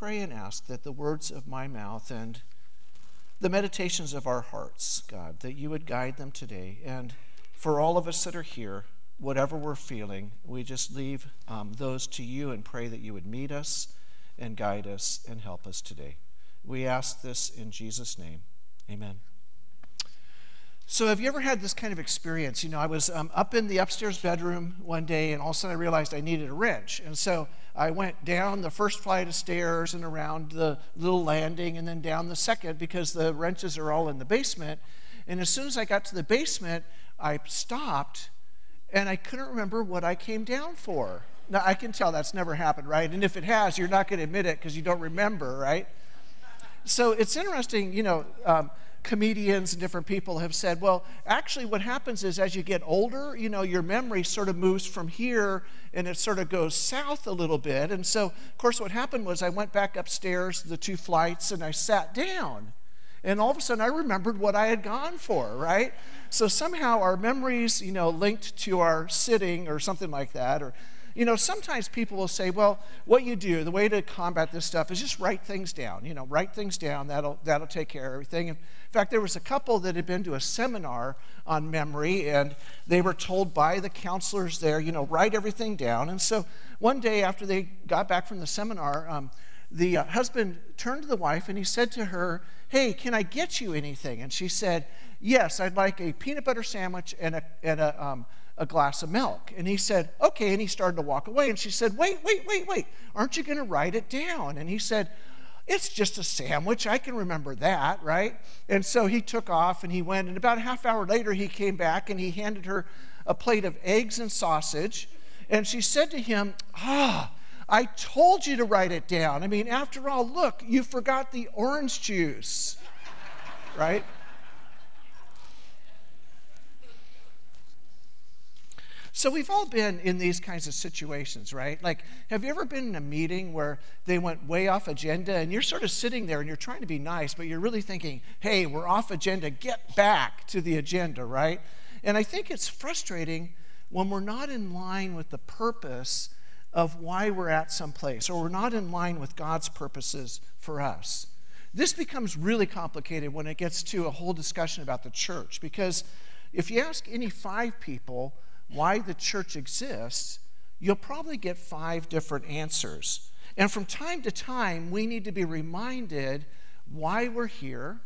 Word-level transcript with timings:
pray 0.00 0.20
and 0.20 0.32
ask 0.32 0.66
that 0.66 0.82
the 0.82 0.90
words 0.90 1.30
of 1.30 1.46
my 1.46 1.68
mouth 1.68 2.10
and 2.10 2.40
the 3.38 3.50
meditations 3.50 4.14
of 4.14 4.26
our 4.26 4.40
hearts, 4.40 5.02
God, 5.06 5.40
that 5.40 5.52
you 5.52 5.68
would 5.68 5.84
guide 5.84 6.16
them 6.16 6.30
today. 6.30 6.78
And 6.86 7.12
for 7.52 7.78
all 7.78 7.98
of 7.98 8.08
us 8.08 8.24
that 8.24 8.34
are 8.34 8.40
here, 8.40 8.84
whatever 9.18 9.58
we're 9.58 9.74
feeling, 9.74 10.32
we 10.42 10.62
just 10.62 10.96
leave 10.96 11.26
um, 11.48 11.72
those 11.76 12.06
to 12.06 12.22
you 12.22 12.50
and 12.50 12.64
pray 12.64 12.88
that 12.88 13.00
you 13.00 13.12
would 13.12 13.26
meet 13.26 13.52
us 13.52 13.88
and 14.38 14.56
guide 14.56 14.86
us 14.86 15.20
and 15.28 15.42
help 15.42 15.66
us 15.66 15.82
today. 15.82 16.16
We 16.64 16.86
ask 16.86 17.20
this 17.20 17.50
in 17.50 17.70
Jesus' 17.70 18.18
name. 18.18 18.40
Amen. 18.90 19.16
So, 20.92 21.06
have 21.06 21.20
you 21.20 21.28
ever 21.28 21.38
had 21.38 21.60
this 21.60 21.72
kind 21.72 21.92
of 21.92 22.00
experience? 22.00 22.64
You 22.64 22.70
know, 22.70 22.80
I 22.80 22.86
was 22.86 23.10
um, 23.10 23.30
up 23.32 23.54
in 23.54 23.68
the 23.68 23.78
upstairs 23.78 24.18
bedroom 24.18 24.74
one 24.82 25.04
day, 25.04 25.32
and 25.32 25.40
all 25.40 25.50
of 25.50 25.54
a 25.54 25.58
sudden 25.60 25.76
I 25.76 25.78
realized 25.78 26.12
I 26.12 26.20
needed 26.20 26.48
a 26.48 26.52
wrench. 26.52 27.00
And 27.06 27.16
so 27.16 27.46
I 27.76 27.92
went 27.92 28.24
down 28.24 28.60
the 28.60 28.72
first 28.72 28.98
flight 28.98 29.28
of 29.28 29.36
stairs 29.36 29.94
and 29.94 30.02
around 30.02 30.50
the 30.50 30.78
little 30.96 31.22
landing, 31.22 31.78
and 31.78 31.86
then 31.86 32.00
down 32.00 32.28
the 32.28 32.34
second 32.34 32.80
because 32.80 33.12
the 33.12 33.32
wrenches 33.32 33.78
are 33.78 33.92
all 33.92 34.08
in 34.08 34.18
the 34.18 34.24
basement. 34.24 34.80
And 35.28 35.38
as 35.38 35.48
soon 35.48 35.68
as 35.68 35.78
I 35.78 35.84
got 35.84 36.04
to 36.06 36.14
the 36.16 36.24
basement, 36.24 36.84
I 37.20 37.38
stopped 37.46 38.30
and 38.92 39.08
I 39.08 39.14
couldn't 39.14 39.48
remember 39.48 39.84
what 39.84 40.02
I 40.02 40.16
came 40.16 40.42
down 40.42 40.74
for. 40.74 41.22
Now, 41.48 41.62
I 41.64 41.74
can 41.74 41.92
tell 41.92 42.10
that's 42.10 42.34
never 42.34 42.56
happened, 42.56 42.88
right? 42.88 43.08
And 43.08 43.22
if 43.22 43.36
it 43.36 43.44
has, 43.44 43.78
you're 43.78 43.86
not 43.86 44.08
going 44.08 44.18
to 44.18 44.24
admit 44.24 44.44
it 44.44 44.58
because 44.58 44.76
you 44.76 44.82
don't 44.82 44.98
remember, 44.98 45.56
right? 45.56 45.86
So 46.84 47.12
it's 47.12 47.36
interesting, 47.36 47.92
you 47.92 48.02
know. 48.02 48.26
Um, 48.44 48.72
comedians 49.02 49.72
and 49.72 49.80
different 49.80 50.06
people 50.06 50.38
have 50.38 50.54
said, 50.54 50.80
well, 50.80 51.04
actually, 51.26 51.64
what 51.64 51.80
happens 51.80 52.24
is 52.24 52.38
as 52.38 52.54
you 52.54 52.62
get 52.62 52.82
older, 52.84 53.36
you 53.36 53.48
know, 53.48 53.62
your 53.62 53.82
memory 53.82 54.22
sort 54.22 54.48
of 54.48 54.56
moves 54.56 54.86
from 54.86 55.08
here 55.08 55.62
and 55.92 56.06
it 56.06 56.16
sort 56.16 56.38
of 56.38 56.48
goes 56.48 56.74
south 56.74 57.26
a 57.26 57.32
little 57.32 57.58
bit. 57.58 57.90
And 57.90 58.04
so, 58.04 58.26
of 58.26 58.58
course, 58.58 58.80
what 58.80 58.90
happened 58.90 59.26
was 59.26 59.42
I 59.42 59.48
went 59.48 59.72
back 59.72 59.96
upstairs 59.96 60.62
the 60.62 60.76
two 60.76 60.96
flights 60.96 61.50
and 61.50 61.62
I 61.62 61.70
sat 61.70 62.14
down. 62.14 62.72
And 63.22 63.40
all 63.40 63.50
of 63.50 63.58
a 63.58 63.60
sudden, 63.60 63.82
I 63.82 63.86
remembered 63.86 64.38
what 64.38 64.54
I 64.54 64.66
had 64.66 64.82
gone 64.82 65.18
for, 65.18 65.56
right? 65.56 65.92
So 66.30 66.48
somehow 66.48 67.00
our 67.00 67.16
memories, 67.16 67.82
you 67.82 67.92
know, 67.92 68.08
linked 68.08 68.56
to 68.58 68.80
our 68.80 69.08
sitting 69.08 69.68
or 69.68 69.78
something 69.78 70.10
like 70.10 70.32
that, 70.32 70.62
or 70.62 70.72
you 71.14 71.24
know, 71.24 71.36
sometimes 71.36 71.88
people 71.88 72.16
will 72.16 72.28
say, 72.28 72.50
well, 72.50 72.78
what 73.04 73.24
you 73.24 73.36
do, 73.36 73.64
the 73.64 73.70
way 73.70 73.88
to 73.88 74.02
combat 74.02 74.52
this 74.52 74.64
stuff 74.64 74.90
is 74.90 75.00
just 75.00 75.18
write 75.18 75.42
things 75.42 75.72
down. 75.72 76.04
You 76.04 76.14
know, 76.14 76.26
write 76.26 76.54
things 76.54 76.78
down, 76.78 77.08
that'll, 77.08 77.38
that'll 77.44 77.66
take 77.66 77.88
care 77.88 78.06
of 78.06 78.12
everything. 78.12 78.48
In 78.48 78.56
fact, 78.92 79.10
there 79.10 79.20
was 79.20 79.36
a 79.36 79.40
couple 79.40 79.78
that 79.80 79.96
had 79.96 80.06
been 80.06 80.22
to 80.24 80.34
a 80.34 80.40
seminar 80.40 81.16
on 81.46 81.70
memory, 81.70 82.30
and 82.30 82.54
they 82.86 83.00
were 83.00 83.14
told 83.14 83.52
by 83.52 83.80
the 83.80 83.88
counselors 83.88 84.58
there, 84.60 84.80
you 84.80 84.92
know, 84.92 85.06
write 85.06 85.34
everything 85.34 85.76
down. 85.76 86.08
And 86.08 86.20
so 86.20 86.46
one 86.78 87.00
day 87.00 87.22
after 87.22 87.46
they 87.46 87.62
got 87.86 88.08
back 88.08 88.26
from 88.26 88.40
the 88.40 88.46
seminar, 88.46 89.08
um, 89.08 89.30
the 89.70 89.98
uh, 89.98 90.04
husband 90.04 90.58
turned 90.76 91.02
to 91.02 91.08
the 91.08 91.16
wife 91.16 91.48
and 91.48 91.56
he 91.56 91.64
said 91.64 91.92
to 91.92 92.06
her, 92.06 92.42
Hey, 92.68 92.92
can 92.92 93.14
I 93.14 93.22
get 93.22 93.60
you 93.60 93.72
anything? 93.72 94.22
And 94.22 94.32
she 94.32 94.48
said, 94.48 94.86
Yes, 95.20 95.60
I'd 95.60 95.76
like 95.76 96.00
a 96.00 96.12
peanut 96.12 96.44
butter 96.44 96.62
sandwich 96.62 97.14
and 97.20 97.36
a, 97.36 97.42
and 97.62 97.80
a 97.80 98.04
um, 98.04 98.26
a 98.60 98.66
glass 98.66 99.02
of 99.02 99.10
milk. 99.10 99.52
And 99.56 99.66
he 99.66 99.76
said, 99.76 100.10
Okay. 100.20 100.52
And 100.52 100.60
he 100.60 100.68
started 100.68 100.96
to 100.96 101.02
walk 101.02 101.26
away. 101.26 101.48
And 101.48 101.58
she 101.58 101.70
said, 101.70 101.96
Wait, 101.96 102.18
wait, 102.22 102.46
wait, 102.46 102.68
wait. 102.68 102.86
Aren't 103.16 103.36
you 103.36 103.42
going 103.42 103.58
to 103.58 103.64
write 103.64 103.96
it 103.96 104.08
down? 104.08 104.58
And 104.58 104.68
he 104.68 104.78
said, 104.78 105.08
It's 105.66 105.88
just 105.88 106.18
a 106.18 106.22
sandwich. 106.22 106.86
I 106.86 106.98
can 106.98 107.16
remember 107.16 107.56
that, 107.56 108.00
right? 108.02 108.36
And 108.68 108.84
so 108.84 109.06
he 109.06 109.22
took 109.22 109.50
off 109.50 109.82
and 109.82 109.90
he 109.90 110.02
went. 110.02 110.28
And 110.28 110.36
about 110.36 110.58
a 110.58 110.60
half 110.60 110.86
hour 110.86 111.06
later, 111.06 111.32
he 111.32 111.48
came 111.48 111.76
back 111.76 112.10
and 112.10 112.20
he 112.20 112.30
handed 112.30 112.66
her 112.66 112.86
a 113.26 113.34
plate 113.34 113.64
of 113.64 113.76
eggs 113.82 114.20
and 114.20 114.30
sausage. 114.30 115.08
And 115.48 115.66
she 115.66 115.80
said 115.80 116.10
to 116.10 116.20
him, 116.20 116.54
Ah, 116.76 117.32
I 117.66 117.84
told 117.96 118.46
you 118.46 118.56
to 118.56 118.64
write 118.64 118.92
it 118.92 119.08
down. 119.08 119.42
I 119.42 119.46
mean, 119.46 119.68
after 119.68 120.08
all, 120.10 120.28
look, 120.28 120.62
you 120.66 120.82
forgot 120.82 121.32
the 121.32 121.48
orange 121.54 122.02
juice, 122.02 122.76
right? 123.76 124.04
So 129.20 129.28
we've 129.28 129.50
all 129.50 129.66
been 129.66 130.00
in 130.00 130.16
these 130.16 130.40
kinds 130.40 130.66
of 130.66 130.72
situations, 130.72 131.52
right? 131.52 131.82
Like, 131.82 132.04
have 132.30 132.42
you 132.42 132.48
ever 132.48 132.64
been 132.64 132.88
in 132.88 132.96
a 132.96 133.02
meeting 133.02 133.52
where 133.52 133.78
they 134.06 134.18
went 134.18 134.48
way 134.48 134.68
off 134.68 134.88
agenda 134.88 135.34
and 135.34 135.52
you're 135.52 135.60
sort 135.60 135.82
of 135.82 135.90
sitting 135.90 136.24
there 136.24 136.38
and 136.38 136.48
you're 136.48 136.56
trying 136.56 136.80
to 136.80 136.86
be 136.86 136.98
nice, 136.98 137.34
but 137.34 137.46
you're 137.46 137.60
really 137.60 137.82
thinking, 137.82 138.22
hey, 138.38 138.64
we're 138.64 138.88
off 138.88 139.10
agenda, 139.10 139.50
get 139.50 139.94
back 139.94 140.46
to 140.46 140.62
the 140.62 140.78
agenda, 140.78 141.22
right? 141.22 141.60
And 142.02 142.16
I 142.16 142.22
think 142.22 142.50
it's 142.50 142.66
frustrating 142.66 143.50
when 143.90 144.08
we're 144.08 144.20
not 144.20 144.48
in 144.48 144.72
line 144.72 145.14
with 145.14 145.28
the 145.28 145.36
purpose 145.36 146.30
of 146.72 146.98
why 146.98 147.28
we're 147.28 147.50
at 147.50 147.70
some 147.70 147.92
place, 147.92 148.30
or 148.30 148.40
we're 148.40 148.48
not 148.48 148.72
in 148.72 148.90
line 148.90 149.20
with 149.20 149.36
God's 149.36 149.68
purposes 149.68 150.40
for 150.56 150.80
us. 150.80 151.26
This 151.74 151.92
becomes 151.92 152.38
really 152.38 152.64
complicated 152.64 153.34
when 153.34 153.46
it 153.46 153.58
gets 153.58 153.82
to 153.82 154.06
a 154.06 154.10
whole 154.10 154.32
discussion 154.32 154.82
about 154.82 155.02
the 155.02 155.10
church, 155.10 155.60
because 155.60 156.04
if 156.54 156.70
you 156.70 156.80
ask 156.80 157.06
any 157.06 157.28
five 157.28 157.78
people, 157.80 158.32
why 158.72 158.98
the 158.98 159.14
church 159.14 159.56
exists, 159.56 160.38
you'll 160.78 160.96
probably 160.96 161.36
get 161.36 161.58
five 161.58 162.08
different 162.08 162.46
answers. 162.46 163.30
And 163.56 163.70
from 163.70 163.84
time 163.84 164.22
to 164.22 164.30
time, 164.30 164.90
we 164.90 165.06
need 165.06 165.24
to 165.24 165.32
be 165.32 165.44
reminded 165.44 166.46
why 166.90 167.28
we're 167.28 167.46
here. 167.46 168.00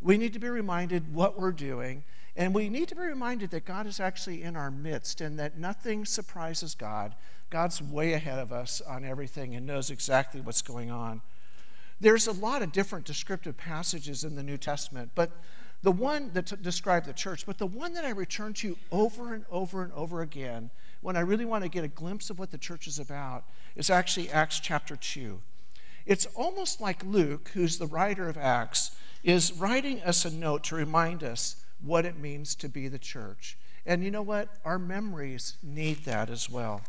We 0.00 0.16
need 0.16 0.32
to 0.32 0.38
be 0.38 0.48
reminded 0.48 1.14
what 1.14 1.38
we're 1.38 1.52
doing. 1.52 2.04
And 2.36 2.54
we 2.54 2.68
need 2.68 2.88
to 2.88 2.94
be 2.94 3.02
reminded 3.02 3.50
that 3.50 3.64
God 3.64 3.86
is 3.86 4.00
actually 4.00 4.42
in 4.42 4.56
our 4.56 4.70
midst 4.70 5.20
and 5.20 5.38
that 5.38 5.58
nothing 5.58 6.04
surprises 6.04 6.74
God. 6.74 7.14
God's 7.50 7.82
way 7.82 8.12
ahead 8.12 8.38
of 8.38 8.52
us 8.52 8.80
on 8.80 9.04
everything 9.04 9.54
and 9.54 9.66
knows 9.66 9.90
exactly 9.90 10.40
what's 10.40 10.62
going 10.62 10.90
on. 10.90 11.20
There's 12.00 12.26
a 12.26 12.32
lot 12.32 12.62
of 12.62 12.72
different 12.72 13.04
descriptive 13.04 13.56
passages 13.56 14.24
in 14.24 14.36
the 14.36 14.42
New 14.42 14.56
Testament, 14.56 15.10
but 15.14 15.32
the 15.82 15.92
one 15.92 16.30
that 16.34 16.46
t- 16.46 16.56
described 16.60 17.06
the 17.06 17.12
church, 17.12 17.46
but 17.46 17.58
the 17.58 17.66
one 17.66 17.94
that 17.94 18.04
I 18.04 18.10
return 18.10 18.52
to 18.54 18.76
over 18.92 19.34
and 19.34 19.44
over 19.50 19.82
and 19.82 19.92
over 19.92 20.20
again 20.20 20.70
when 21.00 21.16
I 21.16 21.20
really 21.20 21.44
want 21.44 21.64
to 21.64 21.70
get 21.70 21.84
a 21.84 21.88
glimpse 21.88 22.28
of 22.28 22.38
what 22.38 22.50
the 22.50 22.58
church 22.58 22.86
is 22.86 22.98
about 22.98 23.44
is 23.74 23.88
actually 23.88 24.30
Acts 24.30 24.60
chapter 24.60 24.96
2. 24.96 25.40
It's 26.06 26.26
almost 26.34 26.80
like 26.80 27.04
Luke, 27.04 27.50
who's 27.54 27.78
the 27.78 27.86
writer 27.86 28.28
of 28.28 28.36
Acts, 28.36 28.96
is 29.22 29.52
writing 29.52 30.02
us 30.02 30.24
a 30.24 30.30
note 30.30 30.64
to 30.64 30.74
remind 30.74 31.22
us 31.22 31.64
what 31.82 32.04
it 32.04 32.18
means 32.18 32.54
to 32.56 32.68
be 32.68 32.88
the 32.88 32.98
church. 32.98 33.56
And 33.86 34.04
you 34.04 34.10
know 34.10 34.22
what? 34.22 34.48
Our 34.64 34.78
memories 34.78 35.56
need 35.62 36.04
that 36.04 36.28
as 36.28 36.50
well. 36.50 36.82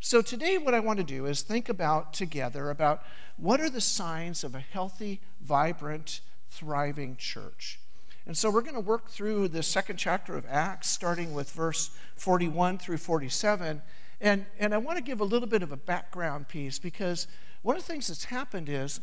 So 0.00 0.20
today 0.20 0.58
what 0.58 0.74
I 0.74 0.80
want 0.80 0.98
to 0.98 1.04
do 1.04 1.26
is 1.26 1.42
think 1.42 1.68
about 1.68 2.12
together 2.12 2.70
about 2.70 3.02
what 3.36 3.60
are 3.60 3.70
the 3.70 3.80
signs 3.80 4.44
of 4.44 4.54
a 4.54 4.60
healthy, 4.60 5.20
vibrant, 5.40 6.20
thriving 6.50 7.16
church. 7.16 7.80
And 8.26 8.36
so 8.36 8.50
we're 8.50 8.62
going 8.62 8.74
to 8.74 8.80
work 8.80 9.08
through 9.08 9.48
the 9.48 9.62
second 9.62 9.98
chapter 9.98 10.36
of 10.36 10.44
Acts, 10.48 10.88
starting 10.88 11.32
with 11.32 11.52
verse 11.52 11.90
41 12.16 12.78
through 12.78 12.98
47. 12.98 13.80
And, 14.20 14.46
and 14.58 14.74
I 14.74 14.78
want 14.78 14.98
to 14.98 15.04
give 15.04 15.20
a 15.20 15.24
little 15.24 15.48
bit 15.48 15.62
of 15.62 15.70
a 15.70 15.76
background 15.76 16.48
piece 16.48 16.78
because 16.78 17.28
one 17.62 17.76
of 17.76 17.82
the 17.82 17.92
things 17.92 18.08
that's 18.08 18.24
happened 18.24 18.68
is 18.68 19.00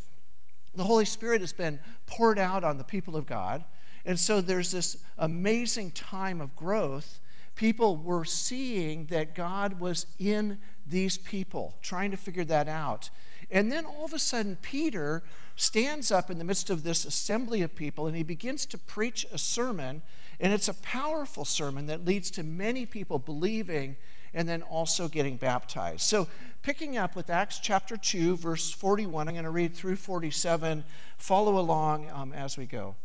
the 0.74 0.84
Holy 0.84 1.06
Spirit 1.06 1.40
has 1.40 1.54
been 1.54 1.80
poured 2.06 2.38
out 2.38 2.64
on 2.64 2.76
the 2.76 2.84
people 2.84 3.16
of 3.16 3.24
God. 3.24 3.64
And 4.04 4.20
so 4.20 4.42
there's 4.42 4.70
this 4.70 4.98
amazing 5.16 5.92
time 5.92 6.42
of 6.42 6.54
growth. 6.54 7.20
People 7.54 7.96
were 7.96 8.26
seeing 8.26 9.06
that 9.06 9.34
God 9.34 9.80
was 9.80 10.06
in 10.18 10.58
these 10.86 11.16
people, 11.16 11.76
trying 11.80 12.10
to 12.10 12.18
figure 12.18 12.44
that 12.44 12.68
out. 12.68 13.08
And 13.54 13.70
then 13.70 13.86
all 13.86 14.04
of 14.04 14.12
a 14.12 14.18
sudden, 14.18 14.58
Peter 14.60 15.22
stands 15.54 16.10
up 16.10 16.28
in 16.28 16.38
the 16.38 16.44
midst 16.44 16.70
of 16.70 16.82
this 16.82 17.04
assembly 17.04 17.62
of 17.62 17.76
people 17.76 18.08
and 18.08 18.16
he 18.16 18.24
begins 18.24 18.66
to 18.66 18.76
preach 18.76 19.24
a 19.32 19.38
sermon. 19.38 20.02
And 20.40 20.52
it's 20.52 20.68
a 20.68 20.74
powerful 20.74 21.44
sermon 21.44 21.86
that 21.86 22.04
leads 22.04 22.32
to 22.32 22.42
many 22.42 22.84
people 22.84 23.20
believing 23.20 23.94
and 24.34 24.48
then 24.48 24.62
also 24.62 25.06
getting 25.06 25.36
baptized. 25.36 26.00
So, 26.00 26.26
picking 26.62 26.98
up 26.98 27.14
with 27.14 27.30
Acts 27.30 27.60
chapter 27.60 27.96
2, 27.96 28.36
verse 28.36 28.72
41, 28.72 29.28
I'm 29.28 29.34
going 29.34 29.44
to 29.44 29.50
read 29.50 29.72
through 29.72 29.96
47. 29.96 30.82
Follow 31.16 31.56
along 31.56 32.10
um, 32.10 32.32
as 32.32 32.58
we 32.58 32.66
go. 32.66 32.96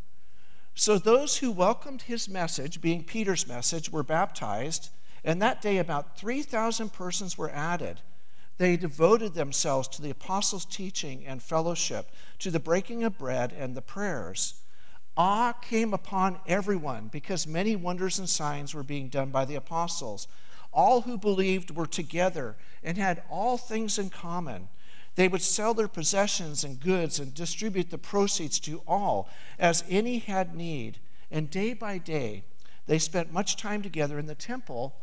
So, 0.73 0.97
those 0.97 1.37
who 1.37 1.51
welcomed 1.51 2.01
his 2.01 2.27
message, 2.27 2.81
being 2.81 3.03
Peter's 3.03 3.47
message, 3.47 3.91
were 3.91 4.01
baptized, 4.01 4.89
and 5.23 5.39
that 5.43 5.61
day 5.61 5.77
about 5.77 6.17
3,000 6.17 6.91
persons 6.91 7.37
were 7.37 7.51
added. 7.51 8.01
They 8.59 8.75
devoted 8.75 9.35
themselves 9.35 9.87
to 9.87 10.01
the 10.01 10.09
apostles' 10.09 10.65
teaching 10.65 11.25
and 11.25 11.41
fellowship, 11.41 12.11
to 12.39 12.51
the 12.51 12.59
breaking 12.59 13.05
of 13.05 13.17
bread 13.17 13.53
and 13.57 13.73
the 13.73 13.81
prayers. 13.81 14.55
Awe 15.15 15.53
came 15.53 15.93
upon 15.93 16.41
everyone 16.45 17.07
because 17.07 17.47
many 17.47 17.77
wonders 17.77 18.19
and 18.19 18.27
signs 18.27 18.73
were 18.73 18.83
being 18.83 19.07
done 19.07 19.29
by 19.29 19.45
the 19.45 19.55
apostles. 19.55 20.27
All 20.73 21.01
who 21.01 21.17
believed 21.17 21.71
were 21.71 21.87
together 21.87 22.57
and 22.83 22.97
had 22.97 23.23
all 23.29 23.57
things 23.57 23.97
in 23.97 24.09
common. 24.09 24.67
They 25.15 25.29
would 25.29 25.41
sell 25.41 25.73
their 25.73 25.87
possessions 25.87 26.65
and 26.65 26.81
goods 26.81 27.17
and 27.17 27.33
distribute 27.33 27.89
the 27.89 27.97
proceeds 27.97 28.59
to 28.61 28.81
all 28.85 29.29
as 29.57 29.85
any 29.89 30.19
had 30.19 30.53
need. 30.53 30.99
And 31.31 31.49
day 31.49 31.73
by 31.73 31.97
day, 31.97 32.43
they 32.87 32.99
spent 32.99 33.31
much 33.31 33.55
time 33.55 33.81
together 33.81 34.19
in 34.19 34.25
the 34.25 34.35
temple 34.35 34.95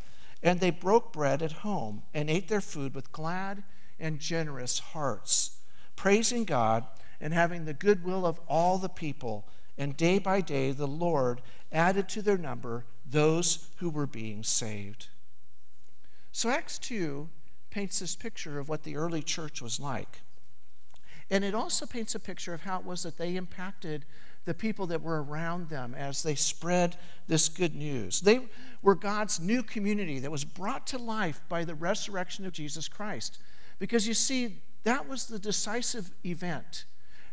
and 0.42 0.60
they 0.60 0.70
broke 0.70 1.12
bread 1.12 1.42
at 1.42 1.52
home 1.52 2.02
and 2.14 2.30
ate 2.30 2.48
their 2.48 2.60
food 2.60 2.94
with 2.94 3.12
glad 3.12 3.62
and 3.98 4.20
generous 4.20 4.78
hearts, 4.78 5.58
praising 5.96 6.44
God 6.44 6.84
and 7.20 7.32
having 7.32 7.64
the 7.64 7.74
goodwill 7.74 8.26
of 8.26 8.40
all 8.46 8.78
the 8.78 8.88
people. 8.88 9.48
And 9.78 9.96
day 9.96 10.18
by 10.18 10.40
day, 10.40 10.72
the 10.72 10.86
Lord 10.86 11.42
added 11.72 12.08
to 12.10 12.22
their 12.22 12.38
number 12.38 12.84
those 13.04 13.68
who 13.76 13.90
were 13.90 14.06
being 14.06 14.42
saved. 14.42 15.08
So, 16.32 16.50
Acts 16.50 16.78
2 16.78 17.28
paints 17.70 17.98
this 18.00 18.16
picture 18.16 18.58
of 18.58 18.68
what 18.68 18.82
the 18.82 18.96
early 18.96 19.22
church 19.22 19.62
was 19.62 19.80
like. 19.80 20.20
And 21.30 21.44
it 21.44 21.54
also 21.54 21.86
paints 21.86 22.14
a 22.14 22.20
picture 22.20 22.54
of 22.54 22.62
how 22.62 22.78
it 22.78 22.84
was 22.84 23.02
that 23.02 23.18
they 23.18 23.36
impacted 23.36 24.04
the 24.46 24.54
people 24.54 24.86
that 24.86 25.02
were 25.02 25.22
around 25.22 25.68
them 25.68 25.94
as 25.94 26.22
they 26.22 26.34
spread 26.34 26.96
this 27.28 27.48
good 27.48 27.74
news. 27.74 28.20
They 28.20 28.40
were 28.80 28.94
God's 28.94 29.38
new 29.38 29.62
community 29.62 30.18
that 30.20 30.30
was 30.30 30.44
brought 30.44 30.86
to 30.88 30.98
life 30.98 31.40
by 31.48 31.64
the 31.64 31.74
resurrection 31.74 32.46
of 32.46 32.52
Jesus 32.52 32.88
Christ. 32.88 33.38
Because 33.78 34.08
you 34.08 34.14
see, 34.14 34.62
that 34.84 35.06
was 35.08 35.26
the 35.26 35.38
decisive 35.38 36.10
event 36.24 36.86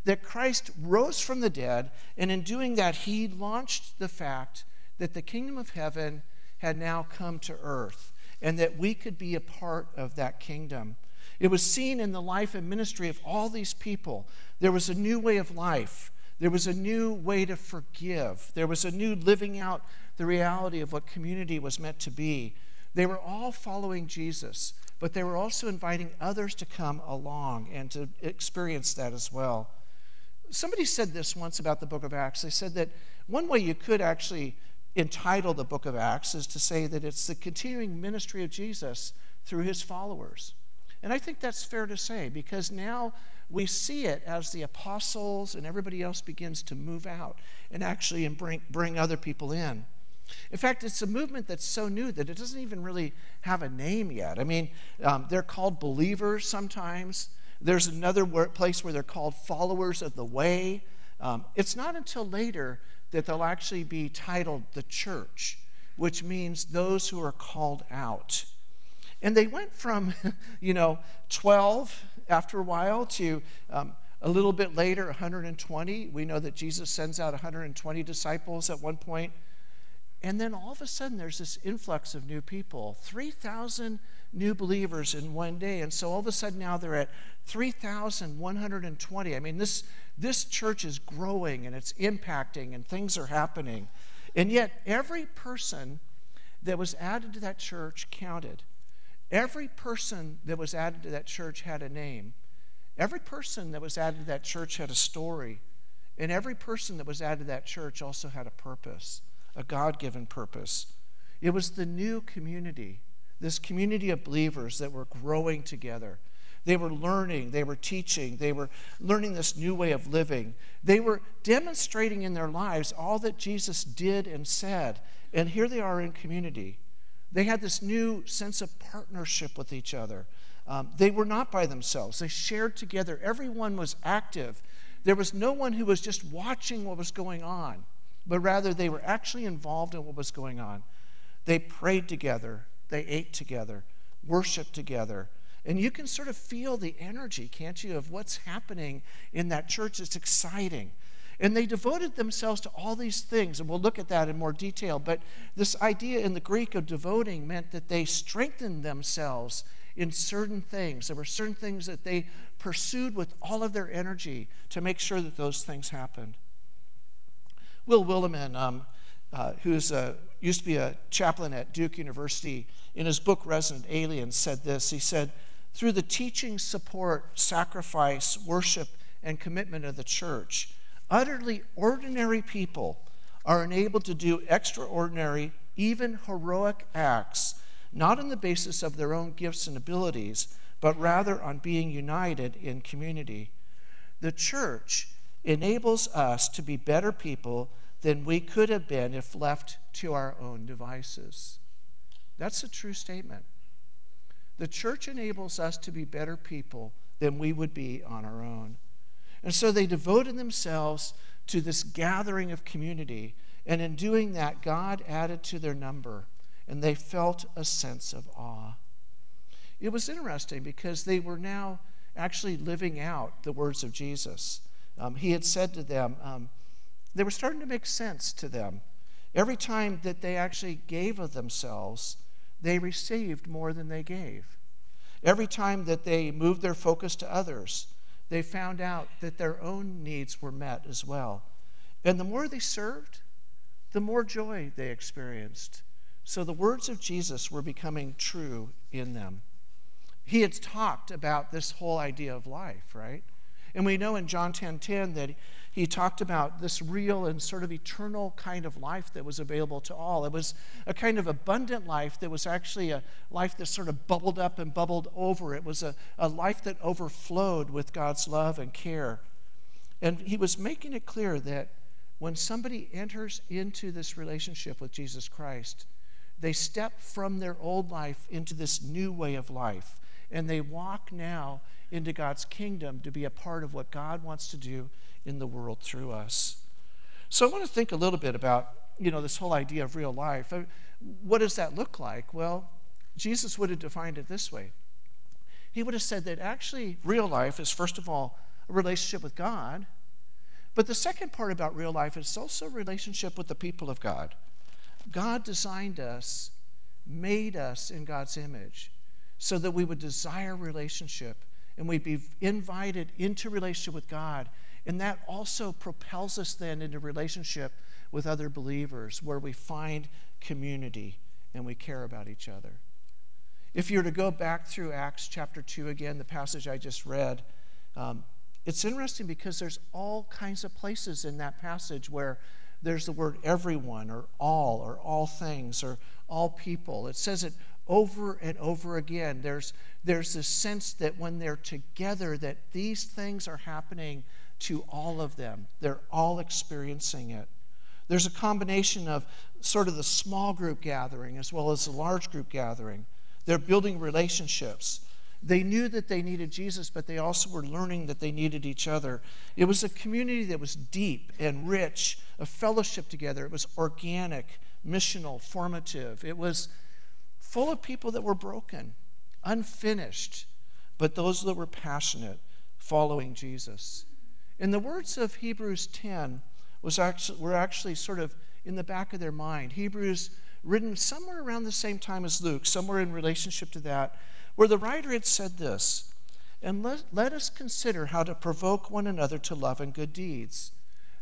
that 0.06 0.24
Christ 0.24 0.72
rose 0.82 1.20
from 1.20 1.40
the 1.40 1.50
dead, 1.50 1.92
and 2.18 2.30
in 2.30 2.42
doing 2.42 2.76
that, 2.76 2.96
he 2.96 3.28
launched 3.28 4.00
the 4.00 4.10
fact 4.10 4.66
that 4.98 5.14
the 5.14 5.22
kingdom 5.22 5.58
of 5.58 5.72
heaven 5.72 6.24
had 6.58 6.78
now 6.78 7.06
come 7.10 7.40
to 7.40 7.58
earth 7.62 8.12
and 8.42 8.60
that 8.60 8.78
we 8.78 8.94
could 8.94 9.18
be 9.18 9.36
a 9.36 9.40
part 9.40 9.88
of 9.96 10.16
that 10.16 10.40
kingdom. 10.40 10.98
It 11.40 11.48
was 11.48 11.64
seen 11.64 12.00
in 12.00 12.12
the 12.12 12.22
life 12.22 12.56
and 12.56 12.70
ministry 12.70 13.08
of 13.08 13.20
all 13.26 13.50
these 13.50 13.74
people. 13.74 14.28
There 14.60 14.72
was 14.72 14.90
a 14.90 14.94
new 14.94 15.20
way 15.20 15.38
of 15.38 15.56
life. 15.56 16.12
There 16.40 16.50
was 16.50 16.68
a 16.68 16.74
new 16.74 17.14
way 17.14 17.46
to 17.46 17.56
forgive. 17.56 18.52
There 18.54 18.68
was 18.68 18.86
a 18.86 18.92
new 18.92 19.16
living 19.16 19.60
out 19.60 19.84
the 20.18 20.26
reality 20.26 20.82
of 20.82 20.94
what 20.94 21.08
community 21.08 21.60
was 21.60 21.80
meant 21.80 22.00
to 22.00 22.12
be. 22.12 22.56
They 22.94 23.06
were 23.06 23.20
all 23.20 23.52
following 23.52 24.08
Jesus, 24.08 24.74
but 25.00 25.14
they 25.14 25.24
were 25.24 25.38
also 25.38 25.68
inviting 25.68 26.12
others 26.22 26.54
to 26.56 26.66
come 26.66 27.02
along 27.08 27.70
and 27.74 27.90
to 27.92 28.10
experience 28.22 28.94
that 28.94 29.14
as 29.14 29.32
well. 29.32 29.70
Somebody 30.50 30.86
said 30.86 31.14
this 31.14 31.36
once 31.36 31.60
about 31.60 31.80
the 31.80 31.88
book 31.88 32.04
of 32.04 32.14
Acts. 32.14 32.44
They 32.44 32.52
said 32.52 32.76
that 32.76 32.90
one 33.28 33.48
way 33.48 33.60
you 33.60 33.74
could 33.74 34.02
actually 34.02 34.56
entitle 34.96 35.54
the 35.54 35.64
book 35.64 35.86
of 35.88 35.96
Acts 35.96 36.36
is 36.36 36.46
to 36.48 36.60
say 36.60 36.86
that 36.86 37.04
it's 37.04 37.26
the 37.26 37.36
continuing 37.36 38.00
ministry 38.00 38.44
of 38.44 38.52
Jesus 38.52 39.14
through 39.46 39.64
his 39.64 39.82
followers. 39.82 40.54
And 41.02 41.12
I 41.12 41.18
think 41.18 41.40
that's 41.40 41.64
fair 41.64 41.86
to 41.88 41.98
say 41.98 42.30
because 42.30 42.72
now 42.72 43.14
we 43.54 43.68
see 43.68 44.06
it 44.06 44.24
as 44.26 44.52
the 44.52 44.64
apostles 44.64 45.54
and 45.54 45.66
everybody 45.66 46.02
else 46.02 46.22
begins 46.22 46.64
to 46.64 46.76
move 46.76 47.06
out 47.06 47.38
and 47.72 47.84
actually 47.84 48.28
bring, 48.30 48.62
bring 48.72 48.98
other 48.98 49.16
people 49.16 49.52
in. 49.52 49.86
In 50.52 50.58
fact, 50.58 50.84
it's 50.84 51.02
a 51.04 51.08
movement 51.08 51.48
that's 51.48 51.64
so 51.64 51.88
new 51.88 52.12
that 52.12 52.30
it 52.30 52.38
doesn't 52.38 52.60
even 52.60 52.82
really 52.82 53.14
have 53.42 53.62
a 53.62 53.70
name 53.70 54.12
yet. 54.12 54.40
I 54.40 54.44
mean, 54.44 54.70
um, 55.04 55.28
they're 55.30 55.44
called 55.44 55.80
believers 55.80 56.48
sometimes. 56.48 57.30
There's 57.62 57.86
another 57.86 58.26
place 58.26 58.84
where 58.84 58.92
they're 58.92 59.04
called 59.04 59.36
followers 59.36 60.02
of 60.02 60.16
the 60.16 60.26
way. 60.26 60.84
Um, 61.22 61.46
it's 61.56 61.76
not 61.76 61.96
until 61.96 62.28
later 62.28 62.80
that 63.12 63.28
they'll 63.28 63.44
actually 63.44 63.84
be 63.84 64.10
titled 64.10 64.64
the 64.74 64.84
church, 64.84 65.60
which 65.96 66.24
means 66.24 66.66
those 66.66 67.10
who 67.10 67.22
are 67.22 67.32
called 67.32 67.84
out. 67.92 68.46
And 69.22 69.38
they 69.38 69.46
went 69.46 69.74
from, 69.74 70.16
you 70.60 70.74
know, 70.74 70.98
12 71.30 72.04
after 72.30 72.60
a 72.60 72.64
while 72.64 73.06
to 73.06 73.42
um, 73.70 73.94
a 74.22 74.30
little 74.30 74.54
bit 74.54 74.76
later, 74.76 75.06
120. 75.06 76.08
We 76.08 76.26
know 76.26 76.40
that 76.40 76.56
Jesus 76.56 76.90
sends 76.90 77.20
out 77.20 77.34
120 77.34 78.04
disciples 78.04 78.70
at 78.70 78.82
one 78.82 78.98
point. 78.98 79.34
And 80.22 80.40
then 80.40 80.54
all 80.54 80.72
of 80.72 80.82
a 80.82 80.88
sudden, 80.88 81.18
there's 81.18 81.40
this 81.40 81.60
influx 81.66 82.16
of 82.16 82.26
new 82.26 82.42
people 82.42 82.98
3,000 83.02 84.00
new 84.32 84.56
believers 84.56 85.14
in 85.14 85.34
one 85.34 85.60
day. 85.60 85.82
And 85.82 85.92
so 85.92 86.10
all 86.12 86.20
of 86.20 86.28
a 86.28 86.32
sudden, 86.32 86.60
now 86.60 86.78
they're 86.78 86.96
at 86.96 87.10
3,120. 87.46 89.36
I 89.36 89.40
mean, 89.40 89.58
this, 89.58 89.84
this 90.18 90.46
church 90.46 90.86
is 90.86 91.00
growing 91.00 91.68
and 91.68 91.76
it's 91.76 91.92
impacting 91.94 92.74
and 92.74 92.88
things 92.88 93.18
are 93.18 93.28
happening. 93.28 93.90
And 94.36 94.50
yet, 94.50 94.82
every 94.86 95.26
person 95.26 96.00
that 96.64 96.78
was 96.78 96.96
added 96.96 97.34
to 97.34 97.40
that 97.42 97.60
church 97.60 98.08
counted. 98.10 98.64
Every 99.34 99.68
person 99.68 100.38
that 100.46 100.60
was 100.60 100.76
added 100.76 101.02
to 101.04 101.10
that 101.10 101.26
church 101.26 101.62
had 101.62 101.82
a 101.82 101.90
name. 101.90 102.36
Every 103.00 103.20
person 103.20 103.72
that 103.72 103.82
was 103.82 103.98
added 103.98 104.20
to 104.20 104.26
that 104.28 104.44
church 104.44 104.78
had 104.78 104.92
a 104.92 104.96
story. 104.96 105.60
And 106.20 106.32
every 106.32 106.54
person 106.54 106.98
that 106.98 107.08
was 107.08 107.20
added 107.20 107.40
to 107.40 107.46
that 107.46 107.66
church 107.66 108.04
also 108.04 108.28
had 108.28 108.46
a 108.46 108.52
purpose, 108.52 109.24
a 109.56 109.64
God 109.64 109.98
given 109.98 110.28
purpose. 110.28 110.86
It 111.42 111.50
was 111.50 111.72
the 111.72 111.86
new 111.88 112.22
community, 112.22 113.02
this 113.42 113.58
community 113.58 114.12
of 114.12 114.24
believers 114.24 114.78
that 114.78 114.92
were 114.92 115.06
growing 115.06 115.64
together. 115.64 116.20
They 116.66 116.78
were 116.78 116.94
learning, 116.94 117.50
they 117.50 117.64
were 117.64 117.76
teaching, 117.76 118.38
they 118.38 118.52
were 118.52 118.70
learning 119.02 119.34
this 119.34 119.58
new 119.58 119.74
way 119.74 119.94
of 119.94 120.14
living. 120.14 120.54
They 120.84 121.00
were 121.00 121.22
demonstrating 121.42 122.22
in 122.22 122.36
their 122.36 122.48
lives 122.50 122.92
all 122.92 123.18
that 123.20 123.40
Jesus 123.40 123.84
did 123.84 124.28
and 124.28 124.48
said. 124.48 125.00
And 125.34 125.50
here 125.50 125.68
they 125.68 125.82
are 125.82 126.00
in 126.00 126.12
community. 126.12 126.78
They 127.34 127.46
had 127.46 127.62
this 127.62 127.82
new 127.82 128.24
sense 128.26 128.62
of 128.62 128.78
partnership 128.80 129.58
with 129.58 129.74
each 129.74 129.94
other. 129.94 130.26
Um, 130.68 130.92
they 130.98 131.12
were 131.12 131.26
not 131.26 131.52
by 131.52 131.66
themselves, 131.66 132.20
they 132.20 132.28
shared 132.28 132.78
together. 132.78 133.20
Everyone 133.22 133.76
was 133.76 133.96
active. 134.04 134.62
There 135.04 135.16
was 135.16 135.34
no 135.34 135.52
one 135.52 135.74
who 135.74 135.84
was 135.84 136.00
just 136.00 136.24
watching 136.24 136.86
what 136.86 136.98
was 136.98 137.12
going 137.12 137.44
on, 137.44 137.84
but 138.26 138.40
rather 138.40 138.74
they 138.74 138.88
were 138.88 139.02
actually 139.04 139.44
involved 139.44 139.94
in 139.94 140.06
what 140.06 140.16
was 140.16 140.32
going 140.32 140.62
on. 140.62 140.84
They 141.44 141.60
prayed 141.60 142.08
together, 142.08 142.68
they 142.88 143.02
ate 143.02 143.34
together, 143.34 143.84
worshiped 144.26 144.72
together. 144.72 145.28
And 145.66 145.80
you 145.80 145.92
can 145.92 146.08
sort 146.08 146.28
of 146.28 146.38
feel 146.38 146.78
the 146.78 146.96
energy, 147.00 147.50
can't 147.50 147.84
you, 147.84 147.98
of 147.98 148.12
what's 148.12 148.38
happening 148.38 149.02
in 149.34 149.50
that 149.50 149.68
church. 149.68 150.00
It's 150.00 150.16
exciting. 150.16 150.92
And 151.44 151.58
they 151.58 151.66
devoted 151.66 152.16
themselves 152.16 152.62
to 152.62 152.70
all 152.70 152.96
these 152.96 153.20
things, 153.20 153.60
and 153.60 153.68
we'll 153.68 153.78
look 153.78 154.00
at 154.00 154.08
that 154.08 154.30
in 154.30 154.40
more 154.40 154.54
detail. 154.54 154.98
But 154.98 155.20
this 155.58 155.76
idea 155.82 156.22
in 156.22 156.34
the 156.34 156.40
Greek 156.40 156.74
of 156.74 156.86
devoting 156.86 157.46
meant 157.46 157.72
that 157.72 157.90
they 157.90 158.06
strengthened 158.06 158.82
themselves 158.82 159.66
in 159.98 160.10
certain 160.10 160.62
things. 160.62 161.08
There 161.08 161.18
were 161.18 161.26
certain 161.26 161.54
things 161.54 161.86
that 161.86 162.06
they 162.06 162.28
pursued 162.60 163.14
with 163.14 163.34
all 163.42 163.62
of 163.62 163.74
their 163.74 163.92
energy 163.92 164.48
to 164.70 164.80
make 164.80 165.00
sure 165.00 165.20
that 165.20 165.36
those 165.36 165.64
things 165.64 165.90
happened. 165.90 166.38
Will 167.86 168.06
Willimon, 168.06 168.56
um, 168.56 168.86
uh, 169.34 169.52
who 169.64 169.72
used 169.74 169.90
to 170.60 170.66
be 170.66 170.78
a 170.78 170.96
chaplain 171.10 171.54
at 171.54 171.74
Duke 171.74 171.98
University, 171.98 172.68
in 172.96 173.06
his 173.06 173.20
book 173.20 173.42
Resident 173.44 173.86
Alien, 173.90 174.32
said 174.32 174.64
this. 174.64 174.92
He 174.92 175.00
said, 175.00 175.34
Through 175.74 175.92
the 175.92 176.02
teaching, 176.02 176.58
support, 176.58 177.38
sacrifice, 177.38 178.38
worship, 178.38 178.88
and 179.22 179.42
commitment 179.42 179.84
of 179.84 179.98
the 179.98 180.06
church, 180.06 180.74
Utterly 181.14 181.62
ordinary 181.76 182.42
people 182.42 182.98
are 183.46 183.64
enabled 183.64 184.04
to 184.04 184.16
do 184.16 184.42
extraordinary, 184.50 185.52
even 185.76 186.18
heroic 186.26 186.88
acts, 186.96 187.62
not 187.92 188.18
on 188.18 188.30
the 188.30 188.36
basis 188.36 188.82
of 188.82 188.98
their 188.98 189.14
own 189.14 189.32
gifts 189.34 189.68
and 189.68 189.78
abilities, 189.78 190.58
but 190.82 191.00
rather 191.00 191.40
on 191.40 191.60
being 191.60 191.92
united 191.92 192.56
in 192.56 192.82
community. 192.82 193.52
The 194.22 194.32
church 194.32 195.10
enables 195.44 196.08
us 196.16 196.50
to 196.50 196.64
be 196.64 196.78
better 196.78 197.12
people 197.12 197.70
than 198.02 198.26
we 198.26 198.40
could 198.40 198.70
have 198.70 198.88
been 198.88 199.14
if 199.14 199.36
left 199.36 199.78
to 199.94 200.14
our 200.14 200.36
own 200.42 200.66
devices. 200.66 201.60
That's 202.40 202.64
a 202.64 202.68
true 202.68 202.94
statement. 202.94 203.46
The 204.58 204.68
church 204.68 205.08
enables 205.08 205.60
us 205.60 205.78
to 205.78 205.92
be 205.92 206.06
better 206.06 206.38
people 206.38 206.92
than 207.20 207.38
we 207.38 207.54
would 207.54 207.76
be 207.76 208.02
on 208.04 208.26
our 208.26 208.44
own. 208.44 208.78
And 209.44 209.54
so 209.54 209.72
they 209.72 209.86
devoted 209.86 210.38
themselves 210.38 211.14
to 211.48 211.62
this 211.62 211.84
gathering 211.84 212.52
of 212.52 212.64
community. 212.64 213.36
And 213.66 213.82
in 213.82 213.96
doing 213.96 214.34
that, 214.34 214.62
God 214.62 215.04
added 215.08 215.44
to 215.44 215.60
their 215.60 215.74
number, 215.74 216.26
and 216.68 216.82
they 216.82 216.96
felt 216.96 217.46
a 217.56 217.66
sense 217.66 218.14
of 218.14 218.30
awe. 218.38 218.76
It 219.80 219.90
was 219.90 220.08
interesting 220.08 220.64
because 220.64 221.04
they 221.04 221.20
were 221.20 221.38
now 221.38 221.80
actually 222.16 222.58
living 222.58 223.00
out 223.00 223.44
the 223.44 223.52
words 223.52 223.84
of 223.84 223.92
Jesus. 223.92 224.62
Um, 224.98 225.16
he 225.16 225.32
had 225.32 225.44
said 225.44 225.74
to 225.74 225.84
them, 225.84 226.16
um, 226.24 226.50
they 227.16 227.24
were 227.24 227.32
starting 227.32 227.60
to 227.60 227.66
make 227.66 227.86
sense 227.86 228.32
to 228.34 228.48
them. 228.48 228.82
Every 229.36 229.58
time 229.58 230.00
that 230.04 230.22
they 230.22 230.38
actually 230.38 230.80
gave 230.88 231.20
of 231.20 231.34
themselves, 231.34 232.18
they 232.62 232.80
received 232.80 233.48
more 233.48 233.74
than 233.74 233.90
they 233.90 234.04
gave. 234.04 234.58
Every 235.24 235.48
time 235.48 235.86
that 235.86 236.06
they 236.06 236.32
moved 236.32 236.62
their 236.62 236.74
focus 236.74 237.16
to 237.18 237.34
others, 237.34 237.88
they 238.30 238.42
found 238.42 238.82
out 238.82 239.08
that 239.22 239.38
their 239.38 239.62
own 239.62 240.04
needs 240.04 240.42
were 240.42 240.52
met 240.52 240.86
as 240.90 241.06
well. 241.06 241.44
And 242.04 242.20
the 242.20 242.24
more 242.24 242.48
they 242.48 242.60
served, 242.60 243.20
the 243.92 244.02
more 244.02 244.24
joy 244.24 244.72
they 244.76 244.90
experienced. 244.90 245.84
So 246.24 246.44
the 246.44 246.54
words 246.54 246.90
of 246.90 247.00
Jesus 247.00 247.52
were 247.52 247.62
becoming 247.62 248.16
true 248.18 248.70
in 248.92 249.14
them. 249.14 249.42
He 250.26 250.42
had 250.42 250.54
talked 250.54 251.12
about 251.12 251.52
this 251.52 251.72
whole 251.72 251.98
idea 251.98 252.36
of 252.36 252.48
life, 252.48 252.96
right? 252.96 253.24
And 253.76 253.86
we 253.86 253.98
know 253.98 254.16
in 254.16 254.28
John 254.28 254.54
10:10 254.54 254.80
10, 254.80 254.80
10 254.80 255.14
that 255.14 255.36
he 255.74 255.88
talked 255.88 256.22
about 256.22 256.62
this 256.62 256.84
real 256.84 257.26
and 257.26 257.42
sort 257.42 257.64
of 257.64 257.72
eternal 257.72 258.36
kind 258.38 258.64
of 258.64 258.78
life 258.78 259.12
that 259.14 259.26
was 259.26 259.40
available 259.40 259.82
to 259.82 259.96
all. 259.96 260.24
It 260.24 260.32
was 260.32 260.54
a 260.86 260.94
kind 260.94 261.18
of 261.18 261.26
abundant 261.26 261.88
life 261.88 262.20
that 262.20 262.30
was 262.30 262.46
actually 262.46 262.92
a 262.92 263.02
life 263.32 263.58
that 263.58 263.66
sort 263.66 263.90
of 263.90 264.06
bubbled 264.06 264.38
up 264.38 264.60
and 264.60 264.72
bubbled 264.72 265.08
over. 265.16 265.56
It 265.56 265.66
was 265.66 265.82
a, 265.82 265.96
a 266.20 266.28
life 266.28 266.64
that 266.66 266.78
overflowed 266.84 267.72
with 267.72 267.92
God's 267.92 268.28
love 268.28 268.60
and 268.60 268.72
care. 268.72 269.20
And 270.00 270.20
he 270.20 270.38
was 270.38 270.60
making 270.60 270.94
it 270.94 271.08
clear 271.08 271.40
that 271.40 271.70
when 272.20 272.36
somebody 272.36 272.88
enters 272.94 273.42
into 273.50 273.92
this 273.92 274.16
relationship 274.16 274.80
with 274.80 274.92
Jesus 274.92 275.28
Christ, 275.28 275.88
they 276.40 276.54
step 276.54 277.02
from 277.02 277.40
their 277.40 277.58
old 277.60 277.90
life 277.90 278.28
into 278.30 278.54
this 278.54 278.80
new 278.84 279.12
way 279.12 279.34
of 279.34 279.50
life. 279.50 280.00
And 280.32 280.48
they 280.48 280.62
walk 280.62 281.12
now 281.12 281.62
into 281.90 282.14
God's 282.14 282.46
kingdom 282.46 283.00
to 283.00 283.12
be 283.12 283.24
a 283.24 283.32
part 283.32 283.64
of 283.64 283.74
what 283.74 283.90
God 283.90 284.24
wants 284.24 284.50
to 284.50 284.58
do 284.58 284.92
in 285.26 285.40
the 285.40 285.48
world 285.48 285.80
through 285.80 286.12
us. 286.12 286.58
So 287.30 287.48
I 287.48 287.52
want 287.52 287.66
to 287.66 287.70
think 287.70 287.92
a 287.92 287.96
little 287.96 288.20
bit 288.20 288.36
about, 288.36 288.70
you 289.00 289.12
know, 289.12 289.22
this 289.22 289.38
whole 289.38 289.54
idea 289.54 289.84
of 289.84 289.96
real 289.96 290.14
life. 290.14 290.54
Uh, 290.54 290.62
what 291.24 291.40
does 291.40 291.56
that 291.56 291.76
look 291.76 292.00
like? 292.00 292.34
Well, 292.34 292.70
Jesus 293.18 293.58
would 293.58 293.70
have 293.70 293.80
defined 293.80 294.18
it 294.18 294.28
this 294.28 294.52
way. 294.52 294.72
He 295.72 295.82
would 295.82 295.94
have 295.94 296.04
said 296.04 296.26
that 296.26 296.40
actually 296.40 296.98
real 297.04 297.28
life 297.28 297.60
is 297.60 297.72
first 297.72 297.98
of 297.98 298.08
all 298.08 298.38
a 298.70 298.74
relationship 298.74 299.24
with 299.24 299.36
God, 299.36 299.86
but 300.76 300.88
the 300.88 300.96
second 300.96 301.34
part 301.34 301.52
about 301.52 301.76
real 301.76 301.92
life 301.92 302.18
is 302.18 302.38
also 302.38 302.68
a 302.68 302.70
relationship 302.70 303.38
with 303.38 303.48
the 303.48 303.56
people 303.56 303.90
of 303.90 304.00
God. 304.00 304.36
God 305.12 305.44
designed 305.44 306.00
us, 306.00 306.52
made 307.06 307.56
us 307.56 307.92
in 307.92 308.06
God's 308.06 308.38
image, 308.38 308.92
so 309.38 309.58
that 309.58 309.72
we 309.72 309.84
would 309.84 310.00
desire 310.00 310.56
relationship 310.56 311.38
and 311.78 311.88
we'd 311.88 312.04
be 312.04 312.20
invited 312.40 313.12
into 313.18 313.50
relationship 313.50 313.94
with 313.94 314.08
God 314.08 314.50
and 314.86 315.00
that 315.00 315.20
also 315.28 315.72
propels 315.72 316.38
us 316.38 316.54
then 316.54 316.82
into 316.82 317.00
relationship 317.00 317.74
with 318.12 318.28
other 318.28 318.50
believers 318.50 319.24
where 319.24 319.40
we 319.40 319.52
find 319.52 320.08
community 320.40 321.20
and 321.54 321.66
we 321.66 321.76
care 321.76 322.04
about 322.04 322.28
each 322.28 322.50
other. 322.50 322.80
If 323.74 323.90
you 323.90 323.98
were 323.98 324.04
to 324.04 324.12
go 324.12 324.30
back 324.30 324.68
through 324.68 324.92
Acts 324.92 325.28
chapter 325.28 325.62
2 325.62 325.88
again, 325.88 326.18
the 326.18 326.26
passage 326.26 326.68
I 326.68 326.78
just 326.78 327.06
read, 327.06 327.44
um, 327.96 328.24
it's 328.66 328.86
interesting 328.86 329.26
because 329.26 329.60
there's 329.60 329.80
all 329.94 330.28
kinds 330.30 330.64
of 330.64 330.76
places 330.76 331.26
in 331.26 331.38
that 331.38 331.60
passage 331.60 332.10
where 332.10 332.40
there's 332.82 333.06
the 333.06 333.12
word 333.12 333.38
everyone 333.44 334.12
or 334.12 334.26
all 334.40 334.80
or 334.80 335.00
all 335.00 335.26
things 335.26 335.84
or 335.84 335.98
all 336.28 336.50
people. 336.50 337.08
It 337.08 337.16
says 337.16 337.44
it 337.44 337.54
over 337.88 338.38
and 338.42 338.58
over 338.58 338.98
again. 338.98 339.42
There's, 339.42 339.74
there's 340.04 340.34
this 340.34 340.48
sense 340.48 340.94
that 340.94 341.18
when 341.18 341.40
they're 341.40 341.58
together, 341.58 342.38
that 342.38 342.58
these 342.72 343.06
things 343.06 343.48
are 343.48 343.58
happening 343.58 344.24
to 344.64 344.84
all 344.90 345.22
of 345.22 345.36
them. 345.36 345.68
They're 345.82 346.00
all 346.12 346.40
experiencing 346.40 347.32
it. 347.32 347.48
There's 348.08 348.26
a 348.26 348.32
combination 348.32 349.08
of 349.08 349.26
sort 349.62 349.88
of 349.88 349.96
the 349.96 350.04
small 350.04 350.54
group 350.54 350.82
gathering 350.82 351.38
as 351.38 351.52
well 351.52 351.72
as 351.72 351.86
the 351.86 351.92
large 351.92 352.30
group 352.32 352.50
gathering. 352.50 353.06
They're 353.46 353.58
building 353.58 354.00
relationships. 354.00 355.02
They 355.42 355.64
knew 355.64 355.90
that 355.90 356.08
they 356.08 356.22
needed 356.22 356.52
Jesus, 356.52 356.90
but 356.90 357.08
they 357.08 357.18
also 357.18 357.50
were 357.50 357.66
learning 357.66 358.08
that 358.08 358.22
they 358.22 358.32
needed 358.32 358.66
each 358.66 358.88
other. 358.88 359.22
It 359.58 359.66
was 359.66 359.84
a 359.84 359.90
community 359.90 360.46
that 360.46 360.60
was 360.60 360.76
deep 360.76 361.34
and 361.40 361.68
rich, 361.68 362.20
a 362.40 362.46
fellowship 362.46 363.10
together. 363.10 363.46
It 363.46 363.52
was 363.52 363.68
organic, 363.78 364.60
missional, 364.88 365.42
formative. 365.42 366.24
It 366.24 366.38
was 366.38 366.70
full 367.40 367.70
of 367.70 367.82
people 367.82 368.12
that 368.12 368.24
were 368.24 368.36
broken, 368.36 368.94
unfinished, 369.44 370.46
but 370.98 371.16
those 371.16 371.44
that 371.44 371.56
were 371.56 371.68
passionate, 371.68 372.40
following 372.78 373.34
Jesus. 373.34 374.06
And 374.64 374.74
the 374.74 374.80
words 374.80 375.18
of 375.18 375.36
Hebrews 375.36 375.88
10 375.88 376.42
was 376.82 376.98
actually, 376.98 377.38
were 377.38 377.54
actually 377.54 377.96
sort 377.96 378.22
of 378.22 378.34
in 378.64 378.78
the 378.78 378.84
back 378.84 379.12
of 379.12 379.20
their 379.20 379.30
mind. 379.30 379.74
Hebrews, 379.74 380.30
written 380.64 380.96
somewhere 380.96 381.44
around 381.44 381.66
the 381.66 381.72
same 381.74 382.00
time 382.00 382.24
as 382.24 382.42
Luke, 382.42 382.66
somewhere 382.66 383.02
in 383.02 383.12
relationship 383.12 383.72
to 383.72 383.80
that, 383.82 384.16
where 384.56 384.70
the 384.70 384.78
writer 384.78 385.12
had 385.12 385.26
said 385.26 385.58
this 385.58 386.14
And 386.62 386.82
let, 386.82 387.04
let 387.12 387.34
us 387.34 387.50
consider 387.50 388.06
how 388.06 388.24
to 388.24 388.34
provoke 388.34 388.90
one 388.90 389.06
another 389.06 389.38
to 389.38 389.54
love 389.54 389.82
and 389.82 389.94
good 389.94 390.14
deeds, 390.14 390.72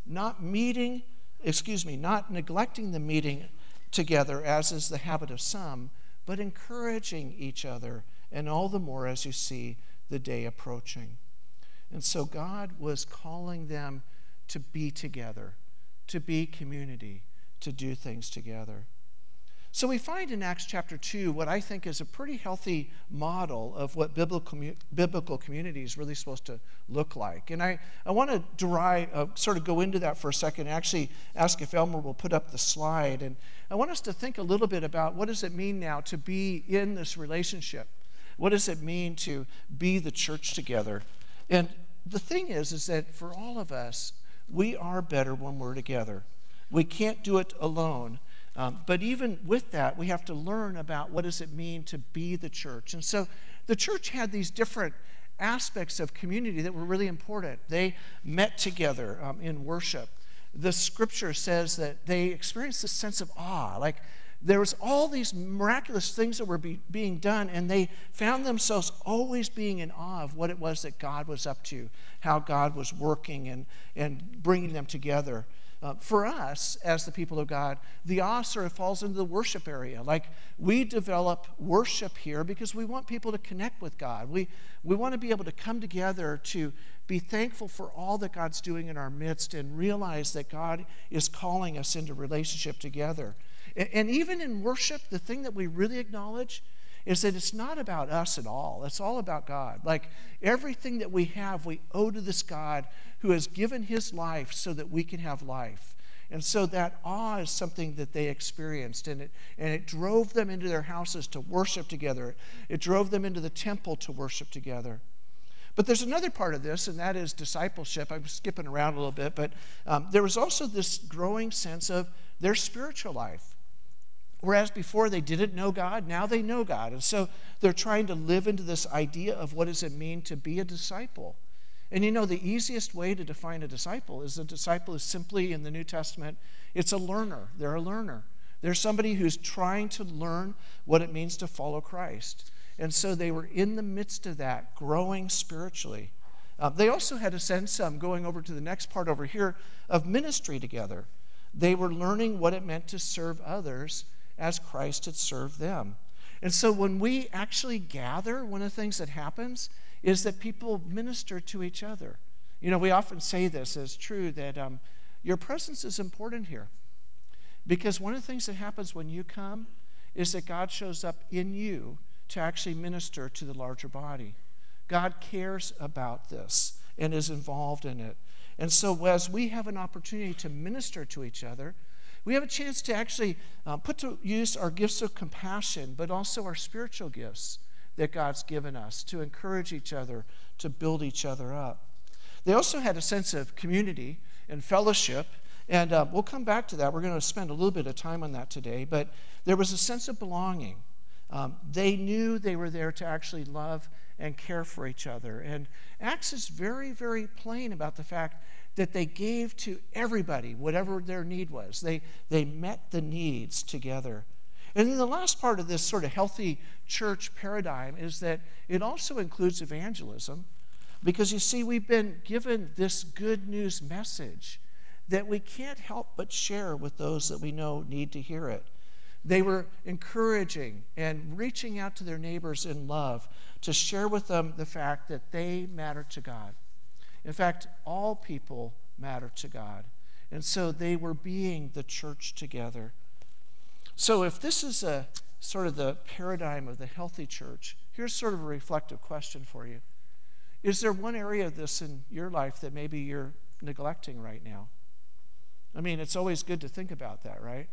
not 0.05 0.43
meeting, 0.43 1.01
excuse 1.43 1.83
me, 1.83 1.97
not 1.97 2.31
neglecting 2.31 2.91
the 2.91 2.99
meeting 2.99 3.45
together, 3.89 4.43
as 4.43 4.71
is 4.71 4.87
the 4.87 4.99
habit 4.99 5.31
of 5.31 5.41
some, 5.41 5.89
but 6.27 6.39
encouraging 6.39 7.33
each 7.39 7.65
other, 7.65 8.03
and 8.31 8.47
all 8.47 8.69
the 8.69 8.77
more 8.77 9.07
as 9.07 9.25
you 9.25 9.31
see 9.31 9.77
the 10.11 10.19
day 10.19 10.45
approaching. 10.45 11.17
And 11.91 12.03
so 12.03 12.25
God 12.25 12.71
was 12.79 13.05
calling 13.05 13.67
them 13.67 14.03
to 14.47 14.59
be 14.59 14.91
together, 14.91 15.55
to 16.07 16.19
be 16.19 16.45
community, 16.45 17.23
to 17.61 17.71
do 17.71 17.95
things 17.95 18.29
together. 18.29 18.85
So 19.73 19.87
we 19.87 19.97
find 19.97 20.31
in 20.31 20.43
Acts 20.43 20.65
chapter 20.65 20.97
2 20.97 21.31
what 21.31 21.47
I 21.47 21.61
think 21.61 21.87
is 21.87 22.01
a 22.01 22.05
pretty 22.05 22.35
healthy 22.35 22.91
model 23.09 23.73
of 23.77 23.95
what 23.95 24.13
biblical, 24.13 24.59
biblical 24.93 25.37
community 25.37 25.83
is 25.83 25.97
really 25.97 26.13
supposed 26.13 26.43
to 26.47 26.59
look 26.89 27.15
like. 27.15 27.51
And 27.51 27.63
I, 27.63 27.79
I 28.05 28.11
want 28.11 28.31
to 28.31 28.43
derive, 28.57 29.07
uh, 29.13 29.27
sort 29.35 29.55
of 29.55 29.63
go 29.63 29.79
into 29.79 29.97
that 29.99 30.17
for 30.17 30.27
a 30.27 30.33
second, 30.33 30.67
actually 30.67 31.09
ask 31.37 31.61
if 31.61 31.73
Elmer 31.73 31.99
will 31.99 32.13
put 32.13 32.33
up 32.33 32.51
the 32.51 32.57
slide. 32.57 33.21
And 33.21 33.37
I 33.69 33.75
want 33.75 33.91
us 33.91 34.01
to 34.01 34.13
think 34.13 34.37
a 34.37 34.43
little 34.43 34.67
bit 34.67 34.83
about 34.83 35.15
what 35.15 35.29
does 35.29 35.41
it 35.41 35.53
mean 35.53 35.79
now 35.79 36.01
to 36.01 36.17
be 36.17 36.65
in 36.67 36.95
this 36.95 37.15
relationship? 37.15 37.87
What 38.35 38.49
does 38.49 38.67
it 38.67 38.81
mean 38.81 39.15
to 39.17 39.45
be 39.77 39.99
the 39.99 40.11
church 40.11 40.53
together? 40.53 41.01
And 41.49 41.69
the 42.05 42.19
thing 42.19 42.49
is, 42.49 42.71
is 42.71 42.85
that 42.87 43.13
for 43.13 43.33
all 43.33 43.59
of 43.59 43.71
us, 43.71 44.13
we 44.49 44.75
are 44.75 45.01
better 45.01 45.33
when 45.33 45.59
we're 45.59 45.75
together. 45.75 46.23
We 46.69 46.83
can't 46.83 47.23
do 47.23 47.37
it 47.37 47.53
alone. 47.59 48.19
Um, 48.55 48.81
but 48.85 49.01
even 49.01 49.39
with 49.45 49.71
that, 49.71 49.97
we 49.97 50.07
have 50.07 50.25
to 50.25 50.33
learn 50.33 50.75
about 50.75 51.11
what 51.11 51.23
does 51.23 51.41
it 51.41 51.53
mean 51.53 51.83
to 51.83 51.97
be 51.97 52.35
the 52.35 52.49
church. 52.49 52.93
And 52.93 53.03
so 53.03 53.27
the 53.67 53.75
church 53.75 54.09
had 54.09 54.31
these 54.31 54.49
different 54.49 54.93
aspects 55.39 55.99
of 55.99 56.13
community 56.13 56.61
that 56.61 56.73
were 56.73 56.85
really 56.85 57.07
important. 57.07 57.59
They 57.69 57.95
met 58.23 58.57
together 58.57 59.19
um, 59.21 59.39
in 59.41 59.65
worship. 59.65 60.09
The 60.53 60.71
scripture 60.73 61.33
says 61.33 61.77
that 61.77 62.05
they 62.05 62.25
experienced 62.27 62.81
this 62.81 62.91
sense 62.91 63.21
of 63.21 63.31
awe, 63.37 63.77
like 63.77 63.97
there 64.41 64.59
was 64.59 64.75
all 64.81 65.07
these 65.07 65.33
miraculous 65.33 66.13
things 66.13 66.37
that 66.39 66.45
were 66.45 66.57
be, 66.57 66.79
being 66.89 67.17
done 67.17 67.49
and 67.49 67.69
they 67.69 67.89
found 68.11 68.45
themselves 68.45 68.91
always 69.05 69.49
being 69.49 69.79
in 69.79 69.91
awe 69.91 70.23
of 70.23 70.35
what 70.35 70.49
it 70.49 70.59
was 70.59 70.81
that 70.81 70.97
god 70.99 71.27
was 71.27 71.45
up 71.45 71.63
to 71.63 71.89
how 72.21 72.39
god 72.39 72.75
was 72.75 72.93
working 72.93 73.47
and, 73.47 73.65
and 73.95 74.41
bringing 74.41 74.73
them 74.73 74.85
together. 74.85 75.45
Uh, 75.83 75.95
for 75.99 76.27
us 76.27 76.77
as 76.83 77.05
the 77.05 77.11
people 77.11 77.39
of 77.39 77.47
god 77.47 77.75
the 78.05 78.21
awe 78.21 78.43
sort 78.43 78.67
of 78.67 78.71
falls 78.71 79.01
into 79.01 79.15
the 79.15 79.25
worship 79.25 79.67
area. 79.67 80.03
Like 80.03 80.25
we 80.59 80.83
develop 80.83 81.47
worship 81.57 82.19
here 82.19 82.43
because 82.43 82.75
we 82.75 82.85
want 82.85 83.07
people 83.07 83.31
to 83.31 83.39
connect 83.39 83.81
with 83.81 83.97
god. 83.97 84.29
We, 84.29 84.47
we 84.83 84.95
want 84.95 85.13
to 85.13 85.17
be 85.17 85.31
able 85.31 85.45
to 85.45 85.51
come 85.51 85.81
together 85.81 86.39
to 86.45 86.71
be 87.07 87.17
thankful 87.17 87.67
for 87.67 87.87
all 87.89 88.19
that 88.19 88.33
god's 88.33 88.61
doing 88.61 88.87
in 88.87 88.97
our 88.97 89.09
midst 89.09 89.55
and 89.55 89.75
realize 89.75 90.33
that 90.33 90.49
god 90.49 90.85
is 91.09 91.27
calling 91.27 91.79
us 91.79 91.95
into 91.95 92.13
relationship 92.13 92.77
together 92.77 93.35
and 93.75 94.09
even 94.09 94.41
in 94.41 94.61
worship, 94.61 95.01
the 95.09 95.19
thing 95.19 95.43
that 95.43 95.53
we 95.53 95.67
really 95.67 95.97
acknowledge 95.97 96.63
is 97.05 97.21
that 97.21 97.35
it's 97.35 97.53
not 97.53 97.77
about 97.77 98.09
us 98.09 98.37
at 98.37 98.45
all. 98.45 98.83
It's 98.85 98.99
all 98.99 99.17
about 99.17 99.47
God. 99.47 99.81
Like 99.83 100.09
everything 100.41 100.99
that 100.99 101.11
we 101.11 101.25
have, 101.25 101.65
we 101.65 101.81
owe 101.93 102.11
to 102.11 102.21
this 102.21 102.43
God 102.43 102.85
who 103.19 103.31
has 103.31 103.47
given 103.47 103.83
his 103.83 104.13
life 104.13 104.53
so 104.53 104.73
that 104.73 104.89
we 104.89 105.03
can 105.03 105.19
have 105.19 105.41
life. 105.41 105.95
And 106.29 106.43
so 106.43 106.65
that 106.67 106.99
awe 107.03 107.39
is 107.39 107.51
something 107.51 107.95
that 107.95 108.13
they 108.13 108.27
experienced, 108.27 109.07
and 109.09 109.21
it, 109.23 109.31
and 109.57 109.69
it 109.69 109.85
drove 109.85 110.33
them 110.33 110.49
into 110.49 110.69
their 110.69 110.83
houses 110.83 111.27
to 111.27 111.41
worship 111.41 111.89
together. 111.89 112.35
It 112.69 112.79
drove 112.79 113.11
them 113.11 113.25
into 113.25 113.41
the 113.41 113.49
temple 113.49 113.97
to 113.97 114.13
worship 114.13 114.49
together. 114.49 115.01
But 115.75 115.87
there's 115.87 116.01
another 116.01 116.29
part 116.29 116.53
of 116.53 116.63
this, 116.63 116.87
and 116.87 116.97
that 116.99 117.17
is 117.17 117.33
discipleship. 117.33 118.11
I'm 118.11 118.27
skipping 118.27 118.67
around 118.67 118.93
a 118.93 118.97
little 118.97 119.11
bit, 119.11 119.35
but 119.35 119.51
um, 119.85 120.07
there 120.11 120.23
was 120.23 120.37
also 120.37 120.67
this 120.67 120.97
growing 120.97 121.51
sense 121.51 121.89
of 121.89 122.09
their 122.39 122.55
spiritual 122.55 123.13
life. 123.13 123.50
Whereas 124.41 124.71
before 124.71 125.09
they 125.09 125.21
didn't 125.21 125.53
know 125.53 125.71
God, 125.71 126.07
now 126.07 126.25
they 126.25 126.41
know 126.41 126.63
God. 126.63 126.91
And 126.91 127.03
so 127.03 127.29
they're 127.59 127.73
trying 127.73 128.07
to 128.07 128.15
live 128.15 128.47
into 128.47 128.63
this 128.63 128.87
idea 128.87 129.35
of 129.35 129.53
what 129.53 129.67
does 129.67 129.83
it 129.83 129.93
mean 129.93 130.23
to 130.23 130.35
be 130.35 130.59
a 130.59 130.65
disciple. 130.65 131.35
And 131.91 132.03
you 132.03 132.11
know, 132.11 132.25
the 132.25 132.49
easiest 132.49 132.95
way 132.95 133.13
to 133.13 133.23
define 133.23 133.61
a 133.61 133.67
disciple 133.67 134.23
is 134.23 134.39
a 134.39 134.43
disciple 134.43 134.95
is 134.95 135.03
simply 135.03 135.53
in 135.53 135.63
the 135.63 135.71
New 135.71 135.83
Testament, 135.83 136.37
it's 136.73 136.91
a 136.91 136.97
learner. 136.97 137.49
They're 137.57 137.75
a 137.75 137.81
learner. 137.81 138.23
They're 138.61 138.73
somebody 138.73 139.13
who's 139.13 139.37
trying 139.37 139.89
to 139.89 140.03
learn 140.03 140.55
what 140.85 141.01
it 141.01 141.13
means 141.13 141.37
to 141.37 141.47
follow 141.47 141.81
Christ. 141.81 142.51
And 142.79 142.93
so 142.93 143.13
they 143.13 143.29
were 143.29 143.45
in 143.45 143.75
the 143.75 143.83
midst 143.83 144.25
of 144.25 144.37
that, 144.37 144.73
growing 144.75 145.29
spiritually. 145.29 146.11
Uh, 146.57 146.69
they 146.69 146.89
also 146.89 147.17
had 147.17 147.33
a 147.33 147.39
sense, 147.39 147.79
um, 147.79 147.99
going 147.99 148.25
over 148.25 148.41
to 148.41 148.53
the 148.53 148.61
next 148.61 148.89
part 148.89 149.07
over 149.07 149.25
here, 149.25 149.55
of 149.89 150.05
ministry 150.05 150.59
together. 150.59 151.05
They 151.53 151.75
were 151.75 151.93
learning 151.93 152.39
what 152.39 152.53
it 152.53 152.65
meant 152.65 152.87
to 152.89 152.99
serve 152.99 153.41
others 153.41 154.05
as 154.41 154.57
Christ 154.57 155.05
had 155.05 155.15
served 155.15 155.59
them. 155.59 155.95
And 156.41 156.51
so 156.51 156.71
when 156.71 156.97
we 156.99 157.29
actually 157.31 157.77
gather, 157.77 158.43
one 158.43 158.63
of 158.63 158.75
the 158.75 158.81
things 158.81 158.97
that 158.97 159.09
happens 159.09 159.69
is 160.01 160.23
that 160.23 160.39
people 160.39 160.81
minister 160.87 161.39
to 161.39 161.61
each 161.61 161.83
other. 161.83 162.17
You 162.59 162.71
know, 162.71 162.79
we 162.79 162.89
often 162.89 163.21
say 163.21 163.47
this 163.47 163.77
as 163.77 163.95
true 163.95 164.31
that 164.31 164.57
um, 164.57 164.79
your 165.21 165.37
presence 165.37 165.85
is 165.85 165.99
important 165.99 166.47
here. 166.47 166.69
Because 167.67 168.01
one 168.01 168.15
of 168.15 168.21
the 168.21 168.25
things 168.25 168.47
that 168.47 168.55
happens 168.55 168.95
when 168.95 169.07
you 169.07 169.23
come 169.23 169.67
is 170.15 170.31
that 170.31 170.47
God 170.47 170.71
shows 170.71 171.03
up 171.03 171.23
in 171.29 171.53
you 171.53 171.99
to 172.29 172.39
actually 172.39 172.73
minister 172.73 173.29
to 173.29 173.45
the 173.45 173.53
larger 173.53 173.87
body. 173.87 174.33
God 174.87 175.15
cares 175.21 175.71
about 175.79 176.29
this 176.29 176.79
and 176.97 177.13
is 177.13 177.29
involved 177.29 177.85
in 177.85 177.99
it. 177.99 178.17
And 178.57 178.71
so, 178.71 179.05
as 179.05 179.29
we 179.29 179.49
have 179.49 179.67
an 179.67 179.77
opportunity 179.77 180.33
to 180.35 180.49
minister 180.49 181.05
to 181.05 181.23
each 181.23 181.43
other, 181.43 181.75
we 182.23 182.33
have 182.33 182.43
a 182.43 182.47
chance 182.47 182.81
to 182.83 182.93
actually 182.93 183.37
uh, 183.65 183.77
put 183.77 183.97
to 183.99 184.19
use 184.21 184.55
our 184.55 184.69
gifts 184.69 185.01
of 185.01 185.15
compassion, 185.15 185.95
but 185.97 186.11
also 186.11 186.45
our 186.45 186.55
spiritual 186.55 187.09
gifts 187.09 187.59
that 187.95 188.11
God's 188.11 188.43
given 188.43 188.75
us 188.75 189.03
to 189.03 189.21
encourage 189.21 189.73
each 189.73 189.91
other, 189.91 190.25
to 190.59 190.69
build 190.69 191.03
each 191.03 191.25
other 191.25 191.53
up. 191.53 191.87
They 192.45 192.53
also 192.53 192.79
had 192.79 192.97
a 192.97 193.01
sense 193.01 193.33
of 193.33 193.55
community 193.55 194.19
and 194.49 194.63
fellowship, 194.63 195.27
and 195.67 195.93
uh, 195.93 196.05
we'll 196.11 196.23
come 196.23 196.43
back 196.43 196.67
to 196.69 196.75
that. 196.77 196.93
We're 196.93 197.01
going 197.01 197.13
to 197.13 197.21
spend 197.21 197.49
a 197.49 197.53
little 197.53 197.71
bit 197.71 197.87
of 197.87 197.95
time 197.95 198.23
on 198.23 198.31
that 198.33 198.49
today, 198.49 198.85
but 198.85 199.09
there 199.45 199.55
was 199.55 199.71
a 199.71 199.77
sense 199.77 200.07
of 200.07 200.19
belonging. 200.19 200.77
Um, 201.29 201.55
they 201.71 201.95
knew 201.95 202.39
they 202.39 202.55
were 202.55 202.69
there 202.69 202.91
to 202.91 203.05
actually 203.05 203.45
love 203.45 203.89
and 204.19 204.37
care 204.37 204.63
for 204.63 204.85
each 204.85 205.07
other. 205.07 205.39
And 205.39 205.67
Acts 205.99 206.33
is 206.33 206.47
very, 206.47 206.91
very 206.91 207.27
plain 207.27 207.73
about 207.73 207.95
the 207.95 208.03
fact 208.03 208.43
that 208.75 208.93
they 208.93 209.05
gave 209.05 209.55
to 209.57 209.79
everybody 209.93 210.55
whatever 210.55 211.01
their 211.01 211.23
need 211.23 211.49
was. 211.49 211.81
They, 211.81 212.01
they 212.29 212.45
met 212.45 212.91
the 212.91 213.01
needs 213.01 213.63
together. 213.63 214.25
And 214.75 214.89
then 214.89 214.97
the 214.97 215.05
last 215.05 215.41
part 215.41 215.59
of 215.59 215.67
this 215.67 215.81
sort 215.81 216.03
of 216.03 216.13
healthy 216.13 216.59
church 216.87 217.35
paradigm 217.35 217.97
is 217.97 218.19
that 218.21 218.39
it 218.69 218.81
also 218.81 219.17
includes 219.17 219.61
evangelism. 219.61 220.45
Because 221.03 221.33
you 221.33 221.39
see, 221.39 221.63
we've 221.63 221.87
been 221.87 222.21
given 222.23 222.71
this 222.75 223.03
good 223.03 223.47
news 223.47 223.81
message 223.81 224.61
that 225.09 225.27
we 225.27 225.39
can't 225.39 225.79
help 225.79 226.09
but 226.15 226.31
share 226.31 226.75
with 226.75 226.97
those 226.97 227.27
that 227.27 227.41
we 227.41 227.51
know 227.51 227.83
need 227.89 228.11
to 228.13 228.21
hear 228.21 228.49
it. 228.49 228.65
They 229.25 229.41
were 229.41 229.67
encouraging 229.85 230.83
and 230.95 231.37
reaching 231.37 231.77
out 231.79 231.95
to 231.97 232.03
their 232.03 232.17
neighbors 232.17 232.65
in 232.65 232.87
love 232.87 233.27
to 233.61 233.73
share 233.73 234.07
with 234.07 234.27
them 234.27 234.53
the 234.57 234.65
fact 234.65 235.09
that 235.09 235.31
they 235.31 235.67
matter 235.71 236.05
to 236.09 236.21
God. 236.21 236.55
In 237.23 237.33
fact, 237.33 237.67
all 237.85 238.15
people 238.15 238.73
matter 238.97 239.31
to 239.35 239.47
God. 239.47 239.85
And 240.31 240.43
so 240.43 240.71
they 240.71 240.95
were 240.95 241.13
being 241.13 241.71
the 241.73 241.83
church 241.83 242.33
together. 242.33 242.93
So 243.95 244.23
if 244.23 244.39
this 244.39 244.63
is 244.63 244.81
a 244.83 245.07
sort 245.39 245.67
of 245.67 245.75
the 245.75 245.97
paradigm 246.05 246.67
of 246.67 246.77
the 246.77 246.85
healthy 246.85 247.25
church, 247.25 247.75
here's 247.91 248.13
sort 248.13 248.33
of 248.33 248.39
a 248.39 248.45
reflective 248.45 249.01
question 249.01 249.43
for 249.43 249.67
you. 249.67 249.81
Is 250.63 250.79
there 250.79 250.93
one 250.93 251.15
area 251.15 251.47
of 251.47 251.57
this 251.57 251.81
in 251.81 252.03
your 252.09 252.29
life 252.29 252.61
that 252.61 252.73
maybe 252.73 252.99
you're 252.99 253.33
neglecting 253.61 254.21
right 254.21 254.43
now? 254.43 254.69
I 255.75 255.81
mean, 255.81 255.99
it's 255.99 256.15
always 256.15 256.43
good 256.43 256.61
to 256.61 256.67
think 256.67 256.91
about 256.91 257.23
that, 257.23 257.41
right? 257.41 257.67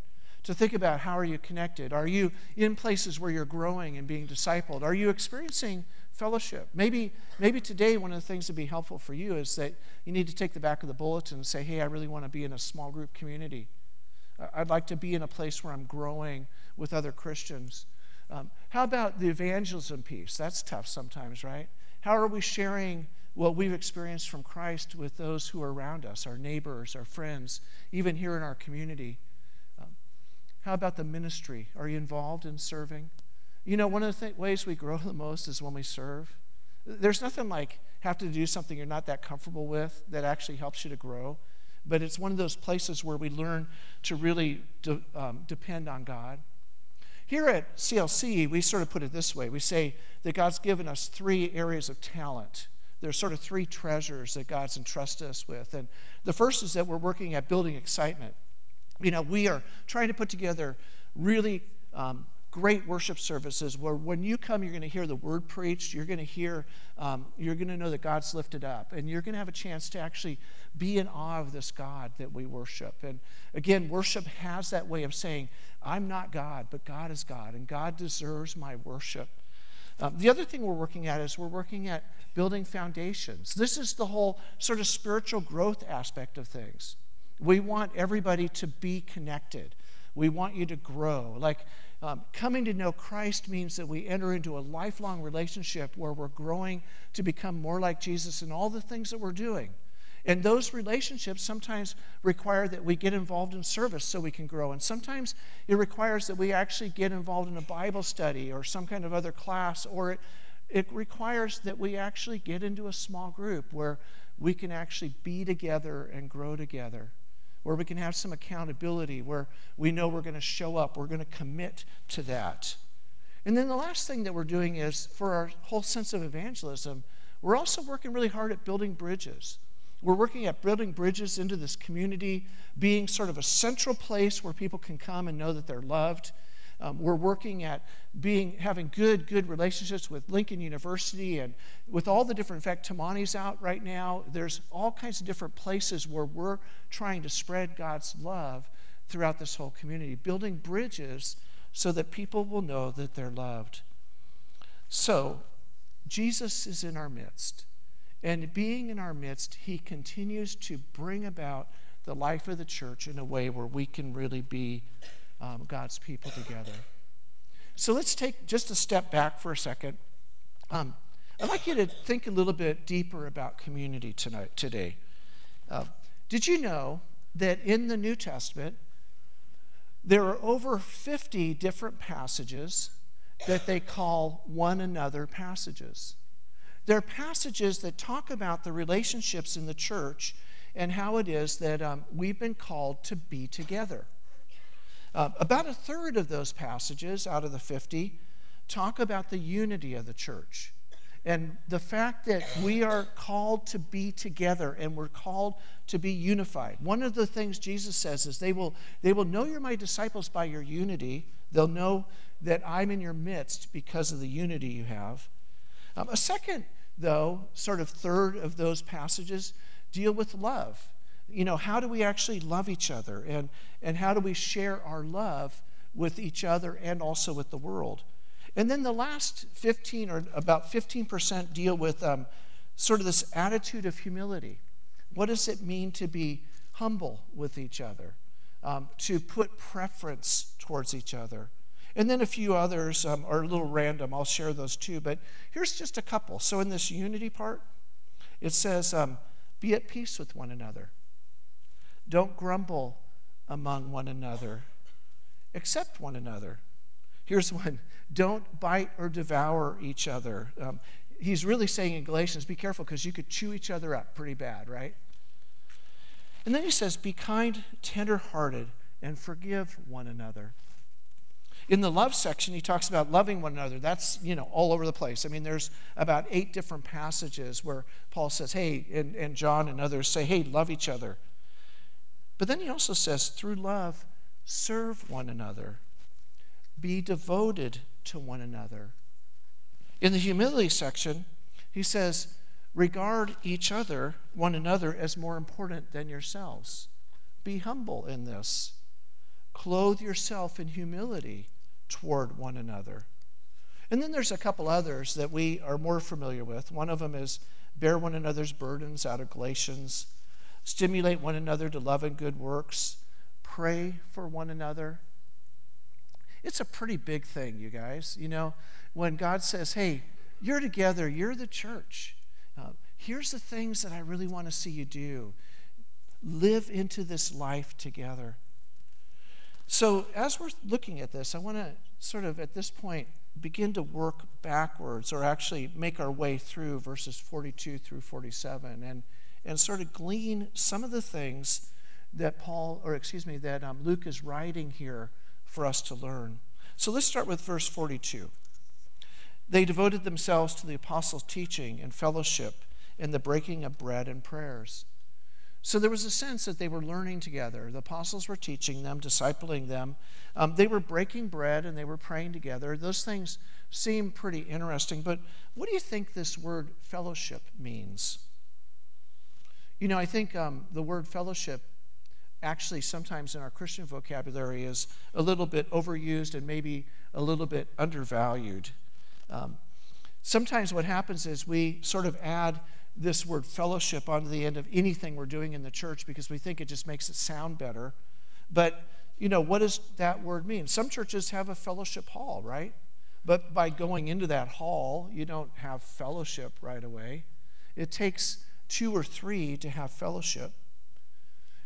To 0.44 0.54
think 0.54 0.72
about 0.72 1.00
how 1.00 1.18
are 1.18 1.24
you 1.24 1.38
connected? 1.38 1.92
Are 1.92 2.06
you 2.06 2.32
in 2.56 2.76
places 2.76 3.20
where 3.20 3.30
you're 3.30 3.44
growing 3.44 3.98
and 3.98 4.06
being 4.06 4.26
discipled? 4.26 4.82
Are 4.82 4.94
you 4.94 5.10
experiencing 5.10 5.84
fellowship? 6.18 6.68
Maybe, 6.74 7.12
maybe 7.38 7.60
today 7.60 7.96
one 7.96 8.12
of 8.12 8.20
the 8.20 8.26
things 8.26 8.46
that 8.46 8.52
would 8.52 8.56
be 8.56 8.66
helpful 8.66 8.98
for 8.98 9.14
you 9.14 9.36
is 9.36 9.54
that 9.56 9.74
you 10.04 10.12
need 10.12 10.26
to 10.26 10.34
take 10.34 10.52
the 10.52 10.60
back 10.60 10.82
of 10.82 10.88
the 10.88 10.94
bulletin 10.94 11.38
and 11.38 11.46
say, 11.46 11.62
hey, 11.62 11.80
I 11.80 11.84
really 11.84 12.08
want 12.08 12.24
to 12.24 12.28
be 12.28 12.44
in 12.44 12.52
a 12.52 12.58
small 12.58 12.90
group 12.90 13.14
community. 13.14 13.68
I'd 14.54 14.70
like 14.70 14.86
to 14.88 14.96
be 14.96 15.14
in 15.14 15.22
a 15.22 15.28
place 15.28 15.62
where 15.62 15.72
I'm 15.72 15.84
growing 15.84 16.46
with 16.76 16.92
other 16.92 17.12
Christians. 17.12 17.86
Um, 18.30 18.50
how 18.70 18.84
about 18.84 19.20
the 19.20 19.28
evangelism 19.28 20.02
piece? 20.02 20.36
That's 20.36 20.62
tough 20.62 20.86
sometimes, 20.86 21.42
right? 21.44 21.68
How 22.00 22.16
are 22.16 22.26
we 22.26 22.40
sharing 22.40 23.06
what 23.34 23.54
we've 23.54 23.72
experienced 23.72 24.28
from 24.28 24.42
Christ 24.42 24.94
with 24.94 25.16
those 25.16 25.48
who 25.48 25.62
are 25.62 25.72
around 25.72 26.04
us, 26.04 26.26
our 26.26 26.36
neighbors, 26.36 26.94
our 26.94 27.04
friends, 27.04 27.60
even 27.92 28.16
here 28.16 28.36
in 28.36 28.42
our 28.42 28.54
community? 28.54 29.18
Um, 29.80 29.96
how 30.62 30.74
about 30.74 30.96
the 30.96 31.04
ministry? 31.04 31.68
Are 31.76 31.88
you 31.88 31.96
involved 31.96 32.44
in 32.44 32.58
serving? 32.58 33.10
You 33.68 33.76
know, 33.76 33.86
one 33.86 34.02
of 34.02 34.18
the 34.18 34.26
th- 34.28 34.38
ways 34.38 34.64
we 34.64 34.74
grow 34.74 34.96
the 34.96 35.12
most 35.12 35.46
is 35.46 35.60
when 35.60 35.74
we 35.74 35.82
serve. 35.82 36.34
There's 36.86 37.20
nothing 37.20 37.50
like 37.50 37.80
have 38.00 38.16
to 38.16 38.24
do 38.24 38.46
something 38.46 38.78
you're 38.78 38.86
not 38.86 39.04
that 39.04 39.20
comfortable 39.20 39.66
with 39.66 40.04
that 40.08 40.24
actually 40.24 40.56
helps 40.56 40.84
you 40.84 40.90
to 40.90 40.96
grow. 40.96 41.36
But 41.84 42.00
it's 42.00 42.18
one 42.18 42.32
of 42.32 42.38
those 42.38 42.56
places 42.56 43.04
where 43.04 43.18
we 43.18 43.28
learn 43.28 43.66
to 44.04 44.16
really 44.16 44.62
de- 44.80 45.02
um, 45.14 45.44
depend 45.46 45.86
on 45.86 46.04
God. 46.04 46.38
Here 47.26 47.46
at 47.46 47.76
CLC, 47.76 48.48
we 48.48 48.62
sort 48.62 48.80
of 48.80 48.88
put 48.88 49.02
it 49.02 49.12
this 49.12 49.36
way 49.36 49.50
we 49.50 49.60
say 49.60 49.96
that 50.22 50.34
God's 50.34 50.58
given 50.58 50.88
us 50.88 51.06
three 51.06 51.52
areas 51.52 51.90
of 51.90 52.00
talent. 52.00 52.68
There's 53.02 53.18
sort 53.18 53.34
of 53.34 53.40
three 53.40 53.66
treasures 53.66 54.32
that 54.32 54.46
God's 54.46 54.78
entrusted 54.78 55.28
us 55.28 55.46
with. 55.46 55.74
And 55.74 55.88
the 56.24 56.32
first 56.32 56.62
is 56.62 56.72
that 56.72 56.86
we're 56.86 56.96
working 56.96 57.34
at 57.34 57.50
building 57.50 57.74
excitement. 57.74 58.34
You 58.98 59.10
know, 59.10 59.20
we 59.20 59.46
are 59.46 59.62
trying 59.86 60.08
to 60.08 60.14
put 60.14 60.30
together 60.30 60.78
really 61.14 61.62
um, 61.92 62.24
great 62.58 62.86
worship 62.88 63.20
services 63.20 63.78
where 63.78 63.94
when 63.94 64.22
you 64.22 64.36
come, 64.36 64.64
you're 64.64 64.72
going 64.72 64.82
to 64.82 64.88
hear 64.88 65.06
the 65.06 65.14
word 65.14 65.46
preached. 65.46 65.94
You're 65.94 66.04
going 66.04 66.18
to 66.18 66.24
hear, 66.24 66.66
um, 66.98 67.26
you're 67.38 67.54
going 67.54 67.68
to 67.68 67.76
know 67.76 67.90
that 67.90 68.02
God's 68.02 68.34
lifted 68.34 68.64
up. 68.64 68.92
And 68.92 69.08
you're 69.08 69.22
going 69.22 69.34
to 69.34 69.38
have 69.38 69.48
a 69.48 69.52
chance 69.52 69.88
to 69.90 70.00
actually 70.00 70.38
be 70.76 70.98
in 70.98 71.06
awe 71.06 71.38
of 71.38 71.52
this 71.52 71.70
God 71.70 72.10
that 72.18 72.32
we 72.32 72.46
worship. 72.46 72.96
And 73.02 73.20
again, 73.54 73.88
worship 73.88 74.26
has 74.26 74.70
that 74.70 74.88
way 74.88 75.04
of 75.04 75.14
saying, 75.14 75.48
I'm 75.82 76.08
not 76.08 76.32
God, 76.32 76.66
but 76.70 76.84
God 76.84 77.12
is 77.12 77.22
God, 77.22 77.54
and 77.54 77.66
God 77.66 77.96
deserves 77.96 78.56
my 78.56 78.74
worship. 78.76 79.28
Um, 80.00 80.14
the 80.16 80.28
other 80.28 80.44
thing 80.44 80.62
we're 80.62 80.74
working 80.74 81.06
at 81.06 81.20
is 81.20 81.38
we're 81.38 81.46
working 81.46 81.88
at 81.88 82.04
building 82.34 82.64
foundations. 82.64 83.54
This 83.54 83.78
is 83.78 83.94
the 83.94 84.06
whole 84.06 84.40
sort 84.58 84.80
of 84.80 84.86
spiritual 84.86 85.40
growth 85.40 85.84
aspect 85.88 86.38
of 86.38 86.48
things. 86.48 86.96
We 87.40 87.60
want 87.60 87.92
everybody 87.94 88.48
to 88.48 88.66
be 88.66 89.00
connected. 89.00 89.76
We 90.14 90.28
want 90.28 90.56
you 90.56 90.66
to 90.66 90.76
grow. 90.76 91.36
Like 91.38 91.60
um, 92.00 92.22
coming 92.32 92.64
to 92.64 92.72
know 92.72 92.92
Christ 92.92 93.48
means 93.48 93.76
that 93.76 93.88
we 93.88 94.06
enter 94.06 94.32
into 94.32 94.56
a 94.56 94.60
lifelong 94.60 95.20
relationship 95.20 95.96
where 95.96 96.12
we're 96.12 96.28
growing 96.28 96.82
to 97.14 97.22
become 97.22 97.60
more 97.60 97.80
like 97.80 98.00
Jesus 98.00 98.42
in 98.42 98.52
all 98.52 98.70
the 98.70 98.80
things 98.80 99.10
that 99.10 99.18
we're 99.18 99.32
doing. 99.32 99.70
And 100.24 100.42
those 100.42 100.74
relationships 100.74 101.42
sometimes 101.42 101.96
require 102.22 102.68
that 102.68 102.84
we 102.84 102.96
get 102.96 103.14
involved 103.14 103.54
in 103.54 103.64
service 103.64 104.04
so 104.04 104.20
we 104.20 104.30
can 104.30 104.46
grow. 104.46 104.72
And 104.72 104.82
sometimes 104.82 105.34
it 105.66 105.76
requires 105.76 106.26
that 106.26 106.36
we 106.36 106.52
actually 106.52 106.90
get 106.90 107.12
involved 107.12 107.50
in 107.50 107.56
a 107.56 107.62
Bible 107.62 108.02
study 108.02 108.52
or 108.52 108.62
some 108.62 108.86
kind 108.86 109.04
of 109.04 109.12
other 109.12 109.32
class, 109.32 109.86
or 109.86 110.12
it, 110.12 110.20
it 110.68 110.86
requires 110.92 111.60
that 111.60 111.78
we 111.78 111.96
actually 111.96 112.38
get 112.38 112.62
into 112.62 112.88
a 112.88 112.92
small 112.92 113.30
group 113.30 113.72
where 113.72 113.98
we 114.38 114.54
can 114.54 114.70
actually 114.70 115.14
be 115.24 115.44
together 115.44 116.10
and 116.12 116.28
grow 116.28 116.54
together 116.54 117.10
where 117.68 117.76
we 117.76 117.84
can 117.84 117.98
have 117.98 118.16
some 118.16 118.32
accountability, 118.32 119.20
where 119.20 119.46
we 119.76 119.92
know 119.92 120.08
we're 120.08 120.22
going 120.22 120.32
to 120.32 120.40
show 120.40 120.78
up, 120.78 120.96
we're 120.96 121.04
going 121.04 121.18
to 121.18 121.26
commit 121.26 121.84
to 122.08 122.22
that. 122.22 122.74
And 123.44 123.54
then 123.54 123.68
the 123.68 123.76
last 123.76 124.06
thing 124.06 124.22
that 124.22 124.32
we're 124.32 124.44
doing 124.44 124.76
is 124.76 125.04
for 125.12 125.34
our 125.34 125.52
whole 125.64 125.82
sense 125.82 126.14
of 126.14 126.22
evangelism, 126.22 127.04
we're 127.42 127.56
also 127.56 127.82
working 127.82 128.14
really 128.14 128.28
hard 128.28 128.52
at 128.52 128.64
building 128.64 128.94
bridges. 128.94 129.58
We're 130.00 130.14
working 130.14 130.46
at 130.46 130.62
building 130.62 130.92
bridges 130.92 131.38
into 131.38 131.56
this 131.56 131.76
community, 131.76 132.46
being 132.78 133.06
sort 133.06 133.28
of 133.28 133.36
a 133.36 133.42
central 133.42 133.94
place 133.94 134.42
where 134.42 134.54
people 134.54 134.78
can 134.78 134.96
come 134.96 135.28
and 135.28 135.36
know 135.36 135.52
that 135.52 135.66
they're 135.66 135.82
loved 135.82 136.32
um, 136.80 136.98
we're 136.98 137.14
working 137.14 137.64
at 137.64 137.84
being 138.20 138.56
having 138.58 138.90
good, 138.94 139.26
good 139.26 139.48
relationships 139.48 140.10
with 140.10 140.28
Lincoln 140.30 140.60
University 140.60 141.40
and 141.40 141.54
with 141.90 142.06
all 142.06 142.24
the 142.24 142.34
different, 142.34 142.58
in 142.58 142.70
fact, 142.70 142.88
Tamani's 142.88 143.34
out 143.34 143.60
right 143.60 143.82
now. 143.82 144.24
There's 144.32 144.60
all 144.70 144.92
kinds 144.92 145.20
of 145.20 145.26
different 145.26 145.54
places 145.56 146.06
where 146.06 146.24
we're 146.24 146.58
trying 146.90 147.22
to 147.22 147.28
spread 147.28 147.74
God's 147.76 148.14
love 148.20 148.70
throughout 149.08 149.38
this 149.38 149.56
whole 149.56 149.74
community, 149.78 150.14
building 150.14 150.56
bridges 150.56 151.36
so 151.72 151.90
that 151.92 152.10
people 152.10 152.44
will 152.44 152.62
know 152.62 152.90
that 152.92 153.14
they're 153.14 153.30
loved. 153.30 153.82
So, 154.88 155.40
Jesus 156.06 156.66
is 156.66 156.84
in 156.84 156.96
our 156.96 157.08
midst. 157.08 157.64
And 158.22 158.52
being 158.52 158.88
in 158.88 158.98
our 158.98 159.14
midst, 159.14 159.54
he 159.62 159.78
continues 159.78 160.54
to 160.56 160.78
bring 160.78 161.24
about 161.24 161.68
the 162.04 162.14
life 162.14 162.48
of 162.48 162.58
the 162.58 162.64
church 162.64 163.06
in 163.06 163.18
a 163.18 163.24
way 163.24 163.50
where 163.50 163.66
we 163.66 163.86
can 163.86 164.12
really 164.12 164.40
be 164.40 164.82
um, 165.40 165.64
God's 165.66 165.98
people 165.98 166.30
together. 166.30 166.72
So 167.76 167.92
let's 167.92 168.14
take 168.14 168.46
just 168.46 168.70
a 168.70 168.74
step 168.74 169.10
back 169.10 169.38
for 169.40 169.52
a 169.52 169.56
second. 169.56 169.98
Um, 170.70 170.94
I'd 171.40 171.48
like 171.48 171.66
you 171.66 171.74
to 171.76 171.86
think 171.86 172.26
a 172.26 172.30
little 172.30 172.52
bit 172.52 172.86
deeper 172.86 173.26
about 173.26 173.58
community 173.58 174.12
tonight, 174.12 174.56
today. 174.56 174.96
Uh, 175.70 175.84
did 176.28 176.46
you 176.48 176.60
know 176.60 177.00
that 177.34 177.60
in 177.60 177.86
the 177.86 177.96
New 177.96 178.16
Testament, 178.16 178.76
there 180.04 180.24
are 180.24 180.38
over 180.42 180.78
50 180.78 181.54
different 181.54 182.00
passages 182.00 182.90
that 183.46 183.66
they 183.66 183.78
call 183.78 184.42
one 184.46 184.80
another 184.80 185.26
passages? 185.26 186.16
They're 186.86 187.00
passages 187.00 187.78
that 187.78 187.98
talk 187.98 188.30
about 188.30 188.64
the 188.64 188.72
relationships 188.72 189.56
in 189.56 189.66
the 189.66 189.74
church 189.74 190.34
and 190.74 190.92
how 190.92 191.18
it 191.18 191.28
is 191.28 191.58
that 191.58 191.80
um, 191.82 192.04
we've 192.12 192.38
been 192.38 192.54
called 192.54 193.04
to 193.04 193.14
be 193.14 193.46
together. 193.46 194.06
Uh, 195.14 195.30
about 195.38 195.66
a 195.66 195.74
third 195.74 196.16
of 196.16 196.28
those 196.28 196.52
passages 196.52 197.26
out 197.26 197.44
of 197.44 197.52
the 197.52 197.58
50 197.58 198.20
talk 198.68 198.98
about 198.98 199.30
the 199.30 199.38
unity 199.38 199.94
of 199.94 200.06
the 200.06 200.14
church. 200.14 200.72
and 201.24 201.56
the 201.68 201.78
fact 201.78 202.26
that 202.26 202.42
we 202.62 202.82
are 202.82 203.04
called 203.14 203.66
to 203.66 203.78
be 203.78 204.12
together 204.12 204.76
and 204.78 204.96
we're 204.96 205.08
called 205.08 205.54
to 205.86 205.98
be 205.98 206.12
unified. 206.12 206.76
One 206.80 207.02
of 207.02 207.14
the 207.14 207.26
things 207.26 207.58
Jesus 207.58 207.96
says 207.96 208.24
is 208.24 208.38
they 208.38 208.52
will, 208.52 208.74
they 209.02 209.12
will 209.12 209.24
know 209.24 209.44
you're 209.44 209.60
my 209.60 209.74
disciples 209.76 210.28
by 210.28 210.44
your 210.44 210.62
unity. 210.62 211.26
They'll 211.50 211.66
know 211.68 212.06
that 212.40 212.62
I'm 212.64 212.90
in 212.90 213.00
your 213.00 213.12
midst 213.12 213.72
because 213.72 214.12
of 214.12 214.20
the 214.20 214.28
unity 214.28 214.68
you 214.68 214.84
have. 214.84 215.28
Um, 215.96 216.08
a 216.08 216.16
second, 216.16 216.64
though, 216.96 217.48
sort 217.52 217.80
of 217.80 217.88
third 217.88 218.36
of 218.36 218.56
those 218.56 218.80
passages 218.80 219.52
deal 219.92 220.12
with 220.12 220.34
love. 220.34 220.88
You 221.28 221.44
know, 221.44 221.56
how 221.56 221.80
do 221.80 221.88
we 221.88 222.02
actually 222.02 222.40
love 222.40 222.68
each 222.68 222.90
other? 222.90 223.24
And, 223.26 223.48
and 223.82 223.96
how 223.96 224.14
do 224.14 224.20
we 224.20 224.34
share 224.34 224.82
our 224.82 225.02
love 225.02 225.60
with 225.94 226.18
each 226.18 226.44
other 226.44 226.78
and 226.82 227.02
also 227.02 227.32
with 227.32 227.50
the 227.50 227.58
world? 227.58 228.02
And 228.56 228.70
then 228.70 228.82
the 228.82 228.92
last 228.92 229.46
15 229.52 230.10
or 230.10 230.24
about 230.34 230.72
15% 230.72 231.52
deal 231.52 231.76
with 231.76 232.02
um, 232.02 232.26
sort 232.76 233.00
of 233.00 233.06
this 233.06 233.30
attitude 233.34 233.86
of 233.86 233.98
humility. 233.98 234.58
What 235.14 235.26
does 235.26 235.48
it 235.48 235.62
mean 235.62 235.92
to 235.92 236.06
be 236.06 236.44
humble 236.72 237.24
with 237.34 237.58
each 237.58 237.80
other? 237.80 238.14
Um, 238.62 238.88
to 238.98 239.20
put 239.20 239.56
preference 239.58 240.54
towards 240.58 240.94
each 240.94 241.14
other. 241.14 241.50
And 241.94 242.08
then 242.08 242.20
a 242.20 242.26
few 242.26 242.54
others 242.54 243.04
um, 243.04 243.24
are 243.28 243.42
a 243.42 243.46
little 243.46 243.68
random. 243.68 244.14
I'll 244.14 244.24
share 244.24 244.52
those 244.52 244.76
too. 244.76 245.00
But 245.00 245.18
here's 245.50 245.76
just 245.76 245.98
a 245.98 246.02
couple. 246.02 246.38
So 246.38 246.60
in 246.60 246.68
this 246.68 246.90
unity 246.90 247.30
part, 247.30 247.62
it 248.40 248.52
says, 248.52 248.94
um, 248.94 249.18
be 249.60 249.74
at 249.74 249.88
peace 249.88 250.18
with 250.18 250.36
one 250.36 250.50
another. 250.50 250.90
Don't 252.08 252.36
grumble 252.36 252.98
among 253.48 253.90
one 253.90 254.08
another. 254.08 254.64
Accept 255.54 256.00
one 256.00 256.16
another. 256.16 256.58
Here's 257.24 257.52
one 257.52 257.80
don't 258.10 258.58
bite 258.58 258.90
or 258.98 259.08
devour 259.08 259.76
each 259.82 260.08
other. 260.08 260.52
Um, 260.58 260.80
he's 261.20 261.44
really 261.44 261.66
saying 261.66 261.94
in 261.94 262.04
Galatians, 262.04 262.46
be 262.46 262.56
careful 262.56 262.84
because 262.84 263.04
you 263.04 263.12
could 263.12 263.28
chew 263.28 263.52
each 263.52 263.70
other 263.70 263.94
up 263.94 264.14
pretty 264.14 264.34
bad, 264.34 264.68
right? 264.68 264.94
And 266.46 266.54
then 266.54 266.62
he 266.62 266.70
says, 266.70 266.96
be 266.96 267.12
kind, 267.12 267.64
tender-hearted, 267.82 268.68
and 269.02 269.18
forgive 269.18 269.76
one 269.86 270.06
another. 270.06 270.54
In 271.68 271.82
the 271.82 271.90
love 271.90 272.14
section, 272.14 272.54
he 272.54 272.62
talks 272.62 272.88
about 272.88 273.12
loving 273.12 273.42
one 273.42 273.52
another. 273.52 273.78
That's, 273.78 274.18
you 274.22 274.34
know, 274.34 274.48
all 274.50 274.72
over 274.72 274.86
the 274.86 274.92
place. 274.92 275.26
I 275.26 275.28
mean, 275.28 275.42
there's 275.42 275.70
about 275.98 276.24
eight 276.30 276.54
different 276.54 276.84
passages 276.84 277.62
where 277.62 277.84
Paul 278.10 278.30
says, 278.30 278.54
hey, 278.54 278.86
and, 278.90 279.14
and 279.14 279.34
John 279.34 279.68
and 279.68 279.78
others 279.78 280.08
say, 280.08 280.24
hey, 280.24 280.44
love 280.44 280.70
each 280.70 280.88
other. 280.88 281.18
But 282.38 282.48
then 282.48 282.60
he 282.60 282.68
also 282.68 282.92
says, 282.92 283.28
through 283.28 283.56
love, 283.56 284.06
serve 284.44 285.10
one 285.10 285.28
another. 285.28 285.80
Be 286.80 287.00
devoted 287.00 287.80
to 288.04 288.18
one 288.18 288.40
another. 288.40 288.92
In 290.00 290.12
the 290.12 290.18
humility 290.18 290.68
section, 290.68 291.24
he 291.70 291.82
says, 291.82 292.34
regard 292.74 293.36
each 293.42 293.72
other, 293.72 294.14
one 294.34 294.54
another, 294.54 294.94
as 294.94 295.16
more 295.16 295.36
important 295.36 295.92
than 295.92 296.08
yourselves. 296.08 296.88
Be 297.42 297.58
humble 297.58 298.06
in 298.06 298.24
this. 298.24 298.74
Clothe 299.52 300.00
yourself 300.00 300.60
in 300.60 300.68
humility 300.68 301.48
toward 301.88 302.38
one 302.38 302.56
another. 302.56 303.06
And 303.90 304.00
then 304.00 304.12
there's 304.12 304.30
a 304.30 304.38
couple 304.38 304.68
others 304.68 305.14
that 305.14 305.32
we 305.32 305.60
are 305.60 305.78
more 305.78 305.98
familiar 305.98 306.44
with. 306.44 306.70
One 306.70 306.90
of 306.90 307.00
them 307.00 307.14
is 307.14 307.40
bear 307.74 307.98
one 307.98 308.14
another's 308.14 308.52
burdens 308.52 309.06
out 309.06 309.20
of 309.20 309.30
Galatians, 309.30 310.06
stimulate 310.68 311.20
one 311.20 311.34
another 311.34 311.70
to 311.70 311.78
love 311.78 312.02
and 312.04 312.16
good 312.16 312.38
works, 312.38 312.98
pray 313.42 314.00
for 314.10 314.28
one 314.28 314.50
another. 314.50 315.00
It's 316.44 316.60
a 316.60 316.64
pretty 316.64 316.98
big 316.98 317.24
thing, 317.24 317.58
you 317.58 317.70
guys. 317.70 318.18
You 318.20 318.28
know, 318.28 318.52
when 318.92 319.16
God 319.16 319.42
says, 319.42 319.72
hey, 319.72 320.02
you're 320.42 320.60
together, 320.60 321.08
you're 321.08 321.34
the 321.34 321.46
church. 321.46 322.16
Uh, 322.58 322.72
here's 322.98 323.30
the 323.30 323.38
things 323.38 323.80
that 323.80 323.92
I 323.92 324.00
really 324.00 324.26
want 324.26 324.46
to 324.46 324.52
see 324.52 324.70
you 324.70 324.84
do. 324.84 325.32
Live 326.22 326.68
into 326.70 327.02
this 327.02 327.34
life 327.34 327.74
together. 327.78 328.36
So, 329.66 330.06
as 330.14 330.38
we're 330.38 330.50
looking 330.66 331.00
at 331.00 331.12
this, 331.12 331.34
I 331.34 331.38
want 331.38 331.56
to 331.56 331.72
sort 331.98 332.24
of 332.24 332.38
at 332.38 332.54
this 332.54 332.70
point 332.70 333.08
begin 333.40 333.72
to 333.72 333.82
work 333.82 334.22
backwards 334.42 335.12
or 335.12 335.24
actually 335.24 335.70
make 335.74 335.98
our 335.98 336.10
way 336.10 336.36
through 336.36 336.80
verses 336.80 337.18
42 337.18 337.78
through 337.78 338.00
47 338.00 338.82
and, 338.82 339.02
and 339.48 339.58
sort 339.58 339.80
of 339.80 339.94
glean 339.94 340.48
some 340.52 340.84
of 340.84 340.90
the 340.90 341.00
things 341.00 341.70
that 342.12 342.38
Paul, 342.38 342.82
or 342.84 342.94
excuse 342.94 343.26
me, 343.26 343.38
that 343.38 343.64
um, 343.64 343.78
Luke 343.82 344.06
is 344.06 344.22
writing 344.22 344.70
here 344.70 345.10
for 345.44 345.64
us 345.64 345.80
to 345.82 345.94
learn. 345.94 346.40
So 346.76 346.92
let's 346.92 347.06
start 347.06 347.26
with 347.26 347.40
verse 347.40 347.66
42. 347.66 348.30
They 349.48 349.64
devoted 349.64 350.04
themselves 350.04 350.54
to 350.56 350.66
the 350.66 350.74
apostles' 350.74 351.22
teaching 351.22 351.80
and 351.80 351.94
fellowship 351.94 352.56
and 352.98 353.14
the 353.14 353.18
breaking 353.18 353.64
of 353.64 353.78
bread 353.78 354.06
and 354.06 354.22
prayers. 354.22 354.84
So 355.62 355.78
there 355.78 355.90
was 355.90 356.04
a 356.04 356.10
sense 356.10 356.44
that 356.44 356.58
they 356.58 356.68
were 356.68 356.82
learning 356.82 357.20
together. 357.20 357.70
The 357.70 357.78
apostles 357.78 358.28
were 358.28 358.36
teaching 358.36 358.82
them, 358.82 359.00
discipling 359.00 359.68
them. 359.68 359.96
Um, 360.36 360.54
they 360.56 360.66
were 360.66 360.78
breaking 360.78 361.28
bread 361.28 361.64
and 361.64 361.76
they 361.76 361.84
were 361.84 361.96
praying 361.96 362.34
together. 362.34 362.76
Those 362.76 363.02
things 363.02 363.38
seem 363.70 364.10
pretty 364.10 364.40
interesting. 364.40 365.00
But 365.00 365.20
what 365.54 365.68
do 365.68 365.74
you 365.74 365.80
think 365.80 366.12
this 366.12 366.36
word 366.36 366.68
fellowship 366.80 367.42
means? 367.58 368.18
You 369.78 369.86
know, 369.86 369.98
I 369.98 370.06
think 370.06 370.34
um, 370.34 370.66
the 370.72 370.82
word 370.82 371.06
fellowship 371.06 371.62
actually 372.42 372.80
sometimes 372.80 373.34
in 373.34 373.40
our 373.40 373.50
Christian 373.50 373.86
vocabulary 373.86 374.64
is 374.64 374.88
a 375.14 375.22
little 375.22 375.46
bit 375.46 375.70
overused 375.70 376.34
and 376.34 376.46
maybe 376.46 376.86
a 377.14 377.22
little 377.22 377.46
bit 377.46 377.68
undervalued. 377.78 378.70
Um, 379.30 379.58
sometimes 380.22 380.72
what 380.72 380.84
happens 380.84 381.26
is 381.26 381.46
we 381.46 381.78
sort 381.82 382.06
of 382.06 382.16
add 382.22 382.60
this 382.96 383.24
word 383.24 383.46
fellowship 383.46 384.08
onto 384.08 384.28
the 384.28 384.44
end 384.44 384.56
of 384.56 384.66
anything 384.72 385.14
we're 385.14 385.26
doing 385.26 385.52
in 385.52 385.62
the 385.62 385.70
church 385.70 386.06
because 386.06 386.28
we 386.28 386.38
think 386.38 386.60
it 386.60 386.66
just 386.66 386.86
makes 386.86 387.08
it 387.08 387.14
sound 387.14 387.58
better. 387.58 387.94
But, 388.50 388.82
you 389.18 389.28
know, 389.28 389.40
what 389.40 389.60
does 389.60 389.80
that 389.96 390.22
word 390.22 390.46
mean? 390.46 390.66
Some 390.66 390.88
churches 390.88 391.30
have 391.30 391.48
a 391.48 391.54
fellowship 391.54 392.08
hall, 392.08 392.42
right? 392.42 392.72
But 393.24 393.54
by 393.54 393.70
going 393.70 394.08
into 394.08 394.26
that 394.28 394.48
hall, 394.48 395.08
you 395.12 395.24
don't 395.24 395.50
have 395.56 395.82
fellowship 395.82 396.52
right 396.60 396.82
away. 396.82 397.24
It 397.76 397.92
takes 397.92 398.38
two 398.68 398.94
or 398.94 399.02
three 399.02 399.56
to 399.56 399.70
have 399.70 399.90
fellowship. 399.90 400.52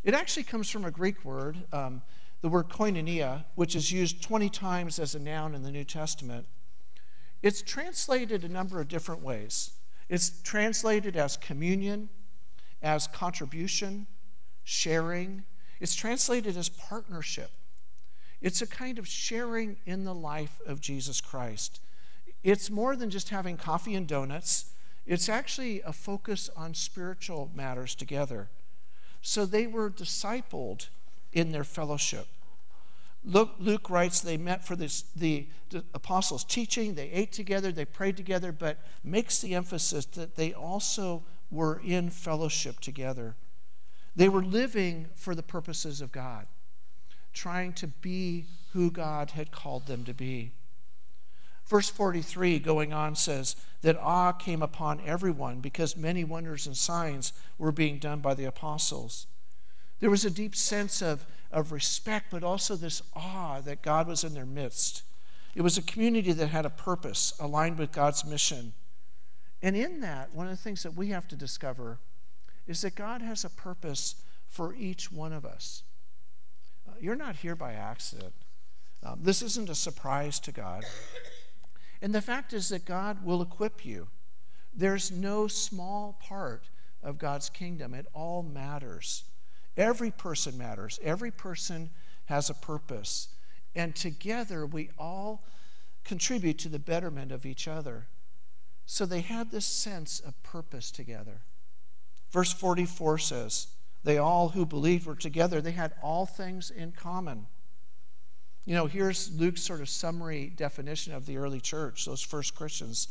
It 0.05 0.15
actually 0.15 0.45
comes 0.45 0.69
from 0.69 0.85
a 0.85 0.91
Greek 0.91 1.25
word, 1.25 1.65
um, 1.73 2.03
the 2.41 2.49
word 2.49 2.69
koinonia, 2.69 3.45
which 3.55 3.77
is 3.77 3.93
used 3.93 4.23
20 4.23 4.49
times 4.49 4.99
as 4.99 5.15
a 5.15 5.19
noun 5.19 5.55
in 5.55 5.63
the 5.63 5.71
New 5.71 5.85
Testament. 5.85 6.47
It's 7.43 7.63
translated 7.63 8.45
a 8.45 8.49
number 8.49 8.81
of 8.81 8.89
different 8.89 9.23
ways. 9.23 9.73
It's 10.09 10.43
translated 10.43 11.17
as 11.17 11.37
communion, 11.37 12.09
as 12.83 13.07
contribution, 13.07 14.07
sharing. 14.65 15.45
It's 15.81 15.95
translated 15.95 16.57
as 16.57 16.69
partnership. 16.69 17.51
It's 18.41 18.61
a 18.61 18.67
kind 18.67 18.99
of 18.99 19.07
sharing 19.07 19.77
in 19.87 20.05
the 20.05 20.15
life 20.15 20.61
of 20.67 20.81
Jesus 20.81 21.21
Christ. 21.21 21.81
It's 22.43 22.71
more 22.71 22.97
than 22.97 23.09
just 23.09 23.29
having 23.29 23.57
coffee 23.57 23.95
and 23.95 24.07
donuts, 24.07 24.72
it's 25.07 25.29
actually 25.29 25.83
a 25.83 25.93
focus 25.93 26.49
on 26.57 26.75
spiritual 26.75 27.51
matters 27.55 27.95
together. 27.95 28.49
So 29.21 29.47
they 29.47 29.67
were 29.67 29.91
discipled 29.91 30.89
in 31.33 31.53
their 31.53 31.65
fellowship. 31.65 32.27
Luke, 33.25 33.55
Luke 33.59 33.89
writes 33.89 34.21
they 34.21 34.37
met 34.37 34.65
for 34.65 34.75
this, 34.75 35.03
the, 35.15 35.47
the 35.71 35.85
apostles' 35.95 36.45
teaching, 36.45 36.95
they 36.95 37.09
ate 37.11 37.33
together, 37.33 37.71
they 37.71 37.85
prayed 37.85 38.17
together, 38.17 38.51
but 38.51 38.79
makes 39.05 39.41
the 39.41 39.55
emphasis 39.55 40.07
that 40.07 40.35
they 40.35 40.53
also 40.53 41.23
were 41.51 41.81
in 41.85 42.11
fellowship 42.11 42.81
together. 42.81 43.37
They 44.17 44.29
were 44.29 44.43
living 44.43 45.09
for 45.15 45.35
the 45.35 45.43
purposes 45.43 46.01
of 46.01 46.11
God, 46.11 46.47
trying 47.33 47.73
to 47.75 47.87
be 47.87 48.47
who 48.73 48.91
God 48.91 49.31
had 49.33 49.53
called 49.53 49.87
them 49.87 50.05
to 50.05 50.15
be. 50.15 50.53
Verse 51.67 51.89
43 51.89 52.59
going 52.59 52.93
on 52.93 53.15
says 53.15 53.57
that 53.83 53.99
awe 53.99 54.33
came 54.33 54.63
upon 54.63 55.01
everyone 55.07 55.61
because 55.61 55.97
many 55.97 56.25
wonders 56.25 56.67
and 56.67 56.77
signs 56.77 57.33
were 57.59 57.73
being 57.73 57.99
done 57.99 58.21
by 58.21 58.35
the 58.35 58.45
apostles. 58.45 59.27
There 60.01 60.11
was 60.11 60.25
a 60.25 60.31
deep 60.31 60.57
sense 60.57 61.01
of, 61.01 61.25
of 61.51 61.71
respect, 61.73 62.27
but 62.31 62.43
also 62.43 62.75
this 62.75 63.03
awe 63.15 63.61
that 63.61 63.83
God 63.83 64.09
was 64.09 64.25
in 64.25 64.35
their 64.35 64.47
midst. 64.47 65.03
It 65.55 65.63
was 65.63 65.79
a 65.79 65.83
community 65.83 66.33
that 66.33 66.49
had 66.49 66.67
a 66.67 66.71
purpose 66.71 67.35
aligned 67.39 67.79
with 67.79 67.93
God's 67.93 68.25
mission. 68.25 68.73
And 69.63 69.77
in 69.77 70.01
that, 70.01 70.35
one 70.35 70.47
of 70.47 70.53
the 70.53 70.63
things 70.63 70.83
that 70.83 70.95
we 70.95 71.09
have 71.09 71.29
to 71.29 71.37
discover 71.37 71.99
is 72.67 72.81
that 72.83 72.95
God 72.95 73.23
has 73.23 73.45
a 73.45 73.51
purpose 73.51 74.17
for 74.49 74.75
each 74.75 75.13
one 75.13 75.33
of 75.33 75.45
us. 75.45 75.83
Uh, 76.89 76.95
you're 77.01 77.17
not 77.17 77.37
here 77.37 77.55
by 77.55 77.73
accident. 77.73 78.35
Um, 79.05 79.21
this 79.23 79.43
isn't 79.43 79.69
a 79.69 79.75
surprise 79.75 80.39
to 80.41 80.53
God. 80.53 80.85
And 82.03 82.13
the 82.13 82.21
fact 82.21 82.53
is 82.53 82.69
that 82.71 82.85
God 82.85 83.25
will 83.25 83.41
equip 83.41 83.87
you. 83.87 84.09
There's 84.75 85.13
no 85.13 85.47
small 85.47 86.19
part 86.21 86.69
of 87.03 87.17
God's 87.17 87.49
kingdom, 87.49 87.95
it 87.95 88.07
all 88.13 88.43
matters. 88.43 89.25
Every 89.77 90.11
person 90.11 90.59
matters, 90.59 90.99
every 91.03 91.31
person 91.31 91.91
has 92.27 92.51
a 92.51 92.55
purpose. 92.55 93.29
And 93.75 93.95
together 93.95 94.67
we 94.67 94.91
all 94.99 95.45
contribute 96.05 96.59
to 96.59 96.69
the 96.69 96.79
betterment 96.79 97.33
of 97.33 97.47
each 97.47 97.67
other. 97.67 98.09
So 98.85 99.07
they 99.07 99.21
had 99.21 99.51
this 99.51 99.65
sense 99.65 100.21
of 100.21 100.41
purpose 100.43 100.91
together. 100.91 101.43
Verse 102.31 102.53
44 102.53 103.19
says, 103.19 103.69
They 104.03 104.19
all 104.19 104.51
who 104.51 104.67
believed 104.67 105.07
were 105.07 105.15
together, 105.15 105.61
they 105.61 105.73
had 105.73 105.93
all 106.03 106.27
things 106.27 106.71
in 106.71 106.93
common. 106.93 107.47
You 108.65 108.75
know, 108.75 108.87
here's 108.87 109.33
Luke's 109.33 109.63
sort 109.63 109.81
of 109.81 109.89
summary 109.89 110.53
definition 110.55 111.13
of 111.13 111.27
the 111.27 111.37
early 111.37 111.61
church, 111.61 112.05
those 112.05 112.23
first 112.23 112.55
Christians. 112.55 113.09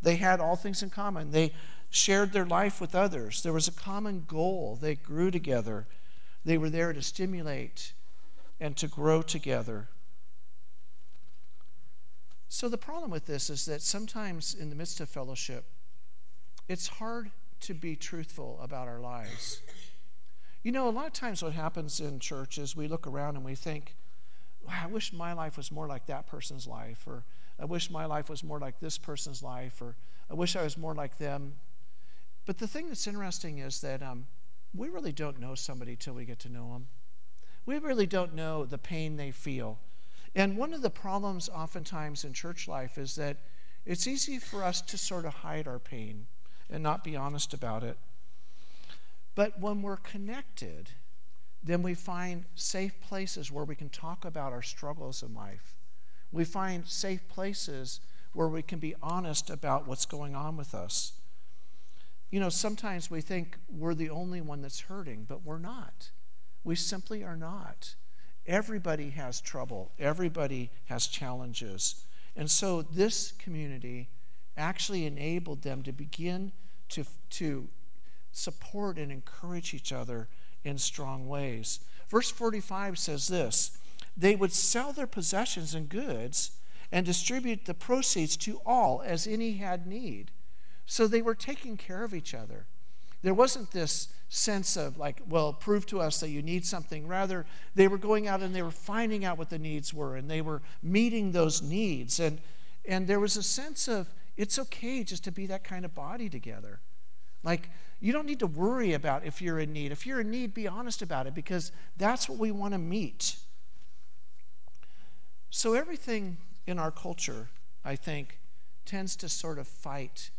They 0.00 0.16
had 0.16 0.40
all 0.40 0.56
things 0.56 0.82
in 0.82 0.90
common. 0.90 1.30
They 1.30 1.52
shared 1.90 2.32
their 2.32 2.46
life 2.46 2.80
with 2.80 2.94
others. 2.94 3.42
There 3.42 3.52
was 3.52 3.68
a 3.68 3.72
common 3.72 4.24
goal. 4.26 4.78
They 4.80 4.94
grew 4.94 5.30
together. 5.30 5.86
They 6.44 6.56
were 6.56 6.70
there 6.70 6.92
to 6.92 7.02
stimulate 7.02 7.92
and 8.60 8.76
to 8.76 8.88
grow 8.88 9.22
together. 9.22 9.88
So, 12.48 12.68
the 12.68 12.78
problem 12.78 13.10
with 13.10 13.26
this 13.26 13.50
is 13.50 13.66
that 13.66 13.82
sometimes 13.82 14.54
in 14.54 14.70
the 14.70 14.76
midst 14.76 15.00
of 15.00 15.10
fellowship, 15.10 15.66
it's 16.66 16.88
hard 16.88 17.30
to 17.60 17.74
be 17.74 17.94
truthful 17.94 18.58
about 18.62 18.88
our 18.88 19.00
lives. 19.00 19.60
You 20.62 20.72
know, 20.72 20.88
a 20.88 20.90
lot 20.90 21.06
of 21.06 21.12
times 21.12 21.42
what 21.42 21.52
happens 21.52 22.00
in 22.00 22.20
church 22.20 22.56
is 22.56 22.74
we 22.74 22.88
look 22.88 23.06
around 23.06 23.36
and 23.36 23.44
we 23.44 23.54
think, 23.54 23.94
wow, 24.68 24.74
I 24.84 24.86
wish 24.86 25.12
my 25.12 25.32
life 25.32 25.56
was 25.56 25.72
more 25.72 25.86
like 25.86 26.06
that 26.06 26.26
person's 26.26 26.66
life, 26.66 27.04
or 27.06 27.24
I 27.58 27.64
wish 27.64 27.90
my 27.90 28.04
life 28.04 28.28
was 28.28 28.44
more 28.44 28.58
like 28.58 28.78
this 28.80 28.98
person's 28.98 29.42
life, 29.42 29.80
or 29.80 29.96
I 30.30 30.34
wish 30.34 30.54
I 30.54 30.62
was 30.62 30.76
more 30.76 30.94
like 30.94 31.18
them. 31.18 31.54
But 32.46 32.58
the 32.58 32.68
thing 32.68 32.88
that's 32.88 33.06
interesting 33.06 33.58
is 33.58 33.80
that 33.80 34.02
um, 34.02 34.26
we 34.74 34.88
really 34.88 35.12
don't 35.12 35.40
know 35.40 35.54
somebody 35.54 35.96
till 35.96 36.14
we 36.14 36.24
get 36.24 36.38
to 36.40 36.48
know 36.48 36.72
them. 36.72 36.86
We 37.66 37.78
really 37.78 38.06
don't 38.06 38.34
know 38.34 38.64
the 38.64 38.78
pain 38.78 39.16
they 39.16 39.30
feel. 39.30 39.78
And 40.34 40.56
one 40.56 40.72
of 40.72 40.82
the 40.82 40.90
problems 40.90 41.48
oftentimes 41.48 42.24
in 42.24 42.32
church 42.32 42.68
life 42.68 42.98
is 42.98 43.16
that 43.16 43.38
it's 43.84 44.06
easy 44.06 44.38
for 44.38 44.62
us 44.62 44.80
to 44.82 44.98
sort 44.98 45.24
of 45.24 45.34
hide 45.34 45.66
our 45.66 45.78
pain 45.78 46.26
and 46.70 46.82
not 46.82 47.02
be 47.02 47.16
honest 47.16 47.54
about 47.54 47.82
it. 47.82 47.96
But 49.34 49.58
when 49.60 49.82
we're 49.82 49.96
connected, 49.96 50.90
then 51.62 51.82
we 51.82 51.94
find 51.94 52.44
safe 52.54 53.00
places 53.00 53.50
where 53.50 53.64
we 53.64 53.74
can 53.74 53.88
talk 53.88 54.24
about 54.24 54.52
our 54.52 54.62
struggles 54.62 55.22
in 55.22 55.34
life. 55.34 55.74
We 56.30 56.44
find 56.44 56.86
safe 56.86 57.26
places 57.28 58.00
where 58.32 58.48
we 58.48 58.62
can 58.62 58.78
be 58.78 58.94
honest 59.02 59.50
about 59.50 59.88
what's 59.88 60.06
going 60.06 60.34
on 60.34 60.56
with 60.56 60.74
us. 60.74 61.12
You 62.30 62.40
know, 62.40 62.50
sometimes 62.50 63.10
we 63.10 63.20
think 63.20 63.56
we're 63.68 63.94
the 63.94 64.10
only 64.10 64.40
one 64.40 64.60
that's 64.60 64.80
hurting, 64.80 65.24
but 65.28 65.44
we're 65.44 65.58
not. 65.58 66.10
We 66.62 66.76
simply 66.76 67.24
are 67.24 67.36
not. 67.36 67.94
Everybody 68.46 69.10
has 69.10 69.40
trouble, 69.40 69.92
everybody 69.98 70.70
has 70.86 71.06
challenges. 71.06 72.04
And 72.36 72.50
so 72.50 72.82
this 72.82 73.32
community 73.32 74.08
actually 74.56 75.06
enabled 75.06 75.62
them 75.62 75.82
to 75.82 75.92
begin 75.92 76.52
to, 76.90 77.04
to 77.30 77.68
support 78.32 78.98
and 78.98 79.10
encourage 79.10 79.74
each 79.74 79.92
other 79.92 80.28
in 80.68 80.78
strong 80.78 81.28
ways. 81.28 81.80
Verse 82.08 82.30
45 82.30 82.98
says 82.98 83.28
this 83.28 83.78
They 84.16 84.36
would 84.36 84.52
sell 84.52 84.92
their 84.92 85.06
possessions 85.06 85.74
and 85.74 85.88
goods 85.88 86.52
and 86.90 87.04
distribute 87.04 87.64
the 87.64 87.74
proceeds 87.74 88.36
to 88.36 88.60
all 88.64 89.02
as 89.04 89.26
any 89.26 89.54
had 89.54 89.86
need. 89.86 90.30
So 90.86 91.06
they 91.06 91.20
were 91.20 91.34
taking 91.34 91.76
care 91.76 92.02
of 92.02 92.14
each 92.14 92.32
other. 92.32 92.66
There 93.22 93.34
wasn't 93.34 93.72
this 93.72 94.08
sense 94.28 94.76
of, 94.76 94.96
like, 94.96 95.20
well, 95.28 95.52
prove 95.52 95.86
to 95.86 96.00
us 96.00 96.20
that 96.20 96.30
you 96.30 96.40
need 96.40 96.64
something. 96.64 97.06
Rather, 97.06 97.46
they 97.74 97.88
were 97.88 97.98
going 97.98 98.28
out 98.28 98.40
and 98.40 98.54
they 98.54 98.62
were 98.62 98.70
finding 98.70 99.24
out 99.24 99.38
what 99.38 99.50
the 99.50 99.58
needs 99.58 99.92
were 99.92 100.16
and 100.16 100.30
they 100.30 100.40
were 100.40 100.62
meeting 100.82 101.32
those 101.32 101.60
needs. 101.60 102.20
And, 102.20 102.40
and 102.86 103.06
there 103.06 103.20
was 103.20 103.36
a 103.36 103.42
sense 103.42 103.88
of, 103.88 104.08
it's 104.36 104.58
okay 104.58 105.02
just 105.02 105.24
to 105.24 105.32
be 105.32 105.46
that 105.46 105.64
kind 105.64 105.84
of 105.84 105.94
body 105.94 106.28
together. 106.28 106.80
Like, 107.42 107.70
you 108.00 108.12
don't 108.12 108.26
need 108.26 108.38
to 108.40 108.46
worry 108.46 108.92
about 108.92 109.24
if 109.24 109.42
you're 109.42 109.58
in 109.58 109.72
need. 109.72 109.90
If 109.90 110.06
you're 110.06 110.20
in 110.20 110.30
need, 110.30 110.54
be 110.54 110.68
honest 110.68 111.02
about 111.02 111.26
it 111.26 111.34
because 111.34 111.72
that's 111.96 112.28
what 112.28 112.38
we 112.38 112.50
want 112.50 112.72
to 112.72 112.78
meet. 112.78 113.36
So, 115.50 115.74
everything 115.74 116.36
in 116.66 116.78
our 116.78 116.90
culture, 116.90 117.48
I 117.84 117.96
think, 117.96 118.38
tends 118.84 119.16
to 119.16 119.28
sort 119.28 119.58
of 119.58 119.66
fight 119.66 120.30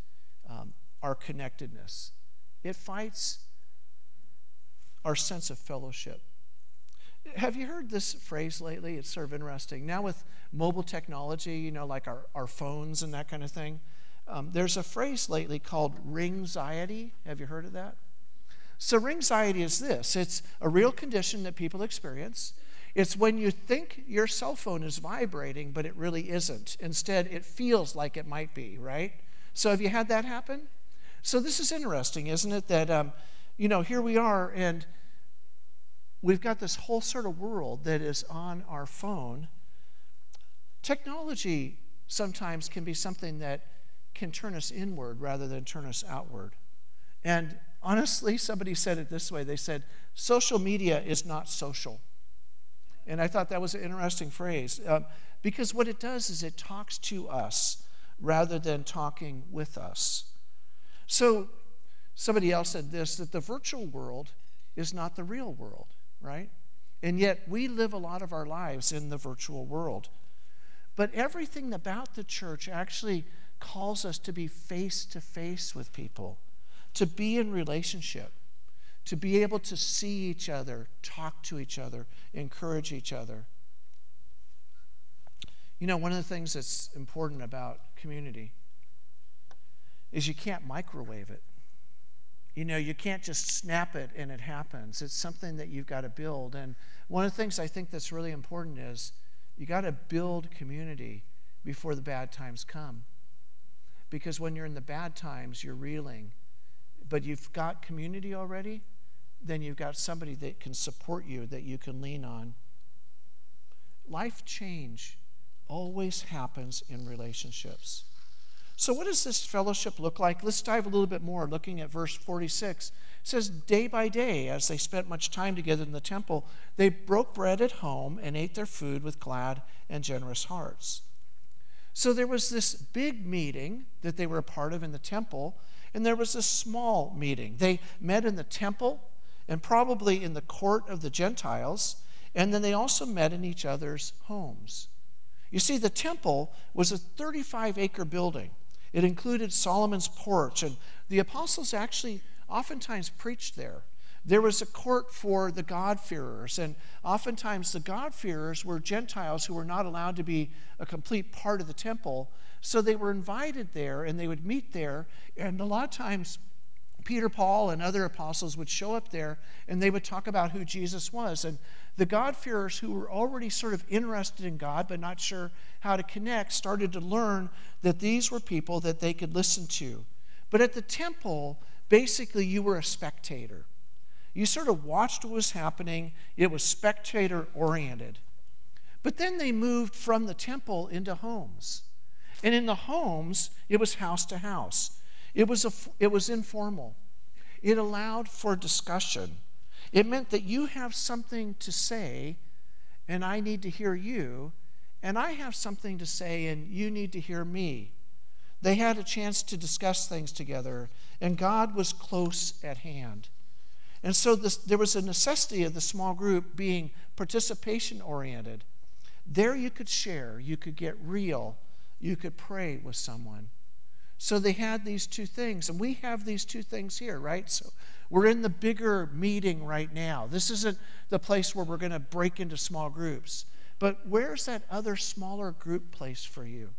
um, 0.50 0.74
our 1.02 1.16
connectedness. 1.16 2.12
It 2.64 2.76
fights 2.76 3.40
our 5.04 5.16
sense 5.16 5.50
of 5.50 5.58
fellowship. 5.58 6.22
Have 7.36 7.56
you 7.56 7.68
heard 7.68 7.90
this 7.90 8.14
phrase 8.14 8.62
lately? 8.62 8.96
It's 8.96 9.10
sort 9.10 9.26
of 9.26 9.34
interesting. 9.34 9.86
Now, 9.86 10.02
with 10.02 10.24
mobile 10.52 10.84
technology, 10.84 11.58
you 11.58 11.72
know, 11.72 11.86
like 11.86 12.08
our, 12.08 12.26
our 12.34 12.48
phones 12.48 13.04
and 13.04 13.14
that 13.14 13.30
kind 13.30 13.44
of 13.44 13.52
thing, 13.52 13.80
um, 14.30 14.50
there's 14.54 14.78
a 14.78 14.84
phrase 14.84 15.30
lately 15.30 15.60
called 15.60 15.96
ringxiety. 16.06 17.14
Have 17.26 17.40
you 17.40 17.48
heard 17.48 17.66
of 17.66 17.74
that? 17.74 17.96
So, 18.78 18.98
ringxiety 18.98 19.62
is 19.62 19.80
this 19.80 20.16
it's 20.16 20.42
a 20.62 20.70
real 20.70 20.92
condition 20.92 21.44
that 21.44 21.56
people 21.56 21.82
experience. 21.82 22.54
It's 22.96 23.16
when 23.16 23.38
you 23.38 23.52
think 23.52 24.04
your 24.08 24.26
cell 24.26 24.56
phone 24.56 24.84
is 24.84 24.98
vibrating, 24.98 25.72
but 25.72 25.86
it 25.86 25.96
really 25.96 26.30
isn't. 26.30 26.78
Instead, 26.80 27.28
it 27.28 27.46
feels 27.46 27.96
like 27.96 28.18
it 28.18 28.26
might 28.26 28.54
be, 28.54 28.78
right? 28.78 29.14
So, 29.54 29.70
have 29.70 29.82
you 29.82 29.90
had 29.90 30.08
that 30.08 30.26
happen? 30.26 30.68
So, 31.22 31.40
this 31.40 31.60
is 31.60 31.72
interesting, 31.72 32.28
isn't 32.28 32.52
it? 32.52 32.68
That, 32.68 32.90
um, 32.90 33.12
you 33.58 33.68
know, 33.68 33.82
here 33.82 34.02
we 34.02 34.16
are, 34.16 34.52
and 34.56 34.86
we've 36.22 36.42
got 36.42 36.60
this 36.60 36.76
whole 36.76 37.02
sort 37.02 37.26
of 37.26 37.40
world 37.40 37.84
that 37.84 38.02
is 38.02 38.24
on 38.30 38.64
our 38.70 38.86
phone. 38.86 39.48
Technology 40.82 41.78
sometimes 42.08 42.70
can 42.70 42.84
be 42.84 42.94
something 42.94 43.40
that 43.40 43.66
can 44.20 44.32
turn 44.32 44.54
us 44.54 44.70
inward 44.70 45.22
rather 45.22 45.48
than 45.48 45.64
turn 45.64 45.86
us 45.86 46.04
outward. 46.08 46.54
And 47.24 47.58
honestly, 47.82 48.38
somebody 48.38 48.76
said 48.76 48.98
it 48.98 49.10
this 49.10 49.32
way 49.32 49.44
they 49.44 49.56
said, 49.56 49.84
social 50.14 50.60
media 50.60 51.02
is 51.02 51.26
not 51.26 51.48
social. 51.48 52.02
And 53.08 53.22
I 53.22 53.28
thought 53.28 53.50
that 53.50 53.62
was 53.62 53.74
an 53.74 53.82
interesting 53.82 54.30
phrase 54.30 54.82
um, 54.86 55.06
because 55.42 55.74
what 55.74 55.88
it 55.88 56.00
does 56.00 56.30
is 56.30 56.44
it 56.44 56.58
talks 56.58 56.98
to 57.00 57.28
us 57.30 57.84
rather 58.20 58.60
than 58.60 58.84
talking 58.84 59.44
with 59.50 59.78
us. 59.78 60.26
So, 61.08 61.48
somebody 62.14 62.52
else 62.52 62.70
said 62.70 62.92
this 62.92 63.16
that 63.16 63.32
the 63.32 63.40
virtual 63.40 63.88
world 63.88 64.34
is 64.76 64.94
not 64.94 65.16
the 65.16 65.24
real 65.24 65.54
world, 65.54 65.88
right? 66.22 66.50
And 67.02 67.18
yet, 67.18 67.48
we 67.48 67.68
live 67.68 67.94
a 67.94 67.98
lot 67.98 68.22
of 68.22 68.34
our 68.34 68.46
lives 68.46 68.92
in 68.92 69.10
the 69.10 69.18
virtual 69.18 69.66
world. 69.66 70.10
But 70.96 71.14
everything 71.16 71.74
about 71.74 72.16
the 72.16 72.26
church 72.26 72.68
actually 72.68 73.26
calls 73.60 74.06
us 74.06 74.18
to 74.20 74.32
be 74.32 74.48
face 74.48 75.06
to 75.06 75.22
face 75.22 75.76
with 75.76 75.94
people, 75.94 76.40
to 76.94 77.06
be 77.06 77.38
in 77.38 77.52
relationship, 77.52 78.32
to 79.06 79.16
be 79.16 79.42
able 79.42 79.60
to 79.60 79.76
see 79.76 80.30
each 80.30 80.50
other, 80.50 80.88
talk 81.02 81.42
to 81.44 81.60
each 81.60 81.80
other, 81.80 82.06
encourage 82.34 82.92
each 82.92 83.12
other. 83.12 83.46
You 85.80 85.88
know, 85.88 85.98
one 85.98 86.12
of 86.12 86.18
the 86.18 86.24
things 86.24 86.54
that's 86.54 86.90
important 86.96 87.42
about 87.42 87.80
community 87.96 88.52
is 90.12 90.28
you 90.28 90.34
can't 90.34 90.68
microwave 90.68 91.30
it. 91.30 91.42
You 92.56 92.66
know, 92.66 92.78
you 92.78 92.94
can't 92.94 93.24
just 93.24 93.52
snap 93.52 93.96
it 93.96 94.10
and 94.16 94.32
it 94.32 94.42
happens. 94.42 95.02
It's 95.02 95.14
something 95.14 95.56
that 95.58 95.70
you've 95.70 95.88
got 95.88 96.02
to 96.02 96.10
build. 96.10 96.56
And 96.56 96.76
one 97.08 97.24
of 97.24 97.32
the 97.32 97.38
things 97.38 97.60
I 97.60 97.68
think 97.68 97.92
that's 97.92 98.12
really 98.12 98.32
important 98.32 98.78
is 98.80 99.14
you 99.58 99.66
got 99.66 99.82
to 99.82 99.92
build 99.92 100.52
community 100.52 101.24
before 101.64 101.96
the 101.96 102.02
bad 102.02 102.32
times 102.32 102.64
come. 102.64 103.04
Because 104.10 104.40
when 104.40 104.56
you're 104.56 104.66
in 104.66 104.74
the 104.74 104.82
bad 104.82 105.16
times, 105.16 105.64
you're 105.64 105.76
reeling. 105.76 106.32
But 107.08 107.24
you've 107.24 107.52
got 107.54 107.82
community 107.82 108.34
already, 108.36 108.82
then 109.42 109.62
you've 109.62 109.78
got 109.78 109.98
somebody 109.98 110.36
that 110.36 110.60
can 110.60 110.74
support 110.74 111.26
you, 111.26 111.46
that 111.48 111.64
you 111.64 111.78
can 111.78 112.02
lean 112.02 112.26
on. 112.26 112.54
Life 114.08 114.44
change 114.46 115.18
always 115.68 116.24
happens 116.24 116.84
in 116.90 117.08
relationships. 117.08 118.04
So, 118.76 118.94
what 118.94 119.08
does 119.08 119.26
this 119.26 119.46
fellowship 119.46 120.00
look 120.00 120.20
like? 120.20 120.42
Let's 120.42 120.62
dive 120.62 120.86
a 120.86 120.90
little 120.90 121.06
bit 121.06 121.22
more, 121.22 121.48
looking 121.48 121.82
at 121.82 121.92
verse 121.92 122.16
46. 122.16 122.88
It 122.88 122.94
says, 123.24 123.50
Day 123.50 123.88
by 123.88 124.08
day, 124.08 124.48
as 124.48 124.70
they 124.70 124.78
spent 124.78 125.10
much 125.10 125.32
time 125.32 125.54
together 125.54 125.84
in 125.84 125.92
the 125.92 126.00
temple, 126.00 126.48
they 126.78 126.88
broke 126.88 127.34
bread 127.34 127.60
at 127.60 127.74
home 127.74 128.20
and 128.24 128.38
ate 128.38 128.56
their 128.56 128.66
food 128.66 129.04
with 129.04 129.20
glad 129.20 129.62
and 129.90 130.02
generous 130.02 130.46
hearts. 130.46 131.02
So, 131.94 132.14
there 132.14 132.28
was 132.28 132.50
this 132.50 132.74
big 132.76 133.26
meeting 133.26 133.86
that 134.02 134.16
they 134.18 134.28
were 134.28 134.38
a 134.38 134.44
part 134.44 134.74
of 134.74 134.84
in 134.84 134.92
the 134.92 135.00
temple, 135.00 135.58
and 135.94 136.06
there 136.06 136.16
was 136.16 136.36
a 136.36 136.42
small 136.42 137.14
meeting. 137.18 137.56
They 137.58 137.80
met 138.00 138.26
in 138.26 138.36
the 138.36 138.44
temple 138.44 139.02
and 139.48 139.62
probably 139.64 140.24
in 140.24 140.34
the 140.34 140.42
court 140.42 140.88
of 140.88 141.02
the 141.02 141.10
Gentiles, 141.10 141.98
and 142.36 142.54
then 142.54 142.62
they 142.62 142.74
also 142.74 143.06
met 143.06 143.34
in 143.34 143.44
each 143.44 143.66
other's 143.66 144.14
homes. 144.26 144.88
You 145.50 145.60
see, 145.60 145.78
the 145.78 145.90
temple 145.90 146.54
was 146.74 146.92
a 146.92 146.98
35 146.98 147.78
acre 147.80 148.06
building. 148.06 148.52
It 148.94 149.04
included 149.04 149.52
Solomon's 149.52 150.08
porch, 150.08 150.62
and 150.62 150.78
the 151.10 151.20
apostles 151.20 151.74
actually 151.74 152.22
oftentimes 152.48 153.10
preached 153.10 153.56
there. 153.56 153.82
There 154.26 154.42
was 154.42 154.62
a 154.62 154.66
court 154.66 155.14
for 155.14 155.52
the 155.52 155.64
God-fearers. 155.64 156.60
And 156.60 156.76
oftentimes, 157.04 157.72
the 157.72 157.80
God-fearers 157.80 158.66
were 158.66 158.80
Gentiles 158.80 159.46
who 159.46 159.54
were 159.54 159.66
not 159.66 159.86
allowed 159.86 160.16
to 160.18 160.24
be 160.24 160.52
a 160.80 160.86
complete 160.86 161.32
part 161.32 161.62
of 161.62 161.68
the 161.68 161.74
temple. 161.74 162.32
So 162.62 162.82
they 162.82 162.96
were 162.96 163.12
invited 163.12 163.70
there 163.74 164.04
and 164.04 164.20
they 164.20 164.28
would 164.28 164.46
meet 164.46 164.74
there. 164.74 165.08
And 165.38 165.62
a 165.62 165.66
lot 165.66 165.86
of 165.86 165.92
times, 165.92 166.38
Peter, 167.06 167.30
Paul, 167.30 167.70
and 167.70 167.82
other 167.82 168.04
apostles 168.04 168.58
would 168.58 168.70
show 168.70 168.94
up 168.94 169.10
there 169.10 169.40
and 169.68 169.82
they 169.82 169.90
would 169.90 170.04
talk 170.04 170.28
about 170.28 170.52
who 170.52 170.66
Jesus 170.66 171.14
was. 171.14 171.46
And 171.46 171.58
the 171.96 172.06
God-fearers 172.06 172.80
who 172.80 172.92
were 172.92 173.10
already 173.10 173.50
sort 173.50 173.74
of 173.74 173.86
interested 173.90 174.46
in 174.46 174.58
God 174.58 174.88
but 174.88 175.00
not 175.00 175.20
sure 175.20 175.52
how 175.80 175.96
to 175.96 176.04
connect 176.04 176.52
started 176.52 176.92
to 176.94 177.00
learn 177.00 177.50
that 177.82 178.00
these 178.00 178.30
were 178.30 178.42
people 178.42 178.82
that 178.82 179.00
they 179.00 179.14
could 179.14 179.34
listen 179.34 179.66
to. 179.68 180.06
But 180.50 180.62
at 180.62 180.74
the 180.74 180.82
temple, 180.82 181.62
basically, 181.88 182.46
you 182.46 182.62
were 182.62 182.78
a 182.78 182.84
spectator. 182.84 183.66
You 184.40 184.46
sort 184.46 184.70
of 184.70 184.86
watched 184.86 185.26
what 185.26 185.34
was 185.34 185.52
happening, 185.52 186.14
it 186.38 186.50
was 186.50 186.64
spectator 186.64 187.48
oriented. 187.54 188.20
But 189.04 189.18
then 189.18 189.38
they 189.38 189.52
moved 189.52 189.94
from 189.94 190.28
the 190.28 190.34
temple 190.34 190.88
into 190.88 191.14
homes. 191.14 191.82
And 192.42 192.56
in 192.56 192.66
the 192.66 192.74
homes, 192.74 193.50
it 193.68 193.82
was 193.82 193.96
house 193.96 194.26
to 194.28 194.38
house. 194.38 195.02
It 195.36 195.50
was, 195.50 195.66
a, 195.66 195.72
it 196.00 196.08
was 196.08 196.30
informal. 196.30 196.96
It 197.62 197.78
allowed 197.78 198.30
for 198.30 198.56
discussion. 198.56 199.40
It 199.92 200.06
meant 200.06 200.30
that 200.30 200.44
you 200.44 200.68
have 200.68 200.96
something 200.96 201.56
to 201.60 201.72
say, 201.74 202.38
and 203.10 203.26
I 203.26 203.42
need 203.42 203.62
to 203.64 203.70
hear 203.70 203.94
you, 203.94 204.54
and 205.04 205.20
I 205.20 205.32
have 205.32 205.54
something 205.54 205.98
to 205.98 206.06
say, 206.06 206.48
and 206.48 206.66
you 206.70 206.90
need 206.90 207.12
to 207.12 207.20
hear 207.20 207.44
me. 207.44 207.92
They 208.62 208.76
had 208.76 208.98
a 208.98 209.04
chance 209.04 209.44
to 209.44 209.58
discuss 209.58 210.08
things 210.08 210.32
together, 210.32 210.90
and 211.20 211.38
God 211.38 211.76
was 211.76 211.92
close 211.92 212.54
at 212.64 212.78
hand. 212.78 213.28
And 214.04 214.16
so 214.16 214.36
this, 214.36 214.58
there 214.58 214.78
was 214.78 214.96
a 214.96 215.02
necessity 215.02 215.64
of 215.64 215.74
the 215.74 215.82
small 215.82 216.14
group 216.14 216.56
being 216.56 216.92
participation 217.16 218.02
oriented. 218.02 218.64
There 219.26 219.56
you 219.56 219.70
could 219.70 219.90
share, 219.90 220.40
you 220.40 220.58
could 220.58 220.76
get 220.76 220.96
real, 221.04 221.58
you 222.00 222.16
could 222.16 222.38
pray 222.38 222.78
with 222.78 222.96
someone. 222.96 223.50
So 224.18 224.40
they 224.40 224.54
had 224.54 224.84
these 224.84 225.08
two 225.08 225.26
things, 225.26 225.70
and 225.70 225.80
we 225.80 225.94
have 226.02 226.26
these 226.26 226.44
two 226.44 226.64
things 226.64 226.98
here, 226.98 227.20
right? 227.20 227.50
So 227.50 227.72
we're 228.10 228.26
in 228.26 228.42
the 228.42 228.50
bigger 228.50 229.10
meeting 229.14 229.64
right 229.64 229.94
now. 229.94 230.28
This 230.30 230.50
isn't 230.50 230.78
the 231.10 231.20
place 231.20 231.54
where 231.54 231.64
we're 231.64 231.78
going 231.78 231.92
to 231.92 232.00
break 232.00 232.40
into 232.40 232.58
small 232.58 232.90
groups. 232.90 233.46
But 233.80 234.06
where's 234.08 234.46
that 234.46 234.64
other 234.70 234.98
smaller 234.98 235.52
group 235.52 235.92
place 235.92 236.24
for 236.24 236.46
you? 236.46 236.72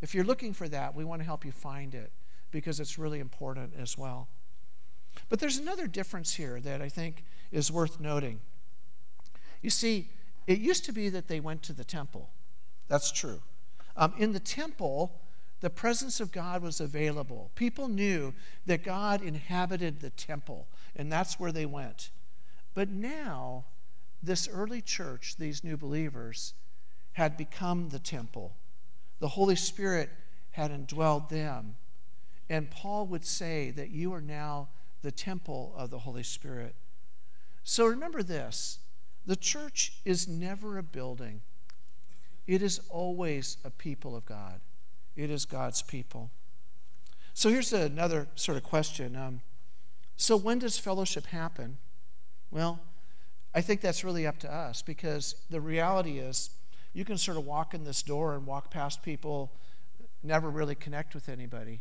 If 0.00 0.14
you're 0.14 0.24
looking 0.24 0.52
for 0.52 0.68
that, 0.68 0.94
we 0.94 1.04
want 1.04 1.20
to 1.20 1.26
help 1.26 1.44
you 1.44 1.52
find 1.52 1.94
it 1.94 2.12
because 2.50 2.80
it's 2.80 2.98
really 2.98 3.20
important 3.20 3.74
as 3.78 3.98
well. 3.98 4.28
But 5.28 5.40
there's 5.40 5.58
another 5.58 5.86
difference 5.86 6.34
here 6.34 6.60
that 6.60 6.80
I 6.80 6.88
think 6.88 7.24
is 7.52 7.70
worth 7.70 8.00
noting. 8.00 8.40
You 9.62 9.70
see, 9.70 10.08
it 10.46 10.58
used 10.58 10.84
to 10.86 10.92
be 10.92 11.08
that 11.10 11.28
they 11.28 11.40
went 11.40 11.62
to 11.64 11.72
the 11.72 11.84
temple. 11.84 12.30
That's 12.88 13.12
true. 13.12 13.42
Um, 13.96 14.14
in 14.18 14.32
the 14.32 14.40
temple, 14.40 15.20
the 15.60 15.70
presence 15.70 16.20
of 16.20 16.32
God 16.32 16.62
was 16.62 16.80
available. 16.80 17.50
People 17.54 17.88
knew 17.88 18.32
that 18.66 18.84
God 18.84 19.20
inhabited 19.22 20.00
the 20.00 20.10
temple, 20.10 20.68
and 20.94 21.10
that's 21.10 21.38
where 21.38 21.52
they 21.52 21.66
went. 21.66 22.10
But 22.74 22.88
now, 22.88 23.64
this 24.22 24.48
early 24.48 24.80
church, 24.80 25.36
these 25.36 25.64
new 25.64 25.76
believers, 25.76 26.54
had 27.12 27.36
become 27.36 27.88
the 27.88 27.98
temple. 27.98 28.54
The 29.18 29.28
Holy 29.28 29.56
Spirit 29.56 30.10
had 30.52 30.70
indwelled 30.70 31.28
them. 31.28 31.76
And 32.48 32.70
Paul 32.70 33.06
would 33.06 33.24
say 33.24 33.70
that 33.72 33.90
you 33.90 34.12
are 34.14 34.20
now 34.20 34.68
the 35.02 35.12
temple 35.12 35.72
of 35.76 35.90
the 35.90 36.00
Holy 36.00 36.22
Spirit. 36.22 36.74
So 37.64 37.86
remember 37.86 38.22
this 38.22 38.80
the 39.26 39.36
church 39.36 40.00
is 40.04 40.26
never 40.26 40.78
a 40.78 40.82
building, 40.82 41.42
it 42.46 42.62
is 42.62 42.80
always 42.88 43.58
a 43.64 43.70
people 43.70 44.16
of 44.16 44.24
God. 44.24 44.60
It 45.16 45.30
is 45.30 45.44
God's 45.44 45.82
people. 45.82 46.30
So 47.34 47.50
here's 47.50 47.72
another 47.72 48.28
sort 48.36 48.56
of 48.56 48.62
question. 48.62 49.16
Um, 49.16 49.40
so 50.16 50.36
when 50.36 50.60
does 50.60 50.78
fellowship 50.78 51.26
happen? 51.26 51.78
Well, 52.52 52.78
I 53.52 53.60
think 53.60 53.80
that's 53.80 54.04
really 54.04 54.26
up 54.26 54.38
to 54.40 54.52
us 54.52 54.80
because 54.80 55.34
the 55.50 55.60
reality 55.60 56.18
is 56.18 56.50
you 56.92 57.04
can 57.04 57.18
sort 57.18 57.36
of 57.36 57.44
walk 57.44 57.74
in 57.74 57.82
this 57.82 58.02
door 58.02 58.34
and 58.34 58.46
walk 58.46 58.70
past 58.70 59.02
people, 59.02 59.52
never 60.22 60.48
really 60.48 60.76
connect 60.76 61.14
with 61.14 61.28
anybody 61.28 61.80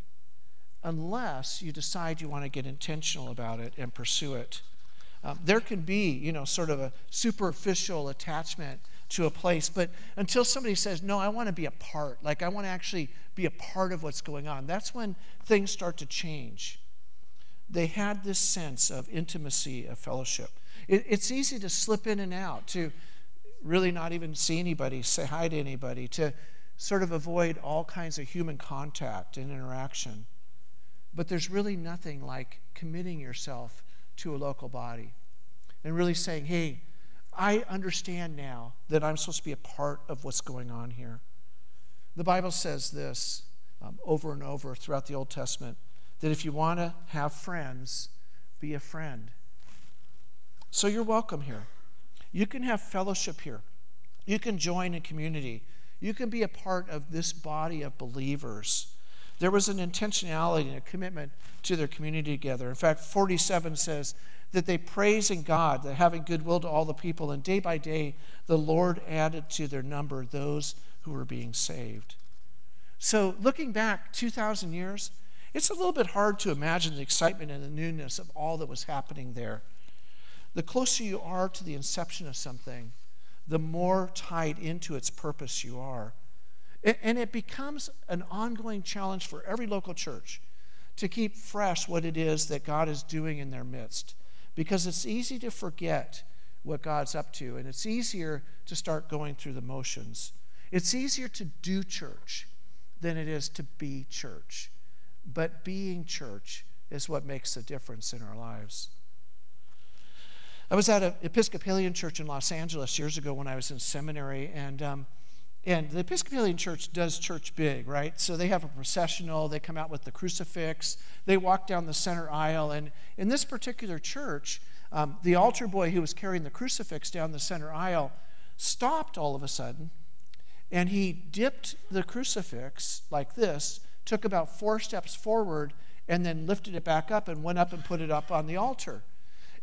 unless 0.84 1.62
you 1.62 1.72
decide 1.72 2.22
you 2.22 2.30
want 2.30 2.44
to 2.44 2.50
get 2.50 2.66
intentional 2.66 3.30
about 3.30 3.60
it 3.60 3.74
and 3.78 3.94
pursue 3.94 4.36
it. 4.36 4.62
Um, 5.24 5.40
there 5.44 5.60
can 5.60 5.82
be, 5.82 6.12
you 6.12 6.32
know, 6.32 6.46
sort 6.46 6.70
of 6.70 6.80
a 6.80 6.94
superficial 7.10 8.10
attachment 8.10 8.80
to 9.10 9.26
a 9.26 9.32
place, 9.32 9.70
but 9.70 9.90
until 10.16 10.44
somebody 10.44 10.76
says, 10.76 11.02
No, 11.02 11.18
I 11.18 11.30
want 11.30 11.48
to 11.48 11.54
be 11.54 11.66
a 11.66 11.72
part, 11.72 12.24
like 12.24 12.44
I 12.44 12.50
want 12.50 12.66
to 12.66 12.70
actually 12.70 13.10
be 13.36 13.46
a 13.46 13.52
part 13.52 13.92
of 13.92 14.04
what's 14.04 14.22
going 14.22 14.48
on, 14.48 14.68
that's 14.68 14.94
when 14.94 15.16
things 15.46 15.72
start 15.72 15.98
to 15.98 16.06
change. 16.06 16.80
They 17.70 17.88
had 17.88 18.24
this 18.24 18.40
sense 18.40 18.90
of 18.90 19.10
intimacy, 19.10 19.86
of 19.86 19.98
fellowship. 19.98 20.50
It, 20.88 21.06
it's 21.08 21.32
easy 21.32 21.60
to 21.60 21.70
slip 21.70 22.08
in 22.08 22.20
and 22.20 22.34
out, 22.34 22.68
to 22.68 22.92
really 23.64 23.92
not 23.92 24.14
even 24.14 24.36
see 24.36 24.60
anybody, 24.60 25.02
say 25.02 25.26
hi 25.26 25.48
to 25.48 25.58
anybody, 25.58 26.08
to 26.10 26.34
sort 26.78 27.04
of 27.04 27.12
avoid 27.12 27.58
all 27.64 27.84
kinds 27.84 28.18
of 28.18 28.30
human 28.30 28.58
contact 28.58 29.38
and 29.38 29.52
interaction. 29.52 30.26
But 31.18 31.30
there's 31.30 31.50
really 31.50 31.76
nothing 31.76 32.24
like 32.24 32.62
committing 32.76 33.20
yourself 33.20 33.84
to 34.18 34.36
a 34.36 34.38
local 34.38 34.70
body 34.70 35.16
and 35.84 35.96
really 35.96 36.14
saying, 36.14 36.46
hey, 36.46 36.82
I 37.36 37.66
understand 37.68 38.36
now 38.36 38.74
that 38.90 39.04
I'm 39.04 39.18
supposed 39.18 39.40
to 39.40 39.44
be 39.44 39.52
a 39.52 39.58
part 39.58 40.02
of 40.08 40.24
what's 40.24 40.42
going 40.42 40.70
on 40.70 40.92
here. 40.92 41.20
The 42.16 42.24
Bible 42.24 42.52
says 42.52 42.92
this 42.92 43.42
um, 43.82 43.98
over 44.06 44.32
and 44.32 44.44
over 44.44 44.76
throughout 44.76 45.08
the 45.08 45.16
Old 45.16 45.32
Testament 45.32 45.78
that 46.20 46.30
if 46.30 46.46
you 46.46 46.52
want 46.52 46.80
to 46.80 46.94
have 47.08 47.34
friends, 47.34 48.10
be 48.60 48.76
a 48.76 48.80
friend. 48.80 49.32
So 50.70 50.86
you're 50.86 51.02
welcome 51.02 51.42
here. 51.42 51.66
You 52.32 52.46
can 52.46 52.62
have 52.62 52.80
fellowship 52.80 53.42
here. 53.42 53.62
You 54.28 54.38
can 54.38 54.60
join 54.60 54.94
a 54.94 55.00
community. 55.00 55.64
You 56.00 56.14
can 56.14 56.30
be 56.30 56.44
a 56.44 56.48
part 56.48 56.88
of 56.92 57.12
this 57.12 57.34
body 57.34 57.82
of 57.82 57.98
believers 57.98 58.94
there 59.40 59.52
was 59.52 59.68
an 59.68 59.78
intentionality 59.78 60.68
and 60.68 60.78
a 60.78 60.82
commitment 60.82 61.32
to 61.64 61.76
their 61.76 61.88
community 61.88 62.32
together. 62.32 62.70
In 62.70 62.76
fact, 62.76 63.02
47 63.02 63.76
says 63.76 64.16
that 64.52 64.66
they 64.66 64.78
praise 64.78 65.30
in 65.30 65.44
God, 65.44 65.84
that 65.84 65.96
having 65.96 66.24
goodwill 66.24 66.60
to 66.62 66.68
all 66.68 66.86
the 66.86 66.94
people, 66.94 67.32
and 67.32 67.44
day 67.44 67.60
by 67.60 67.78
day 67.78 68.16
the 68.48 68.58
Lord 68.58 69.02
added 69.08 69.50
to 69.52 69.68
their 69.68 69.84
number 69.84 70.26
those 70.26 70.76
who 71.02 71.12
were 71.12 71.26
being 71.26 71.54
saved. 71.54 72.16
So, 73.00 73.36
looking 73.40 73.72
back 73.72 74.12
2,000 74.14 74.74
years, 74.74 75.12
it's 75.54 75.70
a 75.70 75.74
little 75.74 75.92
bit 75.92 76.08
hard 76.08 76.40
to 76.40 76.52
imagine 76.52 76.96
the 76.96 77.02
excitement 77.02 77.52
and 77.52 77.64
the 77.64 77.70
newness 77.70 78.20
of 78.20 78.32
all 78.36 78.58
that 78.58 78.70
was 78.70 78.84
happening 78.86 79.34
there. 79.34 79.62
The 80.56 80.64
closer 80.64 81.04
you 81.04 81.20
are 81.22 81.50
to 81.50 81.64
the 81.64 81.76
inception 81.76 82.28
of 82.28 82.36
something, 82.36 82.92
the 83.48 83.60
more 83.60 84.10
tied 84.16 84.58
into 84.58 84.96
its 84.96 85.10
purpose 85.10 85.64
you 85.64 85.80
are. 85.80 86.14
And 86.88 87.18
it 87.18 87.32
becomes 87.32 87.90
an 88.08 88.24
ongoing 88.32 88.82
challenge 88.82 89.28
for 89.28 89.44
every 89.44 89.68
local 89.68 89.94
church 89.94 90.42
to 90.96 91.08
keep 91.08 91.36
fresh 91.36 91.88
what 91.88 92.06
it 92.06 92.16
is 92.16 92.48
that 92.48 92.64
God 92.64 92.88
is 92.88 93.04
doing 93.04 93.40
in 93.40 93.52
their 93.52 93.66
midst. 93.66 94.16
Because 94.56 94.88
it's 94.88 95.06
easy 95.06 95.38
to 95.40 95.52
forget 95.52 96.24
what 96.64 96.82
God's 96.82 97.14
up 97.14 97.32
to, 97.34 97.58
and 97.58 97.68
it's 97.68 97.86
easier 97.86 98.44
to 98.66 98.76
start 98.76 99.10
going 99.10 99.36
through 99.36 99.54
the 99.54 99.62
motions. 99.62 100.32
It's 100.72 100.94
easier 100.94 101.28
to 101.30 101.46
do 101.46 101.84
church 101.84 102.48
than 103.00 103.18
it 103.18 103.28
is 103.28 103.50
to 103.50 103.64
be 103.64 104.06
church. 104.10 104.72
But 105.32 105.64
being 105.64 106.06
church 106.06 106.66
is 106.90 107.08
what 107.08 107.26
makes 107.26 107.54
the 107.54 107.62
difference 107.62 108.14
in 108.14 108.22
our 108.22 108.36
lives. 108.36 108.90
I 110.70 110.76
was 110.76 110.90
at 110.90 111.04
an 111.04 111.14
Episcopalian 111.22 111.94
church 111.94 112.20
in 112.20 112.28
Los 112.28 112.52
Angeles 112.52 112.98
years 112.98 113.18
ago 113.18 113.34
when 113.34 113.48
I 113.48 113.56
was 113.56 113.72
in 113.72 113.80
seminary, 113.80 114.52
and 114.54 114.82
um, 114.82 115.06
and 115.68 115.92
the 115.92 116.00
Episcopalian 116.00 116.58
Church 116.58 116.92
does 116.94 117.20
church 117.20 117.54
big, 117.56 117.88
right? 117.88 118.20
So 118.20 118.38
they 118.38 118.48
have 118.48 118.64
a 118.64 118.70
processional, 118.70 119.48
they 119.50 119.60
come 119.60 119.78
out 119.78 119.90
with 119.90 120.06
the 120.06 120.12
crucifix, 120.12 120.98
they 121.26 121.36
walk 121.38 121.68
down 121.68 121.86
the 121.86 121.94
center 121.94 122.32
aisle. 122.32 122.72
And 122.72 122.92
in 123.18 123.28
this 123.28 123.44
particular 123.44 124.00
church, 124.00 124.62
um, 124.94 125.18
the 125.24 125.36
altar 125.36 125.68
boy 125.68 125.92
who 125.92 126.00
was 126.00 126.14
carrying 126.14 126.44
the 126.44 126.50
crucifix 126.50 127.12
down 127.12 127.34
the 127.34 127.40
center 127.40 127.74
aisle 127.74 128.14
stopped 128.56 129.18
all 129.18 129.36
of 129.36 129.44
a 129.44 129.48
sudden 129.48 129.92
and 130.72 130.90
he 130.90 131.12
dipped 131.12 131.76
the 131.90 132.04
crucifix 132.04 133.04
like 133.10 133.36
this, 133.36 133.80
took 134.06 134.26
about 134.26 134.60
four 134.60 134.80
steps 134.80 135.16
forward, 135.16 135.74
and 136.08 136.26
then 136.26 136.46
lifted 136.46 136.76
it 136.76 136.84
back 136.84 137.12
up 137.12 137.28
and 137.28 137.44
went 137.44 137.60
up 137.60 137.74
and 137.74 137.84
put 137.84 138.02
it 138.02 138.12
up 138.12 138.32
on 138.32 138.48
the 138.48 138.58
altar. 138.58 139.04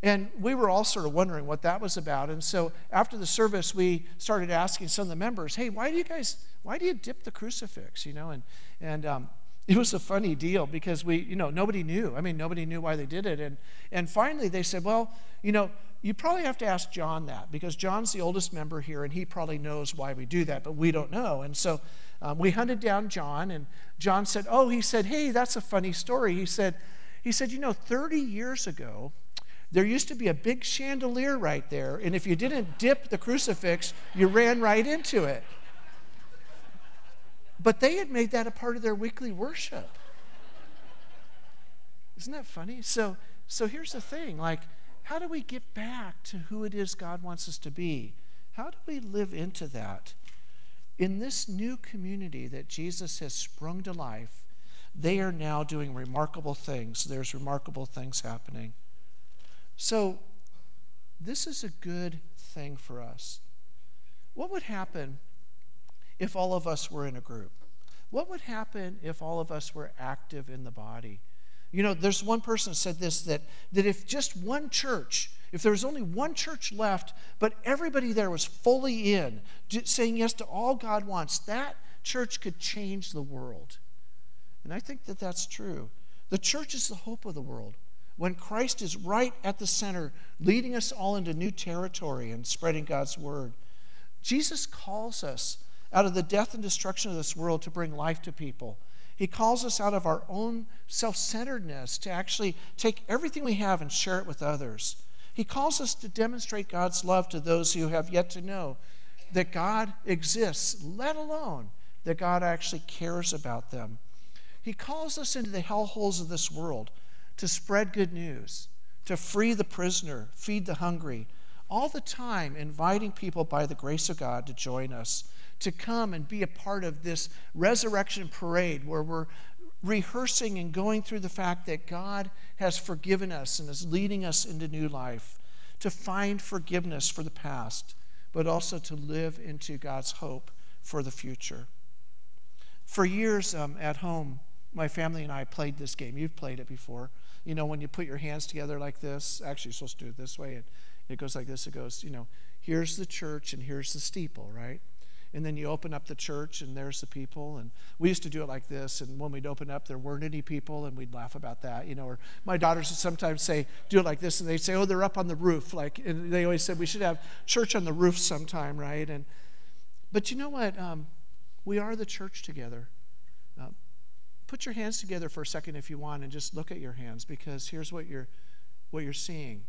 And 0.04 0.28
we 0.38 0.54
were 0.54 0.68
all 0.68 0.84
sort 0.84 1.06
of 1.06 1.14
wondering 1.14 1.46
what 1.46 1.62
that 1.62 1.80
was 1.80 1.96
about. 1.96 2.28
And 2.28 2.44
so 2.44 2.72
after 2.92 3.16
the 3.16 3.24
service, 3.24 3.74
we 3.74 4.04
started 4.18 4.50
asking 4.50 4.88
some 4.88 5.04
of 5.04 5.08
the 5.08 5.16
members, 5.16 5.54
hey, 5.54 5.70
why 5.70 5.90
do 5.90 5.96
you 5.96 6.04
guys, 6.04 6.36
why 6.62 6.76
do 6.76 6.84
you 6.84 6.92
dip 6.92 7.22
the 7.22 7.30
crucifix? 7.30 8.04
You 8.04 8.12
know, 8.12 8.28
and, 8.28 8.42
and 8.82 9.06
um, 9.06 9.30
it 9.66 9.78
was 9.78 9.94
a 9.94 9.98
funny 9.98 10.34
deal 10.34 10.66
because 10.66 11.06
we, 11.06 11.16
you 11.16 11.36
know, 11.36 11.48
nobody 11.48 11.82
knew. 11.82 12.12
I 12.14 12.20
mean, 12.20 12.36
nobody 12.36 12.66
knew 12.66 12.82
why 12.82 12.96
they 12.96 13.06
did 13.06 13.24
it. 13.24 13.40
And, 13.40 13.56
and 13.90 14.10
finally 14.10 14.48
they 14.48 14.62
said, 14.62 14.84
well, 14.84 15.10
you 15.42 15.52
know, 15.52 15.70
you 16.02 16.12
probably 16.12 16.42
have 16.42 16.58
to 16.58 16.66
ask 16.66 16.92
John 16.92 17.24
that 17.26 17.50
because 17.50 17.74
John's 17.74 18.12
the 18.12 18.20
oldest 18.20 18.52
member 18.52 18.82
here 18.82 19.04
and 19.04 19.12
he 19.14 19.24
probably 19.24 19.56
knows 19.56 19.94
why 19.94 20.12
we 20.12 20.26
do 20.26 20.44
that, 20.44 20.64
but 20.64 20.72
we 20.72 20.92
don't 20.92 21.10
know. 21.10 21.40
And 21.40 21.56
so 21.56 21.80
um, 22.20 22.36
we 22.36 22.50
hunted 22.50 22.78
down 22.78 23.08
John 23.08 23.50
and 23.50 23.64
John 23.98 24.26
said, 24.26 24.44
oh, 24.50 24.68
he 24.68 24.82
said, 24.82 25.06
hey, 25.06 25.30
that's 25.30 25.56
a 25.56 25.62
funny 25.62 25.92
story. 25.92 26.34
He 26.34 26.44
said, 26.44 26.74
he 27.22 27.32
said, 27.32 27.50
you 27.50 27.58
know, 27.58 27.72
30 27.72 28.18
years 28.18 28.66
ago, 28.66 29.12
there 29.74 29.84
used 29.84 30.06
to 30.06 30.14
be 30.14 30.28
a 30.28 30.34
big 30.34 30.62
chandelier 30.62 31.36
right 31.36 31.68
there, 31.68 31.96
and 31.96 32.14
if 32.14 32.28
you 32.28 32.36
didn't 32.36 32.78
dip 32.78 33.08
the 33.08 33.18
crucifix, 33.18 33.92
you 34.14 34.28
ran 34.28 34.60
right 34.60 34.86
into 34.86 35.24
it. 35.24 35.42
But 37.60 37.80
they 37.80 37.96
had 37.96 38.08
made 38.08 38.30
that 38.30 38.46
a 38.46 38.52
part 38.52 38.76
of 38.76 38.82
their 38.82 38.94
weekly 38.94 39.32
worship. 39.32 39.90
Isn't 42.16 42.32
that 42.32 42.46
funny? 42.46 42.82
So, 42.82 43.16
so 43.48 43.66
here's 43.66 43.90
the 43.90 44.00
thing 44.00 44.38
like, 44.38 44.60
how 45.02 45.18
do 45.18 45.26
we 45.26 45.40
get 45.40 45.74
back 45.74 46.22
to 46.24 46.38
who 46.38 46.62
it 46.62 46.72
is 46.72 46.94
God 46.94 47.24
wants 47.24 47.48
us 47.48 47.58
to 47.58 47.70
be? 47.72 48.14
How 48.52 48.70
do 48.70 48.76
we 48.86 49.00
live 49.00 49.34
into 49.34 49.66
that? 49.66 50.14
In 50.98 51.18
this 51.18 51.48
new 51.48 51.78
community 51.78 52.46
that 52.46 52.68
Jesus 52.68 53.18
has 53.18 53.34
sprung 53.34 53.82
to 53.82 53.92
life, 53.92 54.44
they 54.94 55.18
are 55.18 55.32
now 55.32 55.64
doing 55.64 55.94
remarkable 55.94 56.54
things. 56.54 57.02
There's 57.02 57.34
remarkable 57.34 57.86
things 57.86 58.20
happening. 58.20 58.74
So, 59.76 60.18
this 61.20 61.46
is 61.46 61.64
a 61.64 61.68
good 61.68 62.20
thing 62.36 62.76
for 62.76 63.00
us. 63.00 63.40
What 64.34 64.50
would 64.50 64.64
happen 64.64 65.18
if 66.18 66.36
all 66.36 66.54
of 66.54 66.66
us 66.66 66.90
were 66.90 67.06
in 67.06 67.16
a 67.16 67.20
group? 67.20 67.52
What 68.10 68.30
would 68.30 68.42
happen 68.42 68.98
if 69.02 69.22
all 69.22 69.40
of 69.40 69.50
us 69.50 69.74
were 69.74 69.92
active 69.98 70.48
in 70.48 70.64
the 70.64 70.70
body? 70.70 71.20
You 71.72 71.82
know, 71.82 71.94
there's 71.94 72.22
one 72.22 72.40
person 72.40 72.72
said 72.74 73.00
this 73.00 73.22
that, 73.22 73.42
that 73.72 73.86
if 73.86 74.06
just 74.06 74.36
one 74.36 74.70
church, 74.70 75.32
if 75.50 75.62
there 75.62 75.72
was 75.72 75.84
only 75.84 76.02
one 76.02 76.34
church 76.34 76.72
left, 76.72 77.12
but 77.40 77.54
everybody 77.64 78.12
there 78.12 78.30
was 78.30 78.44
fully 78.44 79.14
in, 79.14 79.40
saying 79.82 80.16
yes 80.16 80.32
to 80.34 80.44
all 80.44 80.76
God 80.76 81.04
wants, 81.04 81.40
that 81.40 81.74
church 82.04 82.40
could 82.40 82.60
change 82.60 83.10
the 83.10 83.22
world. 83.22 83.78
And 84.62 84.72
I 84.72 84.78
think 84.78 85.04
that 85.06 85.18
that's 85.18 85.46
true. 85.46 85.90
The 86.30 86.38
church 86.38 86.74
is 86.74 86.88
the 86.88 86.94
hope 86.94 87.24
of 87.24 87.34
the 87.34 87.42
world. 87.42 87.74
When 88.16 88.34
Christ 88.34 88.80
is 88.80 88.96
right 88.96 89.34
at 89.42 89.58
the 89.58 89.66
center, 89.66 90.12
leading 90.40 90.76
us 90.76 90.92
all 90.92 91.16
into 91.16 91.34
new 91.34 91.50
territory 91.50 92.30
and 92.30 92.46
spreading 92.46 92.84
God's 92.84 93.18
word, 93.18 93.52
Jesus 94.22 94.66
calls 94.66 95.24
us 95.24 95.58
out 95.92 96.06
of 96.06 96.14
the 96.14 96.22
death 96.22 96.54
and 96.54 96.62
destruction 96.62 97.10
of 97.10 97.16
this 97.16 97.36
world 97.36 97.62
to 97.62 97.70
bring 97.70 97.96
life 97.96 98.22
to 98.22 98.32
people. 98.32 98.78
He 99.16 99.26
calls 99.26 99.64
us 99.64 99.80
out 99.80 99.94
of 99.94 100.06
our 100.06 100.22
own 100.28 100.66
self 100.88 101.16
centeredness 101.16 101.98
to 101.98 102.10
actually 102.10 102.56
take 102.76 103.04
everything 103.08 103.44
we 103.44 103.54
have 103.54 103.80
and 103.80 103.90
share 103.90 104.18
it 104.18 104.26
with 104.26 104.42
others. 104.42 104.96
He 105.32 105.44
calls 105.44 105.80
us 105.80 105.94
to 105.96 106.08
demonstrate 106.08 106.68
God's 106.68 107.04
love 107.04 107.28
to 107.30 107.40
those 107.40 107.72
who 107.72 107.88
have 107.88 108.10
yet 108.10 108.30
to 108.30 108.40
know 108.40 108.76
that 109.32 109.52
God 109.52 109.92
exists, 110.04 110.82
let 110.84 111.16
alone 111.16 111.70
that 112.04 112.18
God 112.18 112.42
actually 112.42 112.82
cares 112.86 113.32
about 113.32 113.70
them. 113.70 113.98
He 114.62 114.72
calls 114.72 115.18
us 115.18 115.36
into 115.36 115.50
the 115.50 115.62
hellholes 115.62 116.20
of 116.20 116.28
this 116.28 116.50
world 116.50 116.90
to 117.36 117.48
spread 117.48 117.92
good 117.92 118.12
news, 118.12 118.68
to 119.04 119.16
free 119.16 119.54
the 119.54 119.64
prisoner, 119.64 120.28
feed 120.34 120.66
the 120.66 120.74
hungry, 120.74 121.26
all 121.68 121.88
the 121.88 122.00
time 122.00 122.56
inviting 122.56 123.12
people 123.12 123.44
by 123.44 123.66
the 123.66 123.74
grace 123.74 124.08
of 124.08 124.18
God 124.18 124.46
to 124.46 124.54
join 124.54 124.92
us 124.92 125.24
to 125.60 125.72
come 125.72 126.14
and 126.14 126.28
be 126.28 126.42
a 126.42 126.46
part 126.46 126.84
of 126.84 127.02
this 127.02 127.28
resurrection 127.54 128.28
parade 128.28 128.86
where 128.86 129.02
we're 129.02 129.26
rehearsing 129.82 130.58
and 130.58 130.72
going 130.72 131.02
through 131.02 131.20
the 131.20 131.28
fact 131.28 131.66
that 131.66 131.86
God 131.86 132.30
has 132.56 132.78
forgiven 132.78 133.32
us 133.32 133.58
and 133.58 133.68
is 133.68 133.86
leading 133.86 134.24
us 134.24 134.44
into 134.44 134.68
new 134.68 134.88
life, 134.88 135.38
to 135.80 135.90
find 135.90 136.40
forgiveness 136.40 137.08
for 137.08 137.22
the 137.22 137.30
past, 137.30 137.94
but 138.32 138.46
also 138.46 138.78
to 138.78 138.94
live 138.94 139.38
into 139.42 139.76
God's 139.76 140.12
hope 140.12 140.50
for 140.82 141.02
the 141.02 141.10
future. 141.10 141.66
For 142.84 143.04
years 143.04 143.54
um, 143.54 143.76
at 143.80 143.98
home, 143.98 144.40
my 144.72 144.88
family 144.88 145.22
and 145.22 145.32
I 145.32 145.44
played 145.44 145.78
this 145.78 145.94
game. 145.94 146.18
You've 146.18 146.36
played 146.36 146.60
it 146.60 146.68
before. 146.68 147.10
You 147.44 147.54
know, 147.54 147.66
when 147.66 147.80
you 147.80 147.88
put 147.88 148.06
your 148.06 148.16
hands 148.16 148.46
together 148.46 148.78
like 148.78 149.00
this, 149.00 149.42
actually, 149.44 149.70
you're 149.70 149.74
supposed 149.74 149.98
to 149.98 150.04
do 150.04 150.10
it 150.10 150.16
this 150.16 150.38
way. 150.38 150.54
It, 150.54 150.64
it 151.08 151.18
goes 151.18 151.36
like 151.36 151.46
this. 151.46 151.66
It 151.66 151.74
goes, 151.74 152.02
you 152.02 152.10
know, 152.10 152.26
here's 152.60 152.96
the 152.96 153.06
church 153.06 153.52
and 153.52 153.62
here's 153.62 153.92
the 153.92 154.00
steeple, 154.00 154.50
right? 154.54 154.80
and 155.34 155.44
then 155.44 155.56
you 155.56 155.66
open 155.66 155.92
up 155.92 156.06
the 156.06 156.14
church 156.14 156.60
and 156.62 156.76
there's 156.76 157.00
the 157.00 157.06
people 157.06 157.58
and 157.58 157.72
we 157.98 158.08
used 158.08 158.22
to 158.22 158.30
do 158.30 158.42
it 158.42 158.48
like 158.48 158.68
this 158.68 159.00
and 159.00 159.18
when 159.18 159.32
we'd 159.32 159.46
open 159.46 159.68
up 159.68 159.86
there 159.88 159.98
weren't 159.98 160.22
any 160.22 160.40
people 160.40 160.86
and 160.86 160.96
we'd 160.96 161.12
laugh 161.12 161.34
about 161.34 161.60
that 161.60 161.86
you 161.86 161.94
know 161.94 162.06
or 162.06 162.18
my 162.44 162.56
daughters 162.56 162.88
would 162.88 162.96
sometimes 162.96 163.42
say 163.42 163.66
do 163.88 163.98
it 163.98 164.04
like 164.04 164.20
this 164.20 164.40
and 164.40 164.48
they'd 164.48 164.58
say 164.58 164.74
oh 164.74 164.84
they're 164.84 165.02
up 165.02 165.18
on 165.18 165.26
the 165.26 165.34
roof 165.34 165.74
like 165.74 165.98
and 166.06 166.32
they 166.32 166.44
always 166.44 166.62
said 166.62 166.78
we 166.78 166.86
should 166.86 167.02
have 167.02 167.20
church 167.44 167.74
on 167.74 167.84
the 167.84 167.92
roof 167.92 168.16
sometime 168.16 168.78
right 168.78 169.10
and 169.10 169.24
but 170.12 170.30
you 170.30 170.36
know 170.36 170.48
what 170.48 170.78
um, 170.78 171.08
we 171.64 171.78
are 171.78 171.96
the 171.96 172.06
church 172.06 172.42
together 172.42 172.88
put 174.54 174.66
your 174.66 174.74
hands 174.74 175.00
together 175.00 175.28
for 175.28 175.42
a 175.42 175.46
second 175.46 175.74
if 175.74 175.90
you 175.90 175.98
want 175.98 176.22
and 176.22 176.30
just 176.30 176.54
look 176.54 176.70
at 176.70 176.78
your 176.78 176.92
hands 176.92 177.24
because 177.24 177.68
here's 177.68 177.92
what 177.92 178.06
you're 178.06 178.28
what 178.90 179.02
you're 179.02 179.12
seeing 179.12 179.64